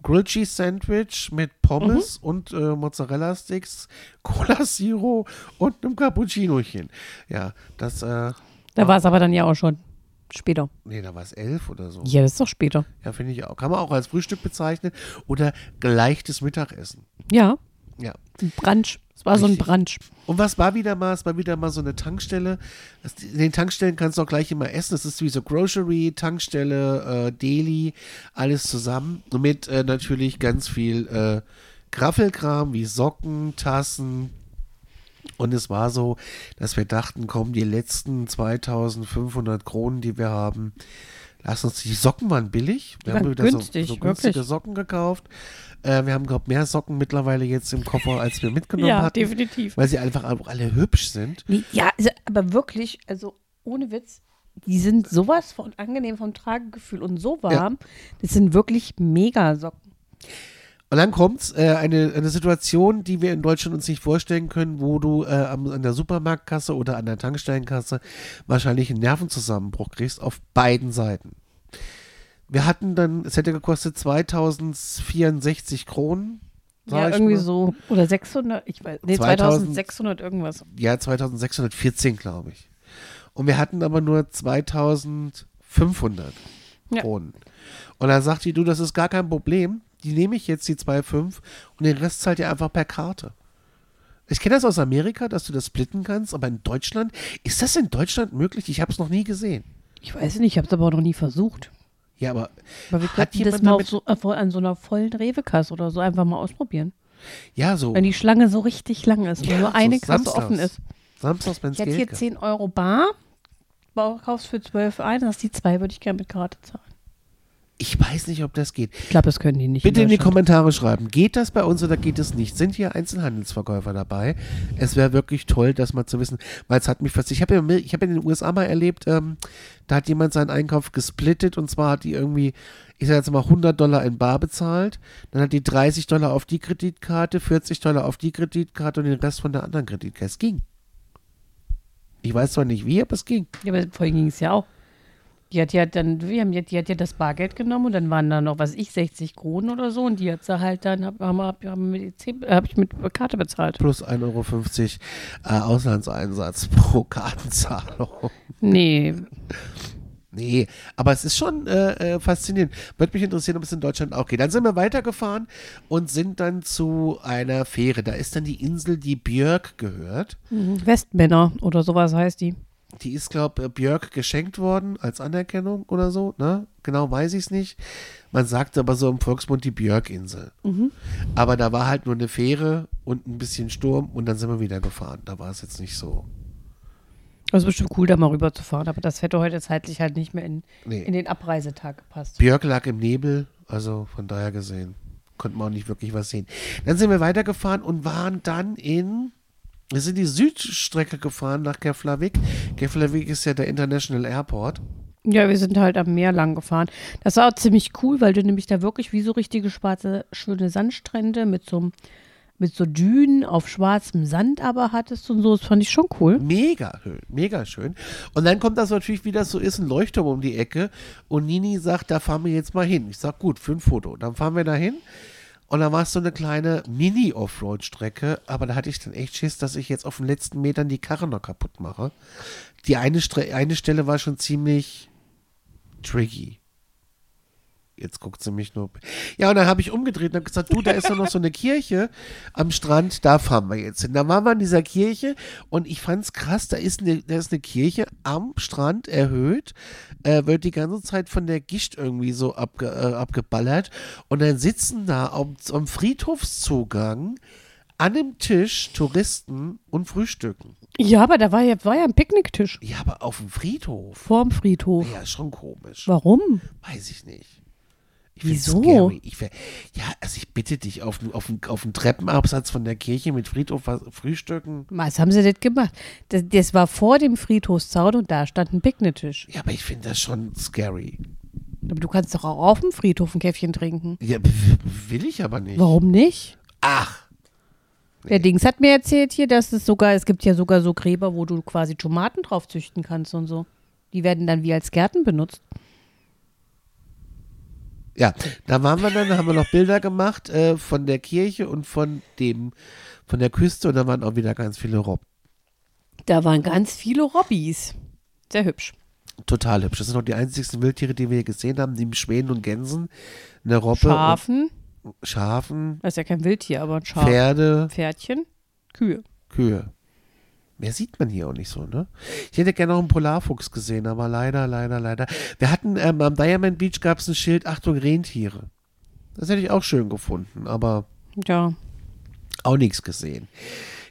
Grilled 0.04 0.28
Cheese 0.28 0.54
Sandwich 0.54 1.32
mit 1.32 1.62
Pommes 1.62 2.18
und 2.18 2.52
äh, 2.54 2.76
Mozzarella 2.76 3.36
Sticks, 3.36 3.88
Cola 4.24 4.64
Zero 4.64 5.26
und 5.58 5.84
einem 5.84 5.96
Cappuccinochen. 5.96 6.90
Ja, 7.28 7.54
das, 7.78 8.02
äh, 8.02 8.32
Da 8.76 8.88
war 8.88 8.98
es 8.98 9.06
aber 9.06 9.20
dann 9.20 9.34
ja 9.34 9.44
auch 9.46 9.56
schon 9.56 9.78
später. 10.34 10.70
nee, 10.86 11.02
da 11.02 11.14
war 11.16 11.24
es 11.24 11.34
elf 11.34 11.70
oder 11.70 11.92
so. 11.92 12.02
Ja, 12.06 12.22
das 12.22 12.34
ist 12.34 12.40
doch 12.40 12.48
später. 12.48 12.86
Ja, 13.04 13.12
finde 13.12 13.34
ich 13.34 13.44
auch. 13.46 13.56
Kann 13.56 13.72
man 13.72 13.80
auch 13.80 13.92
als 13.92 14.08
Frühstück 14.08 14.42
bezeichnen 14.44 14.92
oder 15.28 15.54
geleichtes 15.80 16.42
Mittagessen. 16.42 17.06
Ja, 17.32 17.58
Ja. 18.00 18.14
ein 18.42 18.52
Brunch. 18.56 19.00
Es 19.16 19.26
war 19.26 19.38
so 19.38 19.46
ein 19.46 19.52
Richtig. 19.52 19.68
Brunch. 19.68 19.98
Und 20.28 20.38
was 20.38 20.58
war 20.58 20.76
wieder 20.76 20.96
mal? 20.96 21.14
Es 21.14 21.26
war 21.26 21.36
wieder 21.36 21.58
mal 21.58 21.72
so 21.72 21.82
eine 21.82 21.94
Tankstelle. 21.96 22.58
Das, 23.04 23.14
in 23.22 23.38
den 23.38 23.52
Tankstellen 23.52 23.98
kannst 23.98 24.18
du 24.18 24.22
auch 24.22 24.28
gleich 24.28 24.50
immer 24.52 24.72
essen. 24.72 24.94
Das 24.94 25.04
ist 25.04 25.22
wie 25.22 25.28
so 25.28 25.42
Grocery, 25.42 26.14
Tankstelle, 26.16 27.28
äh, 27.28 27.32
Deli, 27.34 27.94
alles 28.34 28.64
zusammen. 28.64 29.24
Mit 29.38 29.68
äh, 29.68 29.84
natürlich 29.84 30.40
ganz 30.40 30.70
viel 30.70 31.08
äh, 31.08 31.42
Graffelkram 31.92 32.72
wie 32.72 32.86
Socken, 32.86 33.56
Tassen. 33.58 34.30
Und 35.36 35.54
es 35.54 35.70
war 35.70 35.90
so, 35.90 36.16
dass 36.58 36.78
wir 36.78 36.86
dachten, 36.86 37.28
komm, 37.28 37.52
die 37.52 37.64
letzten 37.64 38.26
2500 38.28 39.66
Kronen, 39.66 40.00
die 40.00 40.18
wir 40.18 40.30
haben, 40.30 40.74
Lass 41.44 41.64
uns, 41.64 41.82
die 41.84 41.94
Socken 41.94 42.30
waren 42.30 42.52
billig. 42.52 42.98
Wir 43.04 43.14
Die 43.14 43.20
haben 43.20 43.32
wieder 43.32 43.44
günstig, 43.46 43.88
so, 43.88 43.94
so 43.94 44.00
günstige 44.00 44.36
wirklich. 44.36 44.48
Socken 44.48 44.76
gekauft. 44.76 45.24
Äh, 45.84 46.06
wir 46.06 46.14
haben, 46.14 46.26
glaube 46.26 46.46
mehr 46.48 46.66
Socken 46.66 46.98
mittlerweile 46.98 47.46
jetzt 47.46 47.72
im 47.74 47.84
Koffer, 47.84 48.20
als 48.20 48.42
wir 48.42 48.52
mitgenommen 48.52 48.94
hatten. 48.94 49.20
definitiv. 49.20 49.78
Weil 49.78 49.88
sie 49.88 50.00
einfach 50.00 50.24
auch 50.24 50.48
alle 50.48 50.74
hübsch 50.76 51.10
sind. 51.10 51.46
Nee, 51.48 51.64
ja, 51.72 51.92
also, 51.98 52.10
aber 52.26 52.54
wirklich, 52.54 53.00
also 53.08 53.40
ohne 53.64 53.92
Witz, 53.92 54.22
die 54.66 54.80
sind 54.80 55.08
sowas 55.08 55.52
von 55.52 55.74
angenehm 55.78 56.18
vom 56.18 56.34
Tragegefühl 56.34 57.02
und 57.02 57.18
so 57.18 57.42
warm. 57.42 57.78
Das 58.22 58.32
sind 58.32 58.54
wirklich 58.54 58.96
mega 59.00 59.56
Socken. 59.56 59.94
Und 60.92 60.98
dann 60.98 61.12
kommt 61.12 61.54
äh, 61.56 61.76
eine, 61.76 62.14
eine 62.16 62.30
Situation, 62.30 63.04
die 63.04 63.22
wir 63.22 63.32
in 63.32 63.44
Deutschland 63.44 63.76
uns 63.76 63.88
nicht 63.88 64.02
vorstellen 64.02 64.50
können, 64.50 64.80
wo 64.80 64.98
du 64.98 65.24
äh, 65.24 65.28
am, 65.28 65.68
an 65.68 65.84
der 65.84 65.94
Supermarktkasse 65.94 66.76
oder 66.76 66.98
an 66.98 67.06
der 67.06 67.18
Tankstellenkasse 67.18 68.02
wahrscheinlich 68.48 68.90
einen 68.90 69.00
Nervenzusammenbruch 69.00 69.90
kriegst, 69.90 70.20
auf 70.20 70.42
beiden 70.56 70.92
Seiten. 70.92 71.36
Wir 72.50 72.66
hatten 72.66 72.96
dann, 72.96 73.24
es 73.26 73.38
hätte 73.38 73.54
gekostet 73.54 73.98
2064 73.98 75.86
Kronen. 75.86 76.42
Ja, 76.88 77.10
irgendwie 77.10 77.36
mal. 77.36 77.42
so. 77.42 77.76
Oder 77.90 78.08
600, 78.08 78.64
ich 78.66 78.84
weiß, 78.84 79.02
nee, 79.04 79.16
2000 79.18 79.76
2600 79.76 80.20
irgendwas. 80.22 80.66
Ja, 80.78 80.98
2614, 81.00 82.16
glaube 82.18 82.50
ich. 82.52 82.68
Und 83.34 83.46
wir 83.46 83.58
hatten 83.60 83.84
aber 83.84 84.02
nur 84.02 84.32
2500 84.32 86.34
Ja. 86.92 87.02
Kronen. 87.02 87.34
Und 88.00 88.08
dann 88.08 88.24
sagt 88.24 88.46
die, 88.46 88.54
du, 88.54 88.64
das 88.64 88.80
ist 88.80 88.96
gar 88.96 89.10
kein 89.10 89.30
Problem. 89.30 89.82
Die 90.04 90.14
nehme 90.14 90.36
ich 90.36 90.48
jetzt, 90.48 90.68
die 90.68 90.74
2,5 90.76 91.36
und 91.78 91.86
den 91.86 91.98
Rest 91.98 92.22
zahlt 92.22 92.40
ihr 92.40 92.50
einfach 92.50 92.72
per 92.74 92.86
Karte. 92.86 93.34
Ich 94.28 94.40
kenne 94.40 94.56
das 94.56 94.66
aus 94.66 94.80
Amerika, 94.80 95.28
dass 95.28 95.44
du 95.44 95.54
das 95.54 95.66
splitten 95.68 96.04
kannst, 96.04 96.34
aber 96.34 96.48
in 96.48 96.64
Deutschland, 96.64 97.12
ist 97.44 97.62
das 97.62 97.76
in 97.76 97.90
Deutschland 97.90 98.32
möglich? 98.34 98.70
Ich 98.70 98.80
habe 98.82 98.92
es 98.92 98.98
noch 99.00 99.10
nie 99.10 99.24
gesehen. 99.24 99.64
Ich 100.02 100.16
weiß 100.16 100.40
nicht, 100.40 100.54
ich 100.54 100.58
habe 100.58 100.66
es 100.68 100.74
aber 100.74 100.88
auch 100.88 100.92
noch 100.92 101.02
nie 101.02 101.14
versucht. 101.14 101.72
Ja, 102.20 102.32
aber 102.32 102.50
Aber 102.92 103.02
wir 103.02 103.10
könnten 103.10 103.44
das 103.44 103.62
mal 103.62 103.84
so, 103.84 104.04
an 104.06 104.52
so 104.52 104.58
einer 104.60 104.76
vollen 104.76 105.12
Rewe-Kasse 105.14 105.74
oder 105.74 105.90
so 105.90 106.00
einfach 106.02 106.26
mal 106.26 106.38
ausprobieren. 106.38 106.94
ja, 107.56 107.76
so 107.78 107.94
Wenn 107.94 108.04
die 108.04 108.14
Schlange 108.14 108.50
so 108.50 108.60
richtig 108.60 109.06
lang 109.06 109.26
ist 109.26 109.42
und 109.44 109.50
Ja, 109.50 109.60
nur 109.60 109.76
eine 109.76 109.96
so 109.96 110.02
Kasse 110.06 110.24
samstags. 110.26 110.38
offen 110.46 110.60
ist. 110.60 110.78
samstags, 111.20 111.64
wenn 111.64 111.72
es 111.72 111.80
hätte 111.80 111.86
Geld 111.90 111.98
hier 111.98 112.06
gibt. 112.08 112.18
10 112.18 112.38
Euro 112.38 112.68
bar, 112.68 113.08
kaufst 113.96 114.48
für 114.48 114.62
12 114.62 115.00
ein, 115.00 115.26
hast 115.26 115.42
die 115.44 115.52
zwei, 115.52 115.80
würde 115.80 115.92
ich 115.92 116.00
gerne 116.00 116.18
mit 116.18 116.30
Karte 116.30 116.58
zahlen. 116.62 116.84
Ich 117.82 117.98
weiß 117.98 118.28
nicht, 118.28 118.44
ob 118.44 118.54
das 118.54 118.74
geht. 118.74 118.92
Ich 118.94 119.08
glaube, 119.08 119.24
das 119.28 119.40
können 119.40 119.58
die 119.58 119.70
nicht. 119.70 119.84
Bitte 119.84 120.02
in 120.02 120.10
die 120.10 120.18
Deutschland. 120.18 120.34
Kommentare 120.34 120.72
schreiben. 120.74 121.08
Geht 121.08 121.38
das 121.38 121.50
bei 121.50 121.64
uns 121.64 121.82
oder 121.82 121.96
geht 121.96 122.20
es 122.20 122.34
nicht? 122.34 122.58
Sind 122.58 122.76
hier 122.76 122.94
Einzelhandelsverkäufer 122.94 123.94
dabei? 123.94 124.36
Es 124.76 124.98
wäre 124.98 125.14
wirklich 125.14 125.46
toll, 125.46 125.74
das 125.74 125.94
mal 125.94 126.06
zu 126.06 126.20
wissen, 126.20 126.40
weil 126.68 126.82
es 126.82 126.90
hat 126.90 127.02
mich 127.02 127.14
fast. 127.14 127.32
Ich 127.32 127.42
habe 127.42 127.56
ja, 127.56 127.64
ich 127.78 127.94
hab 127.94 128.04
in 128.04 128.10
den 128.10 128.26
USA 128.26 128.52
mal 128.52 128.66
erlebt, 128.66 129.06
ähm, 129.08 129.38
da 129.88 129.96
hat 129.96 130.10
jemand 130.10 130.34
seinen 130.34 130.50
Einkauf 130.50 130.92
gesplittet 130.92 131.58
und 131.58 131.72
zwar 131.72 131.92
hat 131.92 132.04
die 132.04 132.12
irgendwie, 132.12 132.52
ich 132.98 133.08
sage 133.08 133.20
jetzt 133.20 133.32
mal 133.32 133.44
100 133.44 133.80
Dollar 133.80 134.04
in 134.04 134.18
Bar 134.18 134.40
bezahlt, 134.40 135.00
dann 135.32 135.42
hat 135.42 135.54
die 135.54 135.64
30 135.64 136.06
Dollar 136.06 136.34
auf 136.34 136.44
die 136.44 136.60
Kreditkarte, 136.60 137.40
40 137.40 137.80
Dollar 137.80 138.04
auf 138.04 138.18
die 138.18 138.34
Kreditkarte 138.34 139.00
und 139.00 139.06
den 139.06 139.22
Rest 139.22 139.40
von 139.40 139.54
der 139.54 139.64
anderen 139.64 139.86
Kreditkarte. 139.86 140.26
Es 140.26 140.38
ging. 140.38 140.64
Ich 142.22 142.34
weiß 142.34 142.52
zwar 142.52 142.66
nicht 142.66 142.86
wie, 142.86 143.02
aber 143.02 143.14
es 143.14 143.24
ging. 143.24 143.48
Ja, 143.64 143.72
aber 143.72 143.88
vorhin 143.90 144.16
ging 144.16 144.28
es 144.28 144.42
ja 144.42 144.52
auch. 144.52 144.66
Die 145.52 145.62
hat 145.62 145.74
ja 145.74 145.86
dann, 145.88 146.22
wir 146.22 146.42
haben 146.42 146.54
ja, 146.54 146.62
die 146.62 146.78
hat 146.78 146.90
ja 146.90 146.96
das 146.96 147.14
Bargeld 147.14 147.56
genommen 147.56 147.88
und 147.88 147.92
dann 147.94 148.10
waren 148.10 148.30
da 148.30 148.40
noch, 148.40 148.60
was 148.60 148.76
ich, 148.76 148.92
60 148.92 149.36
Kronen 149.36 149.72
oder 149.72 149.90
so 149.90 150.06
und 150.06 150.20
die 150.20 150.32
hat 150.32 150.44
sie 150.44 150.60
halt 150.60 150.86
dann, 150.86 151.04
hab, 151.04 151.20
haben, 151.20 151.42
hab, 151.42 151.64
äh, 151.64 152.12
hab 152.48 152.66
ich 152.66 152.78
mit 152.78 152.92
Karte 153.14 153.38
bezahlt. 153.38 153.80
Plus 153.80 154.06
1,50 154.06 154.20
Euro 154.22 155.56
äh, 155.56 155.60
Auslandseinsatz 155.60 156.68
pro 156.76 157.04
Kartenzahlung. 157.04 158.30
Nee, 158.62 159.16
Nee, 160.32 160.68
aber 160.96 161.12
es 161.12 161.26
ist 161.26 161.36
schon 161.36 161.66
äh, 161.66 162.14
äh, 162.14 162.20
faszinierend. 162.20 162.72
Würde 162.98 163.14
mich 163.14 163.24
interessieren, 163.24 163.58
ob 163.58 163.64
es 163.64 163.72
in 163.72 163.80
Deutschland 163.80 164.14
auch 164.14 164.28
geht. 164.28 164.40
Dann 164.40 164.52
sind 164.52 164.64
wir 164.64 164.76
weitergefahren 164.76 165.48
und 165.88 166.12
sind 166.12 166.40
dann 166.40 166.62
zu 166.62 167.18
einer 167.24 167.66
Fähre. 167.66 168.04
Da 168.04 168.12
ist 168.12 168.36
dann 168.36 168.44
die 168.44 168.64
Insel, 168.64 168.98
die 168.98 169.16
Björk 169.16 169.78
gehört. 169.78 170.38
mhm, 170.52 170.86
Westmänner 170.86 171.52
oder 171.62 171.82
sowas 171.82 172.14
heißt 172.14 172.42
die. 172.42 172.56
Die 173.02 173.14
ist, 173.14 173.30
glaube 173.30 173.64
ich, 173.66 173.70
Björk 173.72 174.12
geschenkt 174.12 174.58
worden 174.58 174.98
als 175.00 175.22
Anerkennung 175.22 175.84
oder 175.84 176.10
so. 176.12 176.34
Ne? 176.38 176.66
Genau 176.84 177.10
weiß 177.12 177.34
ich 177.34 177.46
es 177.46 177.52
nicht. 177.52 177.78
Man 178.32 178.46
sagt 178.46 178.78
aber 178.78 178.96
so 178.96 179.10
im 179.10 179.20
Volksmund 179.20 179.64
die 179.64 179.72
Björk-Insel. 179.72 180.52
Aber 181.36 181.56
da 181.56 181.72
war 181.72 181.88
halt 181.88 182.06
nur 182.08 182.16
eine 182.16 182.28
Fähre 182.28 182.88
und 183.06 183.28
ein 183.28 183.38
bisschen 183.38 183.70
Sturm 183.70 184.10
und 184.14 184.26
dann 184.26 184.38
sind 184.38 184.50
wir 184.50 184.60
wieder 184.60 184.82
gefahren. 184.82 185.22
Da 185.26 185.38
war 185.38 185.52
es 185.52 185.62
jetzt 185.62 185.80
nicht 185.80 185.98
so. 185.98 186.26
Das 187.52 187.64
ist 187.64 187.66
bestimmt 187.68 187.92
cool, 187.98 188.06
da 188.06 188.16
mal 188.18 188.28
rüber 188.28 188.54
zu 188.54 188.62
fahren, 188.64 188.88
aber 188.88 189.02
das 189.02 189.22
hätte 189.24 189.40
heute 189.40 189.60
zeitlich 189.60 190.02
halt 190.02 190.16
nicht 190.16 190.34
mehr 190.36 190.46
in, 190.46 190.62
Nee. 190.86 191.02
in 191.02 191.14
den 191.14 191.26
Abreisetag 191.28 191.98
gepasst. 191.98 192.38
Björk 192.38 192.64
lag 192.64 192.86
im 192.86 192.98
Nebel, 192.98 193.48
also 193.68 194.08
von 194.16 194.28
daher 194.28 194.52
gesehen 194.52 194.96
konnte 195.38 195.58
man 195.58 195.68
auch 195.68 195.74
nicht 195.74 195.88
wirklich 195.88 196.14
was 196.14 196.30
sehen. 196.30 196.46
Dann 196.86 196.98
sind 196.98 197.10
wir 197.10 197.22
weitergefahren 197.22 197.82
und 197.82 198.04
waren 198.06 198.42
dann 198.44 198.76
in, 198.76 199.32
wir 199.92 200.02
sind 200.02 200.18
die 200.18 200.26
Südstrecke 200.26 201.18
gefahren 201.18 201.62
nach 201.64 201.80
Keflavik. 201.80 202.34
Keflavik 202.78 203.28
ist 203.28 203.46
ja 203.46 203.54
der 203.54 203.68
International 203.68 204.26
Airport. 204.26 204.82
Ja, 205.26 205.50
wir 205.50 205.58
sind 205.58 205.78
halt 205.78 205.98
am 205.98 206.14
Meer 206.14 206.32
lang 206.32 206.56
gefahren. 206.56 206.88
Das 207.24 207.36
war 207.36 207.48
auch 207.50 207.54
ziemlich 207.56 207.92
cool, 208.02 208.22
weil 208.22 208.34
du 208.34 208.42
nämlich 208.44 208.68
da 208.68 208.82
wirklich 208.82 209.12
wie 209.12 209.22
so 209.22 209.32
richtige 209.32 209.70
schwarze, 209.70 210.26
schöne 210.32 210.70
Sandstrände 210.70 211.46
mit 211.46 211.70
so, 211.70 211.78
einem- 211.78 211.92
mit 212.58 212.74
so 212.74 212.86
Dünen 212.86 213.44
auf 213.44 213.68
schwarzem 213.68 214.26
Sand 214.26 214.62
aber 214.64 214.92
hattest 214.92 215.30
und 215.30 215.42
so. 215.42 215.56
Das 215.58 215.66
fand 215.66 215.82
ich 215.82 215.90
schon 215.90 216.08
cool. 216.20 216.40
Mega 216.40 217.00
schön, 217.04 217.20
mega 217.28 217.66
schön. 217.66 217.96
Und 218.34 218.46
dann 218.46 218.60
kommt 218.60 218.78
das 218.78 218.92
natürlich, 218.92 219.26
wie 219.26 219.32
das 219.32 219.52
so 219.52 219.60
ist, 219.60 219.80
ein 219.80 219.88
Leuchtturm 219.88 220.28
um 220.28 220.42
die 220.42 220.56
Ecke. 220.58 220.90
Und 221.28 221.46
Nini 221.46 221.80
sagt, 221.80 222.12
da 222.12 222.20
fahren 222.20 222.46
wir 222.46 222.54
jetzt 222.54 222.74
mal 222.74 222.86
hin. 222.86 223.08
Ich 223.10 223.18
sag, 223.18 223.40
gut, 223.40 223.60
für 223.60 223.74
ein 223.74 223.80
Foto. 223.80 224.16
Dann 224.18 224.36
fahren 224.36 224.56
wir 224.56 224.64
da 224.64 224.74
hin. 224.76 224.96
Und 225.70 225.82
dann 225.82 225.92
war 225.92 226.02
es 226.02 226.12
so 226.12 226.20
eine 226.20 226.32
kleine 226.32 226.84
Mini-Offroad-Strecke. 226.88 228.42
Aber 228.48 228.66
da 228.66 228.76
hatte 228.76 228.90
ich 228.90 229.00
dann 229.00 229.14
echt 229.14 229.38
Schiss, 229.38 229.60
dass 229.60 229.76
ich 229.76 229.88
jetzt 229.88 230.06
auf 230.06 230.18
den 230.18 230.26
letzten 230.26 230.62
Metern 230.62 230.90
die 230.90 230.98
Karre 230.98 231.28
noch 231.28 231.42
kaputt 231.42 231.80
mache. 231.80 232.12
Die 232.88 232.98
eine, 232.98 233.22
Stre 233.22 233.54
eine 233.54 233.76
Stelle 233.76 234.08
war 234.08 234.18
schon 234.18 234.38
ziemlich 234.38 235.10
tricky. 236.02 236.59
Jetzt 238.02 238.20
guckt 238.20 238.42
sie 238.42 238.52
mich 238.52 238.76
nur. 238.76 238.90
Ja, 239.38 239.50
und 239.50 239.56
dann 239.56 239.68
habe 239.68 239.82
ich 239.82 239.92
umgedreht 239.92 240.32
und 240.32 240.36
habe 240.36 240.46
gesagt, 240.46 240.74
du, 240.74 240.82
da 240.82 240.92
ist 240.92 241.10
doch 241.10 241.16
noch 241.18 241.28
so 241.28 241.38
eine 241.38 241.52
Kirche 241.52 242.10
am 242.54 242.72
Strand, 242.72 243.26
da 243.26 243.40
fahren 243.40 243.70
wir 243.70 243.78
jetzt 243.78 244.02
hin. 244.02 244.14
Da 244.14 244.28
waren 244.28 244.44
wir 244.46 244.54
in 244.54 244.60
dieser 244.60 244.82
Kirche 244.82 245.36
und 245.70 245.88
ich 245.88 246.02
fand 246.02 246.24
es 246.24 246.34
krass, 246.34 246.68
da 246.68 246.78
ist, 246.78 247.02
eine, 247.02 247.22
da 247.22 247.36
ist 247.36 247.52
eine 247.52 247.60
Kirche 247.60 248.06
am 248.24 248.54
Strand 248.58 249.08
erhöht, 249.08 249.74
äh, 250.24 250.46
wird 250.46 250.64
die 250.64 250.72
ganze 250.72 251.02
Zeit 251.02 251.30
von 251.30 251.48
der 251.48 251.60
Gischt 251.60 251.96
irgendwie 251.96 252.32
so 252.32 252.56
abge, 252.56 252.88
äh, 252.88 253.14
abgeballert 253.14 253.90
und 254.28 254.42
dann 254.42 254.58
sitzen 254.58 255.06
da 255.06 255.28
am, 255.28 255.56
am 255.72 255.88
Friedhofszugang 255.88 257.36
an 257.98 258.16
einem 258.16 258.38
Tisch 258.38 258.92
Touristen 258.94 259.80
und 259.90 260.06
frühstücken. 260.06 260.78
Ja, 260.98 261.22
aber 261.22 261.38
da 261.38 261.52
war 261.52 261.62
ja, 261.62 261.76
war 261.84 261.96
ja 261.98 262.06
ein 262.06 262.14
Picknicktisch 262.14 262.80
Ja, 262.82 262.98
aber 263.02 263.22
auf 263.22 263.38
dem 263.38 263.50
Friedhof. 263.50 264.18
vorm 264.18 264.52
Friedhof. 264.52 265.06
Ja, 265.12 265.22
ist 265.22 265.32
schon 265.32 265.52
komisch. 265.52 266.08
Warum? 266.08 266.62
Weiß 266.82 267.10
ich 267.12 267.26
nicht. 267.26 267.62
Wieso? 268.42 269.12
Ich 269.22 269.40
ja, 269.40 270.04
also 270.22 270.38
ich 270.38 270.50
bitte 270.54 270.78
dich, 270.78 271.04
auf, 271.04 271.20
auf, 271.34 271.52
auf 271.68 271.82
den 271.84 271.94
Treppenabsatz 271.94 272.70
von 272.70 272.84
der 272.86 272.96
Kirche 272.96 273.32
mit 273.34 273.48
Friedhof 273.48 273.84
was, 273.86 274.02
frühstücken. 274.12 274.86
Was 274.90 275.20
haben 275.20 275.32
sie 275.32 275.44
das 275.44 275.60
gemacht? 275.60 275.94
Das, 276.30 276.44
das 276.48 276.74
war 276.74 276.88
vor 276.88 277.20
dem 277.20 277.38
Friedhofszaun 277.38 278.16
und 278.16 278.32
da 278.32 278.46
stand 278.48 278.74
ein 278.74 278.82
Picknicktisch. 278.82 279.48
Ja, 279.52 279.62
aber 279.62 279.72
ich 279.72 279.84
finde 279.84 280.10
das 280.10 280.20
schon 280.20 280.54
scary. 280.56 281.18
Aber 281.84 282.00
du 282.00 282.08
kannst 282.08 282.36
doch 282.36 282.44
auch 282.44 282.60
auf 282.60 282.80
dem 282.82 282.92
Friedhof 282.92 283.34
ein 283.36 283.40
Käffchen 283.40 283.74
trinken. 283.74 284.18
Ja, 284.22 284.38
will 285.08 285.26
ich 285.26 285.44
aber 285.44 285.60
nicht. 285.60 285.80
Warum 285.80 286.12
nicht? 286.12 286.58
Ach, 286.82 287.24
Der 288.28 288.40
Dings 288.40 288.66
hat 288.66 288.80
mir 288.80 288.92
erzählt 288.92 289.34
hier, 289.34 289.48
dass 289.48 289.72
es 289.74 289.86
sogar, 289.86 290.14
es 290.14 290.26
gibt 290.26 290.44
ja 290.46 290.54
sogar 290.54 290.82
so 290.82 290.94
Gräber, 290.94 291.34
wo 291.34 291.46
du 291.46 291.62
quasi 291.62 291.96
Tomaten 291.96 292.42
drauf 292.44 292.68
züchten 292.68 293.02
kannst 293.04 293.34
und 293.34 293.48
so. 293.48 293.66
Die 294.14 294.24
werden 294.24 294.46
dann 294.48 294.64
wie 294.64 294.74
als 294.74 294.92
Gärten 294.92 295.24
benutzt. 295.24 295.62
Ja, 298.20 298.34
da 298.68 298.84
waren 298.84 299.02
wir 299.02 299.12
dann, 299.12 299.30
da 299.30 299.38
haben 299.38 299.48
wir 299.48 299.54
noch 299.54 299.72
Bilder 299.72 300.02
gemacht 300.02 300.50
äh, 300.50 300.78
von 300.78 301.06
der 301.06 301.20
Kirche 301.20 301.70
und 301.70 301.88
von 301.88 302.22
dem, 302.38 302.74
von 303.26 303.40
der 303.40 303.50
Küste 303.50 303.88
und 303.88 303.96
da 303.96 304.06
waren 304.08 304.24
auch 304.24 304.36
wieder 304.36 304.54
ganz 304.54 304.78
viele 304.78 304.98
Robben. 304.98 305.26
Da 306.26 306.44
waren 306.44 306.62
ganz 306.62 306.94
viele 306.94 307.24
Robbys. 307.24 307.96
Sehr 308.52 308.66
hübsch. 308.66 308.92
Total 309.46 309.84
hübsch. 309.84 310.00
Das 310.00 310.08
sind 310.08 310.18
auch 310.18 310.22
die 310.22 310.34
einzigsten 310.34 310.82
Wildtiere, 310.82 311.14
die 311.14 311.30
wir 311.30 311.38
hier 311.38 311.44
gesehen 311.46 311.80
haben, 311.80 311.94
neben 311.94 312.14
Schwänen 312.14 312.52
und 312.52 312.62
Gänsen. 312.62 313.08
Eine 313.64 313.78
Robbe, 313.78 314.00
Schafen, 314.00 314.70
Schafen, 315.24 316.00
das 316.02 316.14
ist 316.14 316.18
ja 316.18 316.24
kein 316.26 316.44
Wildtier, 316.44 316.84
aber 316.84 316.98
ein 316.98 317.06
Schaf. 317.06 317.24
Pferde. 317.24 317.88
Pferdchen, 317.90 318.46
Kühe. 318.92 319.24
Kühe. 319.48 319.94
Mehr 320.80 320.94
sieht 320.94 321.20
man 321.20 321.30
hier 321.30 321.48
auch 321.50 321.54
nicht 321.54 321.70
so, 321.70 321.86
ne? 321.86 322.08
Ich 322.52 322.58
hätte 322.58 322.72
gerne 322.74 322.94
noch 322.94 323.00
einen 323.00 323.10
Polarfuchs 323.10 323.70
gesehen, 323.70 324.08
aber 324.08 324.28
leider, 324.30 324.66
leider, 324.66 325.00
leider. 325.00 325.28
Wir 325.60 325.70
hatten 325.72 325.98
ähm, 325.98 326.22
am 326.22 326.36
Diamond 326.36 326.78
Beach 326.78 327.02
gab 327.02 327.20
es 327.20 327.28
ein 327.28 327.36
Schild, 327.36 327.68
Achtung, 327.68 327.98
Rentiere. 327.98 328.70
Das 329.36 329.50
hätte 329.50 329.62
ich 329.62 329.70
auch 329.72 329.84
schön 329.84 330.10
gefunden, 330.10 330.68
aber 330.68 331.06
Ja. 331.46 331.74
auch 332.64 332.78
nichts 332.78 333.02
gesehen. 333.04 333.50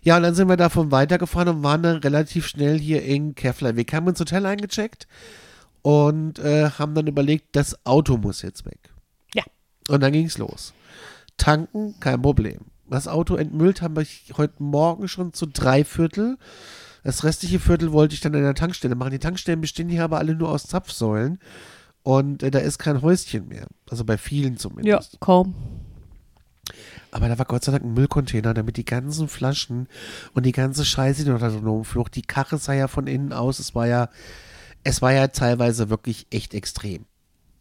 Ja, 0.03 0.19
und 0.19 0.23
dann 0.25 0.35
sind 0.35 0.49
wir 0.49 0.57
davon 0.59 0.91
weitergefahren 0.93 1.49
und 1.49 1.63
waren 1.63 1.83
dann 1.83 1.97
relativ 1.97 2.47
schnell 2.47 2.79
hier 2.79 3.03
in 3.03 3.35
Keflavik. 3.35 3.91
Wir 3.91 3.97
haben 3.97 4.09
ins 4.09 4.21
Hotel 4.21 4.45
eingecheckt 4.47 5.09
und 5.83 6.39
äh, 6.39 6.69
haben 6.79 6.95
dann 6.95 7.07
überlegt, 7.07 7.57
das 7.57 7.85
Auto 7.87 8.19
muss 8.19 8.43
jetzt 8.43 8.67
weg. 8.67 8.91
Ja. 9.35 9.43
Und 9.89 10.03
dann 10.03 10.13
ging 10.13 10.27
es 10.27 10.37
los. 10.39 10.75
Tanken, 11.39 11.95
kein 11.99 12.21
Problem. 12.21 12.59
Das 12.91 13.09
Auto 13.09 13.37
entmüllt 13.37 13.83
haben 13.83 13.97
wir 13.97 14.07
heute 14.37 14.63
Morgen 14.63 15.09
schon 15.09 15.33
zu 15.33 15.47
drei 15.47 15.85
Viertel. 15.85 16.39
Das 17.05 17.25
restliche 17.25 17.61
Viertel 17.61 17.93
wollte 17.93 18.15
ich 18.15 18.21
dann 18.21 18.35
in 18.35 18.43
der 18.43 18.55
Tankstelle 18.55 18.95
machen. 18.95 19.11
Die 19.11 19.19
Tankstellen 19.19 19.61
bestehen 19.61 19.89
hier 19.89 20.05
aber 20.05 20.19
alle 20.19 20.35
nur 20.35 20.49
aus 20.51 20.65
Zapfsäulen. 20.65 21.39
Und 22.03 22.43
äh, 22.43 22.51
da 22.51 22.59
ist 22.61 22.79
kein 22.79 23.03
Häuschen 23.03 23.49
mehr. 23.49 23.67
Also 23.91 24.05
bei 24.05 24.17
vielen 24.17 24.55
Ja, 24.55 24.59
zumindest. 24.59 25.21
kaum. 25.21 25.55
Aber 27.11 27.29
da 27.29 27.39
war 27.39 27.47
Gott 27.47 27.65
sei 27.65 27.73
Dank 27.73 27.85
ein 27.85 27.95
Müllcontainer, 27.95 28.53
damit 28.53 28.77
die 28.77 28.85
ganzen 28.85 29.29
Flaschen 29.29 29.89
und 30.35 30.45
die 30.45 30.53
ganze 30.53 30.85
Scheiße, 30.85 31.25
die 31.25 31.31
noch 31.31 31.41
da 31.41 31.49
drin 31.49 31.67
rumflog, 31.67 32.13
die 32.13 32.23
Karre 32.23 32.59
sah 32.59 32.75
ja 32.75 32.89
von 32.89 33.07
innen 33.07 33.33
aus. 33.33 33.59
Es 33.59 33.75
war 33.75 33.87
ja, 33.87 34.11
es 34.85 35.01
war 35.01 35.13
ja 35.13 35.29
teilweise 35.29 35.89
wirklich 35.89 36.27
echt 36.31 36.55
extrem. 36.55 37.07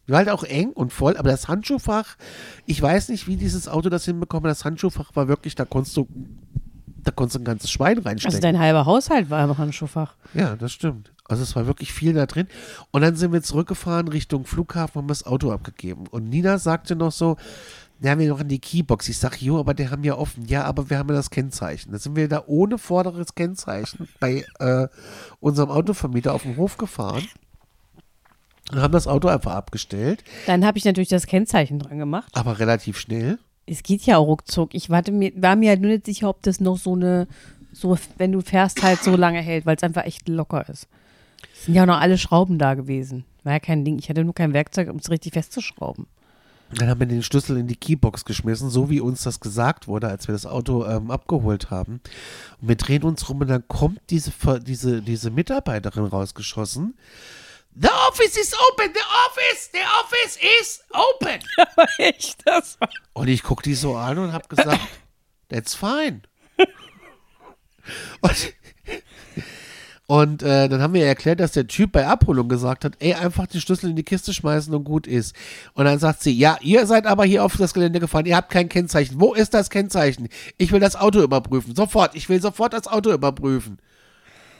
War 0.08 0.18
halt 0.18 0.30
auch 0.30 0.42
eng 0.42 0.70
und 0.70 0.92
voll, 0.92 1.16
aber 1.16 1.30
das 1.30 1.48
Handschuhfach, 1.48 2.16
ich 2.64 2.80
weiß 2.80 3.10
nicht, 3.10 3.26
wie 3.26 3.36
dieses 3.36 3.68
Auto 3.68 3.90
das 3.90 4.06
hinbekommen 4.06 4.48
hat. 4.48 4.56
Das 4.56 4.64
Handschuhfach 4.64 5.14
war 5.14 5.28
wirklich, 5.28 5.54
da 5.54 5.66
konntest 5.66 5.96
du, 5.96 6.08
da 7.02 7.10
konntest 7.10 7.36
du 7.36 7.40
ein 7.40 7.44
ganzes 7.44 7.70
Schwein 7.70 7.98
reinstecken. 7.98 8.34
Also 8.34 8.40
dein 8.40 8.58
halber 8.58 8.86
Haushalt 8.86 9.28
war 9.28 9.44
im 9.44 9.58
Handschuhfach. 9.58 10.16
Ja, 10.32 10.56
das 10.56 10.72
stimmt. 10.72 11.12
Also 11.26 11.42
es 11.42 11.54
war 11.54 11.66
wirklich 11.66 11.92
viel 11.92 12.14
da 12.14 12.24
drin. 12.24 12.48
Und 12.90 13.02
dann 13.02 13.16
sind 13.16 13.32
wir 13.32 13.42
zurückgefahren 13.42 14.08
Richtung 14.08 14.46
Flughafen, 14.46 15.02
haben 15.02 15.08
das 15.08 15.26
Auto 15.26 15.52
abgegeben. 15.52 16.06
Und 16.06 16.30
Nina 16.30 16.56
sagte 16.56 16.96
noch 16.96 17.12
so, 17.12 17.36
ja, 18.00 18.18
wir 18.18 18.28
noch 18.28 18.40
in 18.40 18.48
die 18.48 18.60
Keybox. 18.60 19.08
Ich 19.08 19.18
sag, 19.18 19.42
jo, 19.42 19.58
aber 19.58 19.74
der 19.74 19.90
haben 19.90 20.04
ja 20.04 20.16
offen. 20.16 20.46
Ja, 20.46 20.64
aber 20.64 20.88
wir 20.88 20.98
haben 20.98 21.08
ja 21.08 21.16
das 21.16 21.30
Kennzeichen. 21.30 21.92
Da 21.92 21.98
sind 21.98 22.16
wir 22.16 22.28
da 22.28 22.44
ohne 22.46 22.78
vorderes 22.78 23.34
Kennzeichen 23.34 24.08
bei 24.20 24.46
äh, 24.58 24.86
unserem 25.40 25.70
Autovermieter 25.70 26.32
auf 26.32 26.44
den 26.44 26.56
Hof 26.56 26.78
gefahren 26.78 27.26
und 28.72 28.80
haben 28.80 28.92
das 28.92 29.06
Auto 29.06 29.28
einfach 29.28 29.54
abgestellt, 29.54 30.22
Dann 30.46 30.64
habe 30.64 30.78
ich 30.78 30.84
natürlich 30.84 31.08
das 31.08 31.26
Kennzeichen 31.26 31.78
dran 31.78 31.98
gemacht. 31.98 32.30
aber 32.34 32.58
relativ 32.58 32.98
schnell. 32.98 33.38
Es 33.66 33.82
geht 33.82 34.02
ja 34.02 34.16
auch 34.16 34.26
ruckzuck. 34.26 34.74
Ich 34.74 34.88
warte 34.90 35.12
mir, 35.12 35.32
war 35.36 35.54
mir 35.56 35.70
halt 35.70 35.80
nur 35.82 35.90
nicht 35.90 36.06
sicher, 36.06 36.28
ob 36.28 36.42
das 36.42 36.58
noch 36.60 36.78
so 36.78 36.94
eine, 36.94 37.28
so, 37.72 37.98
wenn 38.16 38.32
du 38.32 38.40
fährst, 38.40 38.82
halt 38.82 39.02
so 39.02 39.14
lange 39.16 39.40
hält, 39.40 39.66
weil 39.66 39.76
es 39.76 39.82
einfach 39.82 40.04
echt 40.04 40.28
locker 40.28 40.68
ist. 40.68 40.88
Es 41.54 41.64
sind 41.66 41.74
ja 41.74 41.82
auch 41.82 41.86
noch 41.86 42.00
alle 42.00 42.16
Schrauben 42.18 42.58
da 42.58 42.74
gewesen. 42.74 43.24
War 43.44 43.52
ja 43.52 43.60
kein 43.60 43.84
Ding. 43.84 43.98
Ich 43.98 44.08
hatte 44.08 44.24
nur 44.24 44.34
kein 44.34 44.52
Werkzeug, 44.54 44.88
um 44.90 44.96
es 44.96 45.10
richtig 45.10 45.34
festzuschrauben. 45.34 46.06
Dann 46.74 46.88
haben 46.88 47.00
wir 47.00 47.06
den 47.06 47.22
Schlüssel 47.22 47.56
in 47.56 47.66
die 47.66 47.76
Keybox 47.76 48.24
geschmissen, 48.26 48.68
so 48.68 48.90
wie 48.90 49.00
uns 49.00 49.22
das 49.22 49.40
gesagt 49.40 49.86
wurde, 49.88 50.08
als 50.08 50.28
wir 50.28 50.32
das 50.34 50.44
Auto 50.44 50.84
ähm, 50.84 51.10
abgeholt 51.10 51.70
haben. 51.70 52.00
Und 52.60 52.68
wir 52.68 52.76
drehen 52.76 53.02
uns 53.04 53.28
rum 53.28 53.40
und 53.40 53.48
dann 53.48 53.66
kommt 53.68 54.00
diese, 54.10 54.32
diese, 54.60 55.00
diese 55.02 55.30
Mitarbeiterin 55.30 56.04
rausgeschossen. 56.04 56.94
The 57.74 57.88
office 58.08 58.36
is 58.36 58.54
open, 58.54 58.92
the 58.92 59.00
office, 59.26 59.70
the 59.72 59.80
office 60.00 60.38
is 60.60 60.80
open. 60.92 61.40
echt, 61.98 62.40
das 62.44 62.80
war. 62.80 62.88
Und 63.12 63.28
ich 63.28 63.42
gucke 63.42 63.62
die 63.62 63.74
so 63.74 63.96
an 63.96 64.18
und 64.18 64.32
habe 64.32 64.48
gesagt, 64.48 64.80
that's 65.48 65.74
fine. 65.74 66.22
Und, 68.20 68.54
und 70.06 70.42
äh, 70.42 70.68
dann 70.68 70.82
haben 70.82 70.94
wir 70.94 71.06
erklärt, 71.06 71.40
dass 71.40 71.52
der 71.52 71.66
Typ 71.66 71.92
bei 71.92 72.06
Abholung 72.06 72.48
gesagt 72.48 72.84
hat, 72.84 72.94
ey, 72.98 73.14
einfach 73.14 73.46
den 73.46 73.60
Schlüssel 73.60 73.90
in 73.90 73.96
die 73.96 74.02
Kiste 74.02 74.32
schmeißen 74.32 74.74
und 74.74 74.84
gut 74.84 75.06
ist. 75.06 75.34
Und 75.74 75.84
dann 75.84 75.98
sagt 75.98 76.22
sie, 76.22 76.32
ja, 76.32 76.58
ihr 76.60 76.86
seid 76.86 77.06
aber 77.06 77.24
hier 77.24 77.44
auf 77.44 77.56
das 77.56 77.74
Gelände 77.74 78.00
gefahren, 78.00 78.26
ihr 78.26 78.36
habt 78.36 78.50
kein 78.50 78.68
Kennzeichen. 78.68 79.20
Wo 79.20 79.34
ist 79.34 79.54
das 79.54 79.70
Kennzeichen? 79.70 80.28
Ich 80.56 80.72
will 80.72 80.80
das 80.80 80.96
Auto 80.96 81.22
überprüfen. 81.22 81.74
Sofort, 81.74 82.14
ich 82.14 82.28
will 82.28 82.40
sofort 82.40 82.72
das 82.72 82.88
Auto 82.88 83.12
überprüfen. 83.12 83.78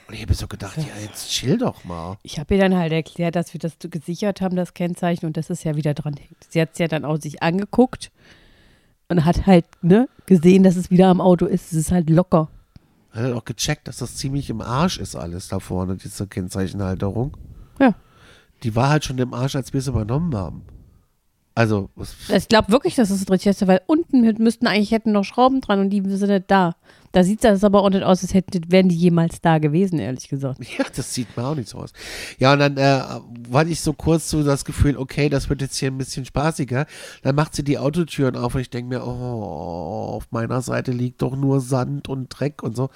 Und 0.08 0.14
ich 0.14 0.22
habe 0.22 0.32
so 0.32 0.48
gedacht, 0.48 0.78
ja, 0.78 0.84
jetzt 1.02 1.28
chill 1.30 1.58
doch 1.58 1.84
mal. 1.84 2.16
Ich 2.22 2.38
habe 2.38 2.54
ihr 2.54 2.60
dann 2.62 2.74
halt 2.74 2.92
erklärt, 2.92 3.36
dass 3.36 3.52
wir 3.52 3.60
das 3.60 3.74
gesichert 3.78 4.40
haben, 4.40 4.56
das 4.56 4.72
Kennzeichen, 4.72 5.26
und 5.26 5.36
dass 5.36 5.50
es 5.50 5.64
ja 5.64 5.76
wieder 5.76 5.92
dran 5.92 6.14
hängt. 6.14 6.46
Sie 6.48 6.62
hat 6.62 6.70
es 6.72 6.78
ja 6.78 6.88
dann 6.88 7.04
auch 7.04 7.20
sich 7.20 7.42
angeguckt 7.42 8.10
und 9.08 9.26
hat 9.26 9.46
halt 9.46 9.66
ne, 9.82 10.08
gesehen, 10.24 10.62
dass 10.62 10.76
es 10.76 10.90
wieder 10.90 11.08
am 11.08 11.20
Auto 11.20 11.44
ist. 11.44 11.72
Es 11.72 11.78
ist 11.78 11.92
halt 11.92 12.08
locker. 12.08 12.48
Hat 13.10 13.24
er 13.24 13.36
auch 13.36 13.44
gecheckt, 13.44 13.86
dass 13.86 13.98
das 13.98 14.16
ziemlich 14.16 14.48
im 14.48 14.62
Arsch 14.62 14.98
ist 14.98 15.14
alles 15.14 15.48
da 15.48 15.60
vorne, 15.60 15.96
diese 15.96 16.26
Kennzeichenhalterung. 16.26 17.36
Ja. 17.78 17.94
Die 18.62 18.74
war 18.74 18.88
halt 18.88 19.04
schon 19.04 19.18
im 19.18 19.34
Arsch, 19.34 19.56
als 19.56 19.74
wir 19.74 19.80
es 19.80 19.88
übernommen 19.88 20.34
haben. 20.34 20.62
Also, 21.54 21.90
Ich 22.28 22.48
glaube 22.48 22.70
wirklich, 22.70 22.94
dass 22.94 23.10
es 23.10 23.20
das 23.20 23.30
richtig 23.30 23.50
ist, 23.50 23.66
weil 23.66 23.82
unten 23.86 24.20
müssten 24.42 24.68
eigentlich 24.68 24.92
hätten 24.92 25.12
noch 25.12 25.24
Schrauben 25.24 25.60
dran 25.60 25.80
und 25.80 25.90
die 25.90 26.00
sind 26.08 26.30
nicht 26.30 26.44
da. 26.46 26.76
Da 27.18 27.24
sieht 27.24 27.42
das 27.42 27.64
aber 27.64 27.82
auch 27.82 27.90
nicht 27.90 28.04
aus, 28.04 28.22
als 28.22 28.32
hätten, 28.32 28.70
wären 28.70 28.88
die 28.88 28.94
jemals 28.94 29.40
da 29.40 29.58
gewesen, 29.58 29.98
ehrlich 29.98 30.28
gesagt. 30.28 30.60
ja, 30.78 30.84
das 30.94 31.12
sieht 31.12 31.36
mir 31.36 31.44
auch 31.44 31.56
nicht 31.56 31.68
so 31.68 31.78
aus. 31.78 31.92
Ja, 32.38 32.52
und 32.52 32.60
dann 32.60 32.76
äh, 32.76 33.02
war 33.48 33.66
ich 33.66 33.80
so 33.80 33.92
kurz 33.92 34.30
so 34.30 34.44
das 34.44 34.64
Gefühl, 34.64 34.96
okay, 34.96 35.28
das 35.28 35.48
wird 35.48 35.60
jetzt 35.60 35.76
hier 35.78 35.90
ein 35.90 35.98
bisschen 35.98 36.24
spaßiger. 36.24 36.86
Dann 37.24 37.34
macht 37.34 37.56
sie 37.56 37.64
die 37.64 37.76
Autotüren 37.76 38.36
auf 38.36 38.54
und 38.54 38.60
ich 38.60 38.70
denke 38.70 38.90
mir, 38.90 39.04
oh, 39.04 40.10
auf 40.12 40.28
meiner 40.30 40.62
Seite 40.62 40.92
liegt 40.92 41.20
doch 41.20 41.34
nur 41.34 41.60
Sand 41.60 42.08
und 42.08 42.28
Dreck 42.28 42.62
und 42.62 42.76
so. 42.76 42.88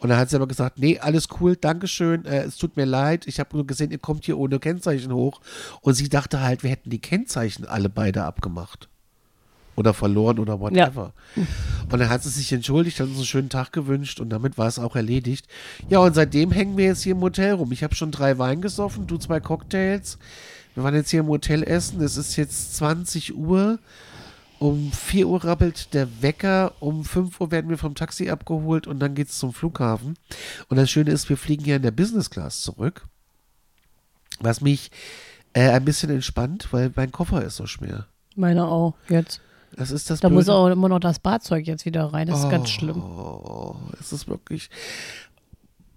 Und 0.00 0.10
dann 0.10 0.18
hat 0.18 0.28
sie 0.28 0.36
aber 0.36 0.46
gesagt, 0.46 0.78
nee, 0.78 0.98
alles 0.98 1.28
cool, 1.40 1.56
Dankeschön, 1.56 2.26
äh, 2.26 2.42
es 2.42 2.58
tut 2.58 2.76
mir 2.76 2.84
leid. 2.84 3.26
Ich 3.26 3.40
habe 3.40 3.56
nur 3.56 3.66
gesehen, 3.66 3.92
ihr 3.92 3.98
kommt 3.98 4.26
hier 4.26 4.36
ohne 4.36 4.58
Kennzeichen 4.58 5.14
hoch. 5.14 5.40
Und 5.80 5.94
sie 5.94 6.10
dachte 6.10 6.42
halt, 6.42 6.64
wir 6.64 6.70
hätten 6.70 6.90
die 6.90 7.00
Kennzeichen 7.00 7.64
alle 7.64 7.88
beide 7.88 8.24
abgemacht. 8.24 8.89
Oder 9.80 9.94
verloren 9.94 10.38
oder 10.38 10.60
whatever. 10.60 11.14
Und 11.90 11.98
dann 11.98 12.10
hat 12.10 12.22
sie 12.22 12.28
sich 12.28 12.52
entschuldigt, 12.52 13.00
hat 13.00 13.06
uns 13.06 13.16
einen 13.16 13.24
schönen 13.24 13.48
Tag 13.48 13.72
gewünscht 13.72 14.20
und 14.20 14.28
damit 14.28 14.58
war 14.58 14.66
es 14.66 14.78
auch 14.78 14.94
erledigt. 14.94 15.46
Ja, 15.88 16.00
und 16.00 16.14
seitdem 16.14 16.52
hängen 16.52 16.76
wir 16.76 16.84
jetzt 16.84 17.02
hier 17.02 17.12
im 17.12 17.22
Hotel 17.22 17.54
rum. 17.54 17.72
Ich 17.72 17.82
habe 17.82 17.94
schon 17.94 18.10
drei 18.10 18.36
Wein 18.36 18.60
gesoffen, 18.60 19.06
du 19.06 19.16
zwei 19.16 19.40
Cocktails. 19.40 20.18
Wir 20.74 20.84
waren 20.84 20.94
jetzt 20.94 21.10
hier 21.10 21.20
im 21.20 21.28
Hotel 21.28 21.62
essen. 21.62 22.02
Es 22.02 22.18
ist 22.18 22.36
jetzt 22.36 22.76
20 22.76 23.34
Uhr. 23.34 23.78
Um 24.58 24.92
4 24.92 25.26
Uhr 25.26 25.42
rappelt 25.42 25.94
der 25.94 26.22
Wecker. 26.22 26.74
Um 26.80 27.02
5 27.06 27.40
Uhr 27.40 27.50
werden 27.50 27.70
wir 27.70 27.78
vom 27.78 27.94
Taxi 27.94 28.28
abgeholt 28.28 28.86
und 28.86 29.00
dann 29.00 29.14
geht's 29.14 29.38
zum 29.38 29.54
Flughafen. 29.54 30.18
Und 30.68 30.76
das 30.76 30.90
Schöne 30.90 31.10
ist, 31.10 31.30
wir 31.30 31.38
fliegen 31.38 31.64
hier 31.64 31.76
in 31.76 31.82
der 31.82 31.90
Business 31.90 32.28
Class 32.28 32.60
zurück. 32.60 33.06
Was 34.40 34.60
mich 34.60 34.90
äh, 35.54 35.70
ein 35.70 35.86
bisschen 35.86 36.10
entspannt, 36.10 36.68
weil 36.72 36.92
mein 36.94 37.10
Koffer 37.10 37.42
ist 37.42 37.56
so 37.56 37.66
schwer. 37.66 38.06
Meiner 38.36 38.68
auch, 38.68 38.94
jetzt. 39.08 39.40
Das 39.80 39.90
ist 39.90 40.10
das 40.10 40.20
Da 40.20 40.28
muss 40.28 40.44
Blöde. 40.44 40.58
auch 40.58 40.66
immer 40.68 40.90
noch 40.90 40.98
das 40.98 41.20
Badzeug 41.20 41.66
jetzt 41.66 41.86
wieder 41.86 42.04
rein. 42.12 42.26
Das 42.26 42.40
ist 42.40 42.50
ganz 42.50 42.68
schlimm. 42.68 43.02
Oh, 43.02 43.76
es 43.98 44.12
ist 44.12 44.28
wirklich. 44.28 44.68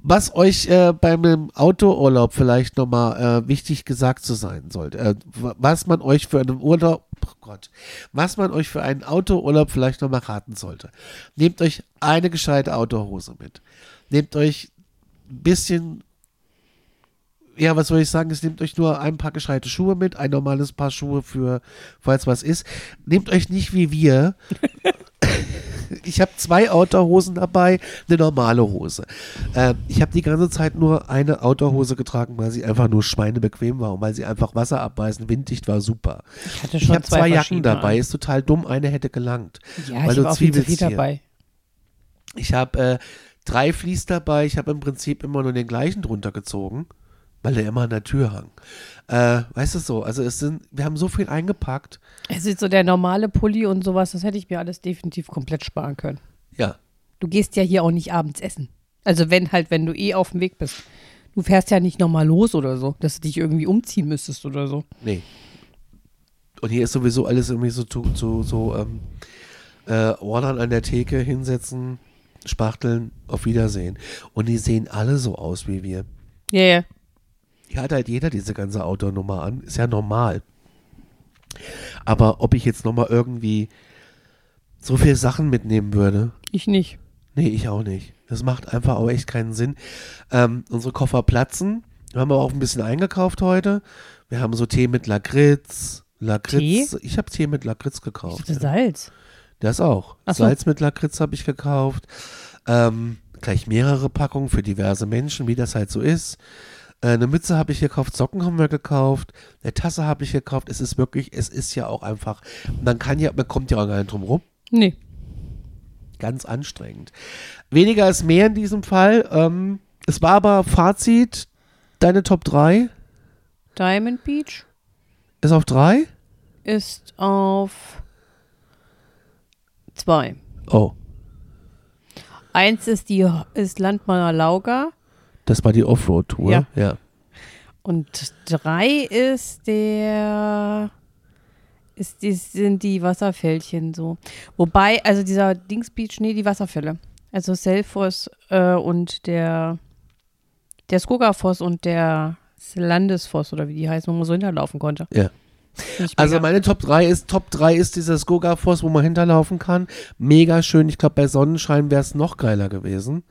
Was 0.02 0.34
euch 0.36 0.68
äh, 0.68 0.94
beim 0.94 1.52
Autourlaub 1.54 2.34
vielleicht 2.34 2.78
nochmal 2.78 3.44
äh, 3.44 3.48
wichtig 3.50 3.84
gesagt 3.84 4.24
zu 4.24 4.36
sein 4.36 4.72
sollte, 4.72 4.98
äh, 5.00 5.16
was 5.34 5.86
man 5.86 6.02
euch 6.02 6.28
für 6.28 6.40
einen 6.40 6.62
Urlaub, 6.62 7.06
oh 7.26 7.32
Gott, 7.42 7.72
was 8.14 8.38
man 8.38 8.52
euch 8.52 8.70
für 8.70 8.82
einen 8.82 9.04
Autourlaub 9.04 9.70
vielleicht 9.70 10.02
nochmal 10.02 10.22
raten 10.22 10.56
sollte. 10.56 10.90
Nehmt 11.36 11.62
euch 11.62 11.84
eine 12.00 12.30
gescheite 12.30 12.78
Autohose 12.78 13.36
mit. 13.38 13.62
Nehmt 14.10 14.34
euch 14.38 14.72
ein 15.30 15.44
bisschen, 15.44 16.06
ja, 17.58 17.76
was 17.76 17.88
soll 17.88 18.00
ich 18.00 18.10
sagen, 18.10 18.32
es 18.32 18.44
nehmt 18.44 18.62
euch 18.62 18.78
nur 18.78 19.00
ein 19.00 19.18
paar 19.18 19.32
gescheite 19.32 19.70
Schuhe 19.70 19.96
mit, 19.96 20.16
ein 20.16 20.32
normales 20.32 20.74
Paar 20.74 20.92
Schuhe 20.92 21.22
für, 21.22 21.62
falls 22.00 22.28
was 22.28 22.44
ist. 22.44 22.66
Nehmt 23.06 23.30
euch 23.30 23.50
nicht 23.50 23.74
wie 23.74 23.92
wir 23.92 24.36
ich 26.04 26.22
habe 26.22 26.32
zwei 26.38 26.72
Outerhosen 26.72 27.36
dabei, 27.36 27.80
eine 28.08 28.18
normale 28.18 28.64
Hose. 28.64 29.06
Ähm, 29.56 29.78
ich 29.88 30.02
habe 30.02 30.12
die 30.12 30.22
ganze 30.22 30.50
Zeit 30.50 30.76
nur 30.76 31.10
eine 31.10 31.42
Outerhose 31.42 31.96
getragen, 31.96 32.38
weil 32.38 32.52
sie 32.52 32.66
einfach 32.66 32.88
nur 32.88 33.04
schweinebequem 33.04 33.80
war 33.80 33.94
und 33.94 34.02
weil 34.02 34.14
sie 34.14 34.26
einfach 34.26 34.56
Wasser 34.56 34.82
abweisen, 34.82 35.30
winddicht 35.30 35.68
war 35.68 35.82
super. 35.82 36.24
Ich 36.46 36.64
hatte 36.64 36.78
Ich 36.78 36.86
schon 36.86 36.96
habe 36.96 37.06
zwei, 37.06 37.28
Jacken 37.28 37.34
verschiedene 37.34 37.62
dabei, 37.62 37.98
ist 37.98 38.10
total 38.10 38.42
dumm, 38.42 38.66
eine 38.66 38.90
hätte 38.90 39.10
gelangt. 39.10 39.60
Ja, 39.88 40.06
weil 40.06 40.12
ich 40.12 40.18
habe 40.18 40.30
auch 40.30 40.38
viel 40.38 40.54
zu 40.54 40.78
dabei. 40.78 41.22
Ich 42.36 42.54
habe 42.54 42.80
äh, 42.80 43.00
drei 43.46 43.74
Vlies 43.74 44.06
dabei, 44.06 44.46
ich 44.46 44.58
habe 44.58 44.72
im 44.72 44.80
Prinzip 44.80 45.24
immer 45.24 45.44
nur 45.44 45.54
den 45.54 45.68
gleichen 45.68 46.02
drunter 46.02 46.32
gezogen, 46.32 46.88
weil 47.44 47.54
der 47.54 47.68
immer 47.68 47.82
an 47.82 47.92
der 47.92 48.04
Tür 48.04 48.32
hang. 48.32 48.50
Äh, 49.08 49.44
weißt 49.54 49.76
du 49.76 49.80
so, 49.80 50.04
also 50.04 50.24
es 50.24 50.40
sind, 50.40 50.64
wir 50.72 50.86
haben 50.86 50.98
so 50.98 51.08
viel 51.08 51.30
eingepackt. 51.30 52.00
Es 52.30 52.46
ist 52.46 52.60
so 52.60 52.68
der 52.68 52.84
normale 52.84 53.30
Pulli 53.30 53.66
und 53.66 53.84
sowas, 53.84 54.14
das 54.14 54.24
hätte 54.24 54.38
ich 54.38 54.50
mir 54.50 54.60
alles 54.60 54.82
definitiv 54.82 55.28
komplett 55.28 55.64
sparen 55.64 55.98
können. 55.98 56.20
Ja, 56.58 56.78
Du 57.24 57.30
gehst 57.30 57.56
ja 57.56 57.64
hier 57.64 57.86
auch 57.86 57.92
nicht 57.92 58.12
abends 58.12 58.42
essen. 58.42 58.68
Also 59.06 59.30
wenn 59.30 59.54
halt, 59.54 59.72
wenn 59.72 59.86
du 59.86 59.94
eh 59.94 60.14
auf 60.14 60.32
dem 60.32 60.42
Weg 60.42 60.58
bist. 60.58 60.84
Du 61.34 61.42
fährst 61.42 61.72
ja 61.72 61.80
nicht 61.80 61.98
nochmal 61.98 62.28
los 62.28 62.54
oder 62.54 62.76
so, 62.76 62.96
dass 63.00 63.16
du 63.16 63.22
dich 63.22 63.38
irgendwie 63.38 63.66
umziehen 63.66 64.10
müsstest 64.10 64.46
oder 64.46 64.68
so. 64.68 64.84
Nee. 65.02 65.22
Und 66.60 66.70
hier 66.70 66.84
ist 66.84 66.92
sowieso 66.92 67.26
alles 67.26 67.50
irgendwie 67.50 67.70
so, 67.70 67.86
so, 67.90 68.04
so, 68.14 68.44
so 68.44 68.76
ähm, 68.76 69.00
äh, 69.86 70.12
Ordern 70.20 70.60
an 70.60 70.70
der 70.70 70.82
Theke 70.82 71.18
hinsetzen, 71.18 71.98
spachteln, 72.44 73.12
auf 73.28 73.46
Wiedersehen. 73.46 73.98
Und 74.34 74.50
die 74.50 74.58
sehen 74.58 74.90
alle 74.90 75.18
so 75.18 75.36
aus 75.36 75.66
wie 75.66 75.82
wir. 75.82 76.04
Ja, 76.52 76.64
ja. 76.64 76.84
Hier 77.74 77.82
hat 77.82 77.92
halt 77.92 78.08
jeder 78.08 78.30
diese 78.30 78.54
ganze 78.54 78.86
Autonummer 78.86 79.42
an. 79.42 79.62
Ist 79.62 79.78
ja 79.78 79.88
normal. 79.88 80.44
Aber 82.06 82.40
ob 82.40 82.54
ich 82.54 82.66
jetzt 82.66 82.86
nochmal 82.86 83.08
irgendwie 83.10 83.68
so 84.80 84.96
viel 84.96 85.16
Sachen 85.16 85.50
mitnehmen 85.50 85.92
würde, 85.96 86.34
Ich 86.52 86.68
nicht. 86.68 87.00
Nee, 87.34 87.48
ich 87.48 87.68
auch 87.70 87.82
nicht. 87.82 88.14
Das 88.30 88.44
macht 88.44 88.72
einfach 88.72 88.98
auch 88.98 89.10
echt 89.10 89.26
keinen 89.26 89.54
Sinn. 89.54 89.74
Ähm, 90.32 90.66
unsere 90.70 90.94
Koffer 90.94 91.24
platzen 91.24 91.84
Wir 92.12 92.22
haben 92.22 92.32
aber 92.32 92.42
auch 92.42 92.54
ein 92.54 92.60
bisschen 92.60 92.84
eingekauft 92.84 93.42
heute. 93.42 93.82
Wir 94.30 94.40
haben 94.40 94.54
so 94.54 94.68
Tee 94.68 94.88
mit 94.88 95.08
Lakritz. 95.08 96.04
Lakritz. 96.20 96.96
Ich 97.02 97.18
habe 97.18 97.32
Tee 97.32 97.48
mit 97.48 97.64
Lakritz 97.64 98.02
gekauft. 98.02 98.50
Das 98.50 98.58
Salz. 98.58 99.12
Das 99.62 99.82
auch. 99.82 100.18
So. 100.28 100.34
Salz 100.34 100.68
mit 100.68 100.80
Lakritz 100.80 101.20
habe 101.20 101.34
ich 101.34 101.44
gekauft. 101.44 102.06
Ähm, 102.68 103.18
gleich 103.42 103.66
mehrere 103.66 104.10
Packungen 104.10 104.50
für 104.50 104.62
diverse 104.62 105.08
Menschen, 105.08 105.48
wie 105.48 105.56
das 105.56 105.74
halt 105.74 105.90
so 105.90 106.02
ist. 106.02 106.38
Äh, 107.04 107.10
eine 107.10 107.28
Mütze 107.28 107.58
habe 107.58 107.72
ich 107.74 107.82
gekauft, 107.82 108.16
Socken 108.16 108.46
haben 108.46 108.58
wir 108.58 108.70
gekauft, 108.70 109.34
eine 109.62 109.74
Tasse 109.74 110.06
habe 110.06 110.24
ich 110.24 110.32
gekauft. 110.32 110.70
Es 110.70 110.82
ist 110.82 110.98
wirklich, 110.98 111.34
es 111.34 111.50
ist 111.50 111.76
ja 111.76 111.88
auch 111.88 112.02
einfach, 112.02 112.42
man 112.82 112.98
kann 112.98 113.20
ja, 113.20 113.32
man 113.36 113.48
kommt 113.48 113.70
ja 113.70 113.78
auch 113.78 113.88
gar 113.88 113.98
nicht 113.98 114.12
drum 114.12 114.24
rum. 114.24 114.42
Nee. 114.72 114.96
Ganz 116.18 116.46
anstrengend. 116.46 117.12
Weniger 117.70 118.10
ist 118.10 118.24
mehr 118.24 118.48
in 118.48 118.56
diesem 118.56 118.82
Fall. 118.82 119.28
Ähm, 119.32 119.80
es 120.08 120.22
war 120.22 120.32
aber 120.32 120.64
Fazit, 120.64 121.48
deine 122.00 122.24
Top 122.24 122.44
3 122.46 122.90
Diamond 123.78 124.24
Beach 124.24 124.66
ist 125.42 125.52
auf 125.52 125.66
3? 125.66 126.08
ist 126.64 127.14
auf 127.18 128.02
zwei. 129.96 130.36
Oh, 130.68 130.94
Eins 132.54 132.88
ist 132.88 133.10
die 133.10 133.28
ist 133.56 133.80
Landmanner 133.80 134.32
Lauga 134.32 134.92
das 135.46 135.64
war 135.64 135.74
die 135.74 135.84
Offroad-Tour. 135.84 136.52
Ja. 136.52 136.68
ja. 136.76 136.98
und 137.82 138.34
drei 138.46 138.88
ist 139.10 139.68
der 139.68 140.92
ist 141.96 142.22
die, 142.24 142.34
sind 142.34 142.82
die 142.82 143.02
Wasserfällchen 143.02 143.94
so. 143.94 144.18
Wobei, 144.58 145.04
also 145.04 145.24
dieser 145.24 145.54
Dings 145.54 145.90
Beach, 145.92 146.20
nee, 146.20 146.34
die 146.34 146.46
Wasserfälle. 146.46 146.98
Also 147.32 147.54
Selfos 147.54 148.30
äh, 148.50 148.74
und 148.74 149.28
der 149.28 149.78
der 150.90 151.00
Skogafoss 151.00 151.62
und 151.62 151.86
der 151.86 152.38
Landesfoss 152.76 153.54
oder 153.54 153.68
wie 153.68 153.76
die 153.76 153.90
heißen, 153.90 154.12
wo 154.12 154.18
man 154.18 154.26
so 154.26 154.34
hinterlaufen 154.34 154.80
konnte. 154.80 155.08
Ja. 155.14 155.30
Also 156.18 156.40
meine 156.40 156.62
Top 156.62 156.80
3 156.80 157.08
ist, 157.08 157.28
Top 157.28 157.50
3 157.50 157.76
ist 157.76 157.96
dieser 157.96 158.18
Skogafoss, 158.18 158.84
wo 158.84 158.90
man 158.90 159.04
hinterlaufen 159.04 159.58
kann. 159.58 159.88
Mega 160.20 160.62
schön. 160.62 160.88
Ich 160.88 161.00
glaube, 161.00 161.16
bei 161.16 161.28
Sonnenschein 161.28 161.90
wäre 161.90 162.02
es 162.02 162.14
noch 162.14 162.38
geiler 162.38 162.70
gewesen. 162.70 163.24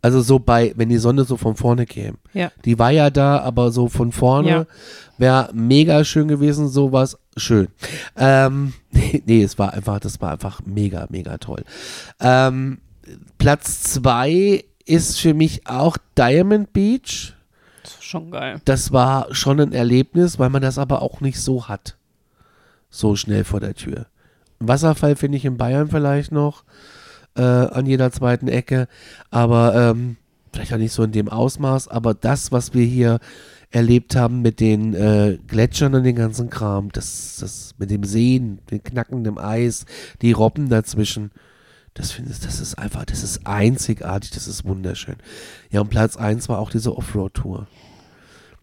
Also 0.00 0.20
so 0.20 0.38
bei, 0.38 0.72
wenn 0.76 0.88
die 0.88 0.98
Sonne 0.98 1.24
so 1.24 1.36
von 1.36 1.56
vorne 1.56 1.84
käme. 1.84 2.18
Ja. 2.32 2.52
Die 2.64 2.78
war 2.78 2.90
ja 2.90 3.10
da, 3.10 3.40
aber 3.40 3.72
so 3.72 3.88
von 3.88 4.12
vorne 4.12 4.48
Ja. 4.48 4.66
wäre 5.18 5.50
mega 5.52 6.04
schön 6.04 6.28
gewesen, 6.28 6.68
sowas 6.68 7.18
schön. 7.36 7.68
Ähm, 8.16 8.74
nee, 8.92 9.42
es 9.42 9.58
war 9.58 9.72
einfach, 9.72 9.98
das 9.98 10.20
war 10.20 10.32
einfach 10.32 10.60
mega, 10.64 11.06
mega 11.10 11.38
toll. 11.38 11.64
Ähm, 12.20 12.78
Platz 13.38 13.82
2 13.94 14.64
ist 14.84 15.18
für 15.20 15.34
mich 15.34 15.66
auch 15.66 15.96
Diamond 16.16 16.72
Beach. 16.72 17.34
Das 17.82 17.94
ist 17.94 18.04
schon 18.04 18.30
geil. 18.30 18.60
Das 18.64 18.92
war 18.92 19.34
schon 19.34 19.60
ein 19.60 19.72
Erlebnis, 19.72 20.38
weil 20.38 20.50
man 20.50 20.62
das 20.62 20.78
aber 20.78 21.02
auch 21.02 21.20
nicht 21.20 21.40
so 21.40 21.68
hat. 21.68 21.96
So 22.90 23.16
schnell 23.16 23.44
vor 23.44 23.60
der 23.60 23.74
Tür. 23.74 24.06
Wasserfall 24.60 25.16
finde 25.16 25.38
ich 25.38 25.44
in 25.44 25.56
Bayern 25.56 25.88
vielleicht 25.88 26.32
noch 26.32 26.64
äh, 27.38 27.42
an 27.42 27.86
jeder 27.86 28.10
zweiten 28.12 28.48
Ecke, 28.48 28.88
aber 29.30 29.74
ähm, 29.74 30.16
vielleicht 30.52 30.72
auch 30.72 30.78
nicht 30.78 30.92
so 30.92 31.02
in 31.02 31.12
dem 31.12 31.28
Ausmaß, 31.28 31.88
aber 31.88 32.14
das, 32.14 32.52
was 32.52 32.74
wir 32.74 32.84
hier 32.84 33.20
erlebt 33.70 34.16
haben 34.16 34.40
mit 34.42 34.60
den 34.60 34.94
äh, 34.94 35.38
Gletschern 35.46 35.94
und 35.94 36.04
den 36.04 36.16
ganzen 36.16 36.50
Kram, 36.50 36.90
das, 36.92 37.36
das 37.40 37.74
mit 37.78 37.90
dem 37.90 38.04
Seen, 38.04 38.60
dem 38.70 38.82
knackenden 38.82 39.38
Eis, 39.38 39.84
die 40.22 40.32
Robben 40.32 40.68
dazwischen, 40.68 41.30
das 41.94 42.12
finde 42.12 42.32
ich, 42.32 42.40
das 42.40 42.60
ist 42.60 42.78
einfach, 42.78 43.04
das 43.04 43.22
ist 43.22 43.46
einzigartig, 43.46 44.30
das 44.30 44.46
ist 44.46 44.64
wunderschön. 44.64 45.16
Ja, 45.70 45.80
und 45.80 45.90
Platz 45.90 46.16
1 46.16 46.48
war 46.48 46.60
auch 46.60 46.70
diese 46.70 46.96
Offroad-Tour. 46.96 47.66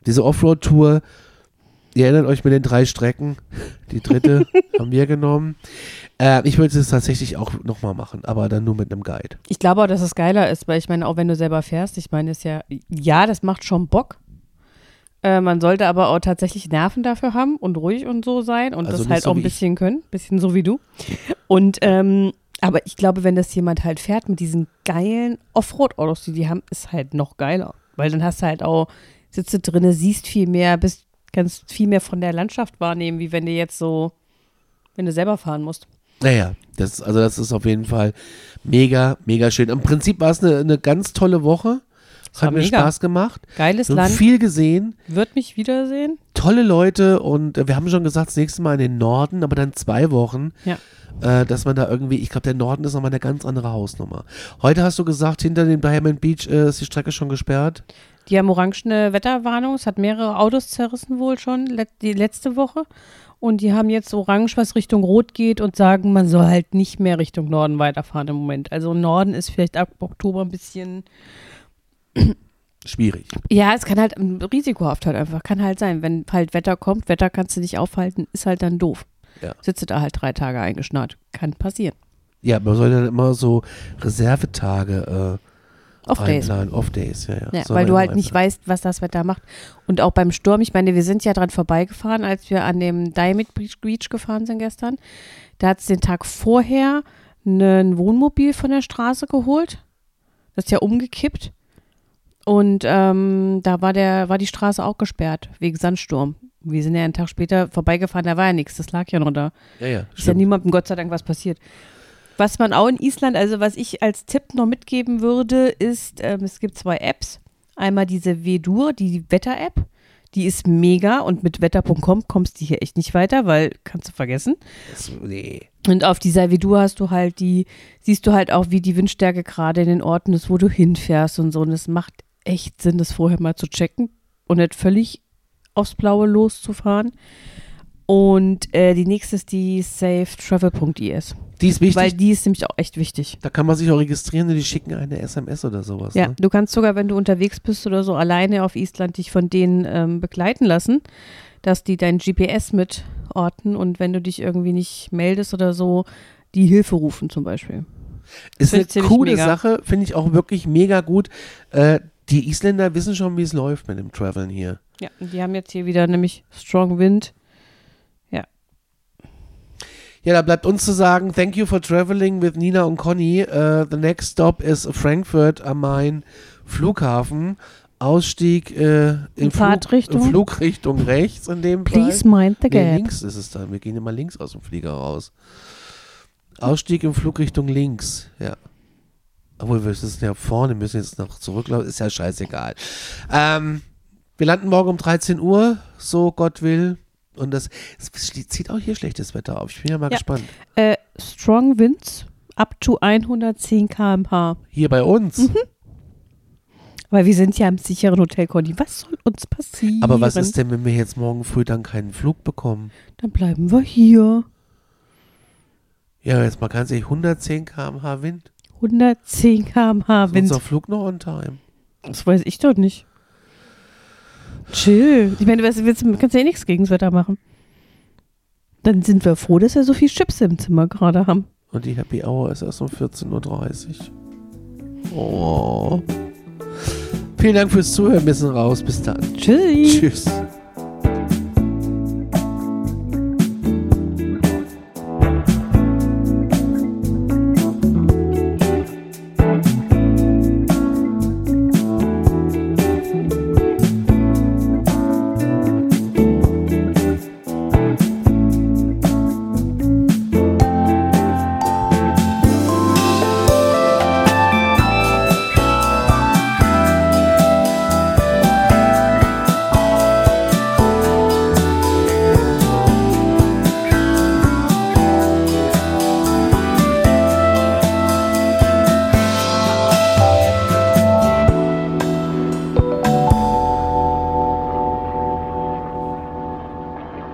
Diese 0.05 0.23
Offroad-Tour, 0.23 1.01
ihr 1.95 2.05
erinnert 2.05 2.27
euch 2.27 2.43
mit 2.43 2.53
den 2.53 2.61
drei 2.61 2.85
Strecken, 2.85 3.37
die 3.91 4.01
dritte 4.01 4.45
haben 4.79 4.91
wir 4.91 5.07
genommen. 5.07 5.55
Äh, 6.21 6.47
ich 6.47 6.57
würde 6.57 6.77
es 6.77 6.89
tatsächlich 6.89 7.37
auch 7.37 7.51
nochmal 7.63 7.95
machen, 7.95 8.23
aber 8.25 8.47
dann 8.49 8.63
nur 8.63 8.75
mit 8.75 8.91
einem 8.91 9.01
Guide. 9.01 9.37
Ich 9.47 9.57
glaube 9.57 9.81
auch, 9.81 9.87
dass 9.87 10.01
es 10.01 10.13
geiler 10.13 10.49
ist, 10.49 10.67
weil 10.67 10.77
ich 10.77 10.89
meine, 10.89 11.07
auch 11.07 11.17
wenn 11.17 11.27
du 11.27 11.35
selber 11.35 11.61
fährst, 11.63 11.97
ich 11.97 12.11
meine, 12.11 12.31
ist 12.31 12.43
ja, 12.43 12.61
ja, 12.89 13.25
das 13.25 13.41
macht 13.41 13.63
schon 13.63 13.87
Bock. 13.87 14.17
Äh, 15.23 15.41
man 15.41 15.59
sollte 15.59 15.87
aber 15.87 16.09
auch 16.09 16.19
tatsächlich 16.19 16.69
Nerven 16.69 17.01
dafür 17.01 17.33
haben 17.33 17.55
und 17.55 17.77
ruhig 17.77 18.05
und 18.05 18.23
so 18.23 18.41
sein 18.41 18.75
und 18.75 18.85
Also 18.85 18.99
das 19.03 19.09
halt 19.09 19.23
so 19.23 19.31
auch 19.31 19.33
ein 19.33 19.37
wie 19.37 19.47
ich. 19.47 19.53
bisschen 19.53 19.75
können, 19.75 20.03
bisschen 20.11 20.39
so 20.39 20.53
wie 20.53 20.61
du. 20.63 20.79
Und 21.47 21.79
ähm, 21.81 22.31
aber 22.61 22.85
ich 22.85 22.95
glaube, 22.95 23.23
wenn 23.23 23.35
das 23.35 23.53
jemand 23.55 23.83
halt 23.83 23.99
fährt 23.99 24.29
mit 24.29 24.39
diesen 24.39 24.67
geilen 24.85 25.37
Offroad-Autos, 25.53 26.25
die 26.25 26.33
die 26.33 26.47
haben, 26.49 26.63
ist 26.69 26.91
halt 26.91 27.13
noch 27.13 27.37
geiler. 27.37 27.73
Weil 27.95 28.11
dann 28.11 28.23
hast 28.23 28.41
du 28.41 28.45
halt 28.45 28.63
auch, 28.63 28.87
sitze 29.29 29.59
drinne, 29.59 29.93
siehst 29.93 30.27
viel 30.27 30.47
mehr, 30.47 30.77
bist, 30.77 31.04
kannst 31.35 31.71
viel 31.71 31.87
mehr 31.87 32.01
von 32.01 32.21
der 32.21 32.33
Landschaft 32.33 32.79
wahrnehmen, 32.79 33.19
wie 33.19 33.31
wenn 33.31 33.45
du 33.45 33.51
jetzt 33.51 33.77
so, 33.77 34.13
wenn 34.95 35.05
du 35.05 35.11
selber 35.11 35.37
fahren 35.37 35.61
musst. 35.61 35.87
Naja, 36.21 36.55
das, 36.77 37.01
also 37.01 37.19
das 37.19 37.37
ist 37.37 37.51
auf 37.51 37.65
jeden 37.65 37.85
Fall 37.85 38.13
mega, 38.63 39.17
mega 39.25 39.51
schön. 39.51 39.69
Im 39.69 39.81
Prinzip 39.81 40.19
war 40.19 40.31
es 40.31 40.43
eine, 40.43 40.59
eine 40.59 40.77
ganz 40.77 41.13
tolle 41.13 41.43
Woche. 41.43 41.81
Es 42.33 42.41
war 42.41 42.47
hat 42.47 42.53
mir 42.53 42.61
mega. 42.61 42.79
Spaß 42.79 42.99
gemacht. 43.01 43.41
Geiles 43.57 43.89
Land, 43.89 44.11
viel 44.11 44.39
gesehen, 44.39 44.95
wird 45.07 45.35
mich 45.35 45.57
wiedersehen. 45.57 46.17
tolle 46.33 46.63
Leute 46.63 47.19
und 47.19 47.57
äh, 47.57 47.67
wir 47.67 47.75
haben 47.75 47.89
schon 47.89 48.03
gesagt, 48.03 48.29
das 48.29 48.37
nächste 48.37 48.61
Mal 48.61 48.73
in 48.73 48.79
den 48.79 48.97
Norden, 48.97 49.43
aber 49.43 49.55
dann 49.55 49.73
zwei 49.73 50.11
Wochen. 50.11 50.51
Ja. 50.63 50.77
Äh, 51.21 51.45
dass 51.45 51.63
man 51.63 51.77
da 51.77 51.87
irgendwie, 51.87 52.17
ich 52.17 52.29
glaube, 52.29 52.41
der 52.41 52.55
Norden 52.55 52.83
ist 52.83 52.93
nochmal 52.93 53.11
eine 53.11 53.21
ganz 53.21 53.45
andere 53.45 53.71
Hausnummer. 53.71 54.25
Heute 54.61 54.83
hast 54.83 54.99
du 54.99 55.05
gesagt, 55.05 55.41
hinter 55.43 55.63
dem 55.63 55.79
Diamond 55.79 56.19
Beach 56.19 56.45
äh, 56.49 56.67
ist 56.67 56.81
die 56.81 56.85
Strecke 56.85 57.13
schon 57.13 57.29
gesperrt. 57.29 57.83
Die 58.29 58.37
haben 58.37 58.49
orangene 58.49 59.13
Wetterwarnung. 59.13 59.75
Es 59.75 59.85
hat 59.85 59.97
mehrere 59.97 60.37
Autos 60.37 60.69
zerrissen 60.69 61.19
wohl 61.19 61.37
schon 61.37 61.65
let 61.67 61.89
die 62.01 62.13
letzte 62.13 62.55
Woche. 62.55 62.83
Und 63.39 63.61
die 63.61 63.73
haben 63.73 63.89
jetzt 63.89 64.13
orange, 64.13 64.57
was 64.57 64.75
Richtung 64.75 65.03
Rot 65.03 65.33
geht 65.33 65.61
und 65.61 65.75
sagen, 65.75 66.13
man 66.13 66.27
soll 66.27 66.45
halt 66.45 66.73
nicht 66.73 66.99
mehr 66.99 67.19
Richtung 67.19 67.49
Norden 67.49 67.77
weiterfahren 67.77 68.27
im 68.29 68.35
Moment. 68.37 68.71
Also 68.71 68.93
Norden 68.93 69.33
ist 69.33 69.51
vielleicht 69.51 69.77
ab 69.77 69.89
Oktober 69.99 70.41
ein 70.41 70.49
bisschen. 70.49 71.03
Schwierig. 72.85 73.27
Ja, 73.49 73.73
es 73.73 73.83
kann 73.83 73.99
halt 73.99 74.15
ähm, 74.17 74.39
risikohaft 74.41 75.05
halt 75.05 75.15
einfach. 75.15 75.43
Kann 75.43 75.61
halt 75.61 75.79
sein. 75.79 76.01
Wenn 76.01 76.25
halt 76.31 76.53
Wetter 76.53 76.77
kommt, 76.77 77.09
Wetter 77.09 77.29
kannst 77.29 77.55
du 77.57 77.61
nicht 77.61 77.77
aufhalten, 77.77 78.27
ist 78.31 78.45
halt 78.45 78.61
dann 78.61 78.79
doof. 78.79 79.05
Ja. 79.41 79.53
Sitze 79.61 79.85
da 79.85 80.01
halt 80.01 80.13
drei 80.19 80.33
Tage 80.33 80.59
eingeschnarrt. 80.59 81.17
Kann 81.31 81.53
passieren. 81.53 81.95
Ja, 82.41 82.59
man 82.59 82.75
soll 82.75 82.91
dann 82.91 83.07
immer 83.07 83.33
so 83.33 83.63
Reservetage 84.01 85.39
äh, 85.39 85.54
Off 86.07 86.23
Days. 86.23 86.49
einplanen. 86.49 86.73
Off-Days, 86.73 87.27
ja, 87.27 87.35
ja. 87.35 87.49
Ja, 87.51 87.63
weil 87.69 87.85
du 87.85 87.97
halt 87.97 88.15
nicht 88.15 88.33
weißt, 88.33 88.61
was 88.65 88.81
das 88.81 89.01
Wetter 89.01 89.23
macht. 89.23 89.41
Und 89.87 90.01
auch 90.01 90.11
beim 90.11 90.31
Sturm, 90.31 90.61
ich 90.61 90.73
meine, 90.73 90.95
wir 90.95 91.03
sind 91.03 91.25
ja 91.25 91.33
dran 91.33 91.49
vorbeigefahren, 91.49 92.23
als 92.23 92.49
wir 92.49 92.63
an 92.63 92.79
dem 92.79 93.13
Diamond 93.13 93.53
Beach, 93.53 94.09
gefahren 94.09 94.45
sind 94.45 94.59
gestern. 94.59 94.97
Da 95.57 95.69
hat 95.69 95.79
es 95.79 95.85
den 95.87 96.01
Tag 96.01 96.25
vorher 96.25 97.03
ein 97.45 97.97
Wohnmobil 97.97 98.53
von 98.53 98.71
der 98.71 98.81
Straße 98.81 99.27
geholt. 99.27 99.83
Das 100.55 100.65
ist 100.65 100.71
ja 100.71 100.79
umgekippt. 100.79 101.51
Und 102.45 102.83
ähm, 102.85 103.61
da 103.63 103.81
war, 103.81 103.91
der, 103.91 104.29
war 104.29 104.37
die 104.37 104.47
Straße 104.47 104.83
auch 104.83 104.97
gesperrt, 104.97 105.49
wegen 105.59 105.77
Sandsturm. 105.77 106.35
Wir 106.61 106.83
sind 106.83 106.95
ja 106.95 107.03
einen 107.03 107.13
Tag 107.13 107.29
später 107.29 107.67
vorbeigefahren, 107.67 108.25
da 108.25 108.37
war 108.37 108.47
ja 108.47 108.53
nichts, 108.53 108.77
das 108.77 108.91
lag 108.91 109.09
ja 109.09 109.19
noch 109.19 109.31
da. 109.31 109.51
Ja, 109.79 109.87
ja. 109.87 110.05
Ist 110.15 110.27
ja 110.27 110.33
niemandem 110.33 110.71
Gott 110.71 110.87
sei 110.87 110.95
Dank 110.95 111.11
was 111.11 111.23
passiert. 111.23 111.59
Was 112.37 112.59
man 112.59 112.73
auch 112.73 112.87
in 112.87 112.97
Island, 112.97 113.35
also 113.37 113.59
was 113.59 113.75
ich 113.75 114.01
als 114.03 114.25
Tipp 114.25 114.53
noch 114.53 114.65
mitgeben 114.65 115.21
würde, 115.21 115.67
ist, 115.67 116.19
ähm, 116.21 116.43
es 116.43 116.59
gibt 116.59 116.77
zwei 116.77 116.97
Apps. 116.97 117.39
Einmal 117.75 118.05
diese 118.05 118.45
Vedur, 118.45 118.93
die 118.93 119.23
Wetter-App. 119.29 119.85
Die 120.33 120.45
ist 120.45 120.67
mega 120.67 121.19
und 121.19 121.43
mit 121.43 121.61
wetter.com 121.61 122.27
kommst 122.27 122.59
du 122.59 122.65
hier 122.65 122.81
echt 122.81 122.97
nicht 122.97 123.13
weiter, 123.13 123.45
weil 123.45 123.71
kannst 123.85 124.09
du 124.09 124.11
vergessen. 124.11 124.55
Nee. 125.21 125.61
Und 125.87 126.03
auf 126.03 126.19
dieser 126.19 126.51
Vedur 126.51 126.79
hast 126.81 126.99
du 126.99 127.09
halt 127.09 127.39
die, 127.39 127.65
siehst 128.01 128.27
du 128.27 128.33
halt 128.33 128.51
auch, 128.51 128.65
wie 128.69 128.81
die 128.81 128.97
Windstärke 128.97 129.43
gerade 129.43 129.81
in 129.81 129.87
den 129.87 130.01
Orten 130.01 130.33
ist, 130.33 130.49
wo 130.49 130.57
du 130.57 130.67
hinfährst 130.67 131.39
und 131.39 131.53
so. 131.53 131.61
Und 131.61 131.71
es 131.71 131.87
macht 131.87 132.25
echt 132.43 132.81
Sinn, 132.81 132.97
das 132.97 133.13
vorher 133.13 133.41
mal 133.41 133.55
zu 133.55 133.67
checken 133.67 134.09
und 134.45 134.57
nicht 134.57 134.75
völlig 134.75 135.21
aufs 135.73 135.95
Blaue 135.95 136.27
loszufahren. 136.27 137.11
Und 138.07 138.73
äh, 138.75 138.93
die 138.93 139.05
nächste 139.05 139.35
ist 139.35 139.51
die 139.51 139.81
safetravel.is. 139.81 141.35
Die 141.61 141.69
ist 141.69 141.81
wichtig. 141.81 141.95
Weil 141.95 142.11
die 142.11 142.31
ist 142.31 142.45
nämlich 142.45 142.65
auch 142.65 142.77
echt 142.77 142.97
wichtig. 142.97 143.37
da 143.41 143.49
kann 143.49 143.65
man 143.65 143.75
sich 143.75 143.89
auch 143.89 143.97
registrieren 143.97 144.49
und 144.49 144.55
die 144.55 144.63
schicken 144.63 144.93
eine 144.93 145.19
SMS 145.19 145.63
oder 145.65 145.83
sowas. 145.83 146.13
Ja, 146.13 146.27
Ne? 146.27 146.35
du 146.39 146.49
kannst 146.49 146.73
sogar, 146.73 146.95
wenn 146.95 147.07
du 147.07 147.15
unterwegs 147.15 147.59
bist 147.59 147.87
oder 147.87 148.03
so 148.03 148.13
alleine 148.15 148.63
auf 148.63 148.75
Island, 148.75 149.17
dich 149.17 149.31
von 149.31 149.49
denen 149.49 149.85
ähm, 149.89 150.19
begleiten 150.19 150.65
lassen, 150.65 151.01
dass 151.61 151.83
die 151.83 151.97
dein 151.97 152.17
GPS 152.17 152.73
mitorten 152.73 153.75
und 153.75 153.99
wenn 153.99 154.11
du 154.13 154.21
dich 154.21 154.41
irgendwie 154.41 154.73
nicht 154.73 155.11
meldest 155.11 155.53
oder 155.53 155.73
so, 155.73 156.03
die 156.53 156.67
Hilfe 156.67 156.95
rufen 156.95 157.29
zum 157.29 157.43
Beispiel. 157.43 157.85
Ist 158.57 158.73
eine 158.73 158.85
coole 159.07 159.31
mega. 159.31 159.45
Sache, 159.45 159.79
finde 159.83 160.03
ich 160.05 160.13
auch 160.15 160.33
wirklich 160.33 160.67
mega 160.67 161.01
gut. 161.01 161.29
Äh, 161.71 161.99
die 162.29 162.49
Isländer 162.49 162.93
wissen 162.95 163.15
schon, 163.15 163.37
wie 163.37 163.43
es 163.43 163.53
läuft 163.53 163.87
mit 163.87 163.97
dem 163.97 164.11
Traveln 164.11 164.49
hier. 164.49 164.79
Ja, 164.99 165.09
die 165.19 165.41
haben 165.41 165.55
jetzt 165.55 165.71
hier 165.71 165.85
wieder 165.85 166.05
nämlich 166.07 166.43
Strong 166.51 166.97
Wind. 166.97 167.33
Ja, 170.25 170.33
da 170.33 170.41
bleibt 170.41 170.65
uns 170.65 170.83
zu 170.83 170.91
sagen, 170.91 171.31
thank 171.33 171.55
you 171.55 171.67
for 171.67 171.79
traveling 171.79 172.41
with 172.41 172.55
Nina 172.55 172.83
und 172.83 172.97
Conny. 172.97 173.43
Uh, 173.43 173.85
the 173.89 173.95
next 173.97 174.31
stop 174.31 174.59
is 174.61 174.87
Frankfurt 174.91 175.61
am 175.61 175.81
Main 175.81 176.23
Flughafen. 176.65 177.57
Ausstieg 177.99 178.75
äh, 178.75 179.09
in, 179.35 179.51
Flug, 179.51 179.53
Fahrtrichtung? 179.53 180.21
in 180.23 180.29
Flugrichtung 180.29 181.01
rechts 181.01 181.47
in 181.47 181.61
dem 181.61 181.83
Please 181.83 182.27
Fall. 182.27 182.45
mind 182.47 182.57
the 182.61 182.67
Nee, 182.69 182.69
gap. 182.69 182.95
links 182.97 183.21
ist 183.21 183.35
es 183.35 183.51
dann. 183.51 183.71
Wir 183.71 183.79
gehen 183.79 183.95
immer 183.95 184.11
links 184.11 184.35
aus 184.37 184.51
dem 184.53 184.61
Flieger 184.61 184.91
raus. 184.91 185.31
Ausstieg 186.59 187.03
in 187.03 187.13
Flugrichtung 187.13 187.67
links, 187.67 188.27
ja. 188.39 188.57
Obwohl 189.59 189.85
wir 189.85 189.93
sind 189.93 190.19
ja 190.21 190.33
vorne, 190.33 190.73
müssen 190.75 190.97
jetzt 190.97 191.19
noch 191.19 191.39
zurücklaufen, 191.39 191.87
ist 191.87 191.99
ja 191.99 192.09
scheißegal. 192.09 192.73
Ähm, 193.31 193.81
wir 194.37 194.47
landen 194.47 194.67
morgen 194.69 194.89
um 194.89 194.97
13 194.97 195.39
Uhr, 195.39 195.77
so 195.97 196.31
Gott 196.31 196.61
will. 196.61 196.97
Und 197.37 197.51
das, 197.51 197.69
es 197.99 198.11
zieht 198.49 198.69
auch 198.69 198.79
hier 198.79 198.95
schlechtes 198.95 199.33
Wetter 199.33 199.61
auf. 199.61 199.71
Ich 199.71 199.81
bin 199.81 199.91
ja 199.91 199.97
mal 199.97 200.05
Ja. 200.11 200.17
gespannt. 200.17 200.43
Äh, 200.75 200.95
strong 201.19 201.77
winds 201.79 202.25
up 202.55 202.79
to 202.79 202.97
110 203.01 203.87
km/h. 203.89 204.57
Hier 204.69 204.89
bei 204.89 205.03
uns. 205.03 205.37
Mhm. 205.37 205.55
Weil 207.09 207.25
wir 207.25 207.35
sind 207.35 207.57
ja 207.57 207.67
im 207.67 207.77
sicheren 207.77 208.19
Hotel, 208.19 208.47
Conny. 208.47 208.73
Was 208.77 209.01
soll 209.01 209.17
uns 209.23 209.45
passieren? 209.47 210.01
Aber 210.01 210.19
was 210.19 210.35
ist 210.35 210.57
denn, 210.57 210.69
wenn 210.71 210.83
wir 210.85 210.93
jetzt 210.93 211.17
morgen 211.17 211.43
früh 211.43 211.63
dann 211.63 211.83
keinen 211.83 212.11
Flug 212.11 212.43
bekommen? 212.43 212.91
Dann 213.17 213.31
bleiben 213.31 213.71
wir 213.71 213.81
hier. 213.81 214.43
Ja, 216.21 216.43
jetzt 216.43 216.59
mal 216.59 216.67
ganz 216.67 216.89
ehrlich, 216.91 217.05
110 217.05 217.65
km/h 217.65 218.21
Wind. 218.23 218.51
110 218.81 219.65
km/h 219.65 220.25
Ist 220.25 220.33
Wind. 220.33 220.43
unser 220.51 220.59
Flug 220.59 220.89
noch 220.89 221.03
on 221.05 221.19
time? 221.19 221.57
Das 222.01 222.25
weiß 222.25 222.41
ich 222.45 222.57
doch 222.57 222.75
nicht. 222.75 223.05
Chill. 224.71 225.35
Ich 225.39 225.45
meine, 225.45 225.61
du 225.61 225.83
willst, 225.83 226.01
du 226.01 226.17
kannst 226.17 226.33
ja 226.33 226.41
eh 226.41 226.43
nichts 226.43 226.65
gegen 226.65 226.83
das 226.83 226.89
Wetter 226.89 227.11
machen. 227.11 227.37
Dann 228.83 229.01
sind 229.01 229.25
wir 229.25 229.35
froh, 229.35 229.59
dass 229.59 229.75
wir 229.75 229.83
so 229.83 229.93
viel 229.93 230.09
Chips 230.09 230.41
im 230.41 230.57
Zimmer 230.57 230.87
gerade 230.87 231.27
haben. 231.27 231.45
Und 231.71 231.85
die 231.85 231.93
Happy 231.93 232.23
Hour 232.23 232.51
ist 232.51 232.61
erst 232.61 232.81
um 232.81 232.87
14.30 232.87 233.87
Uhr. 235.11 235.17
Oh. 235.17 236.01
Vielen 237.37 237.55
Dank 237.55 237.71
fürs 237.71 237.93
Zuhören. 237.93 238.25
Wir 238.25 238.33
sind 238.33 238.51
raus. 238.51 238.81
Bis 238.83 239.01
dann. 239.01 239.21
Tschüss. 239.35 239.99
Tschüss. 239.99 240.25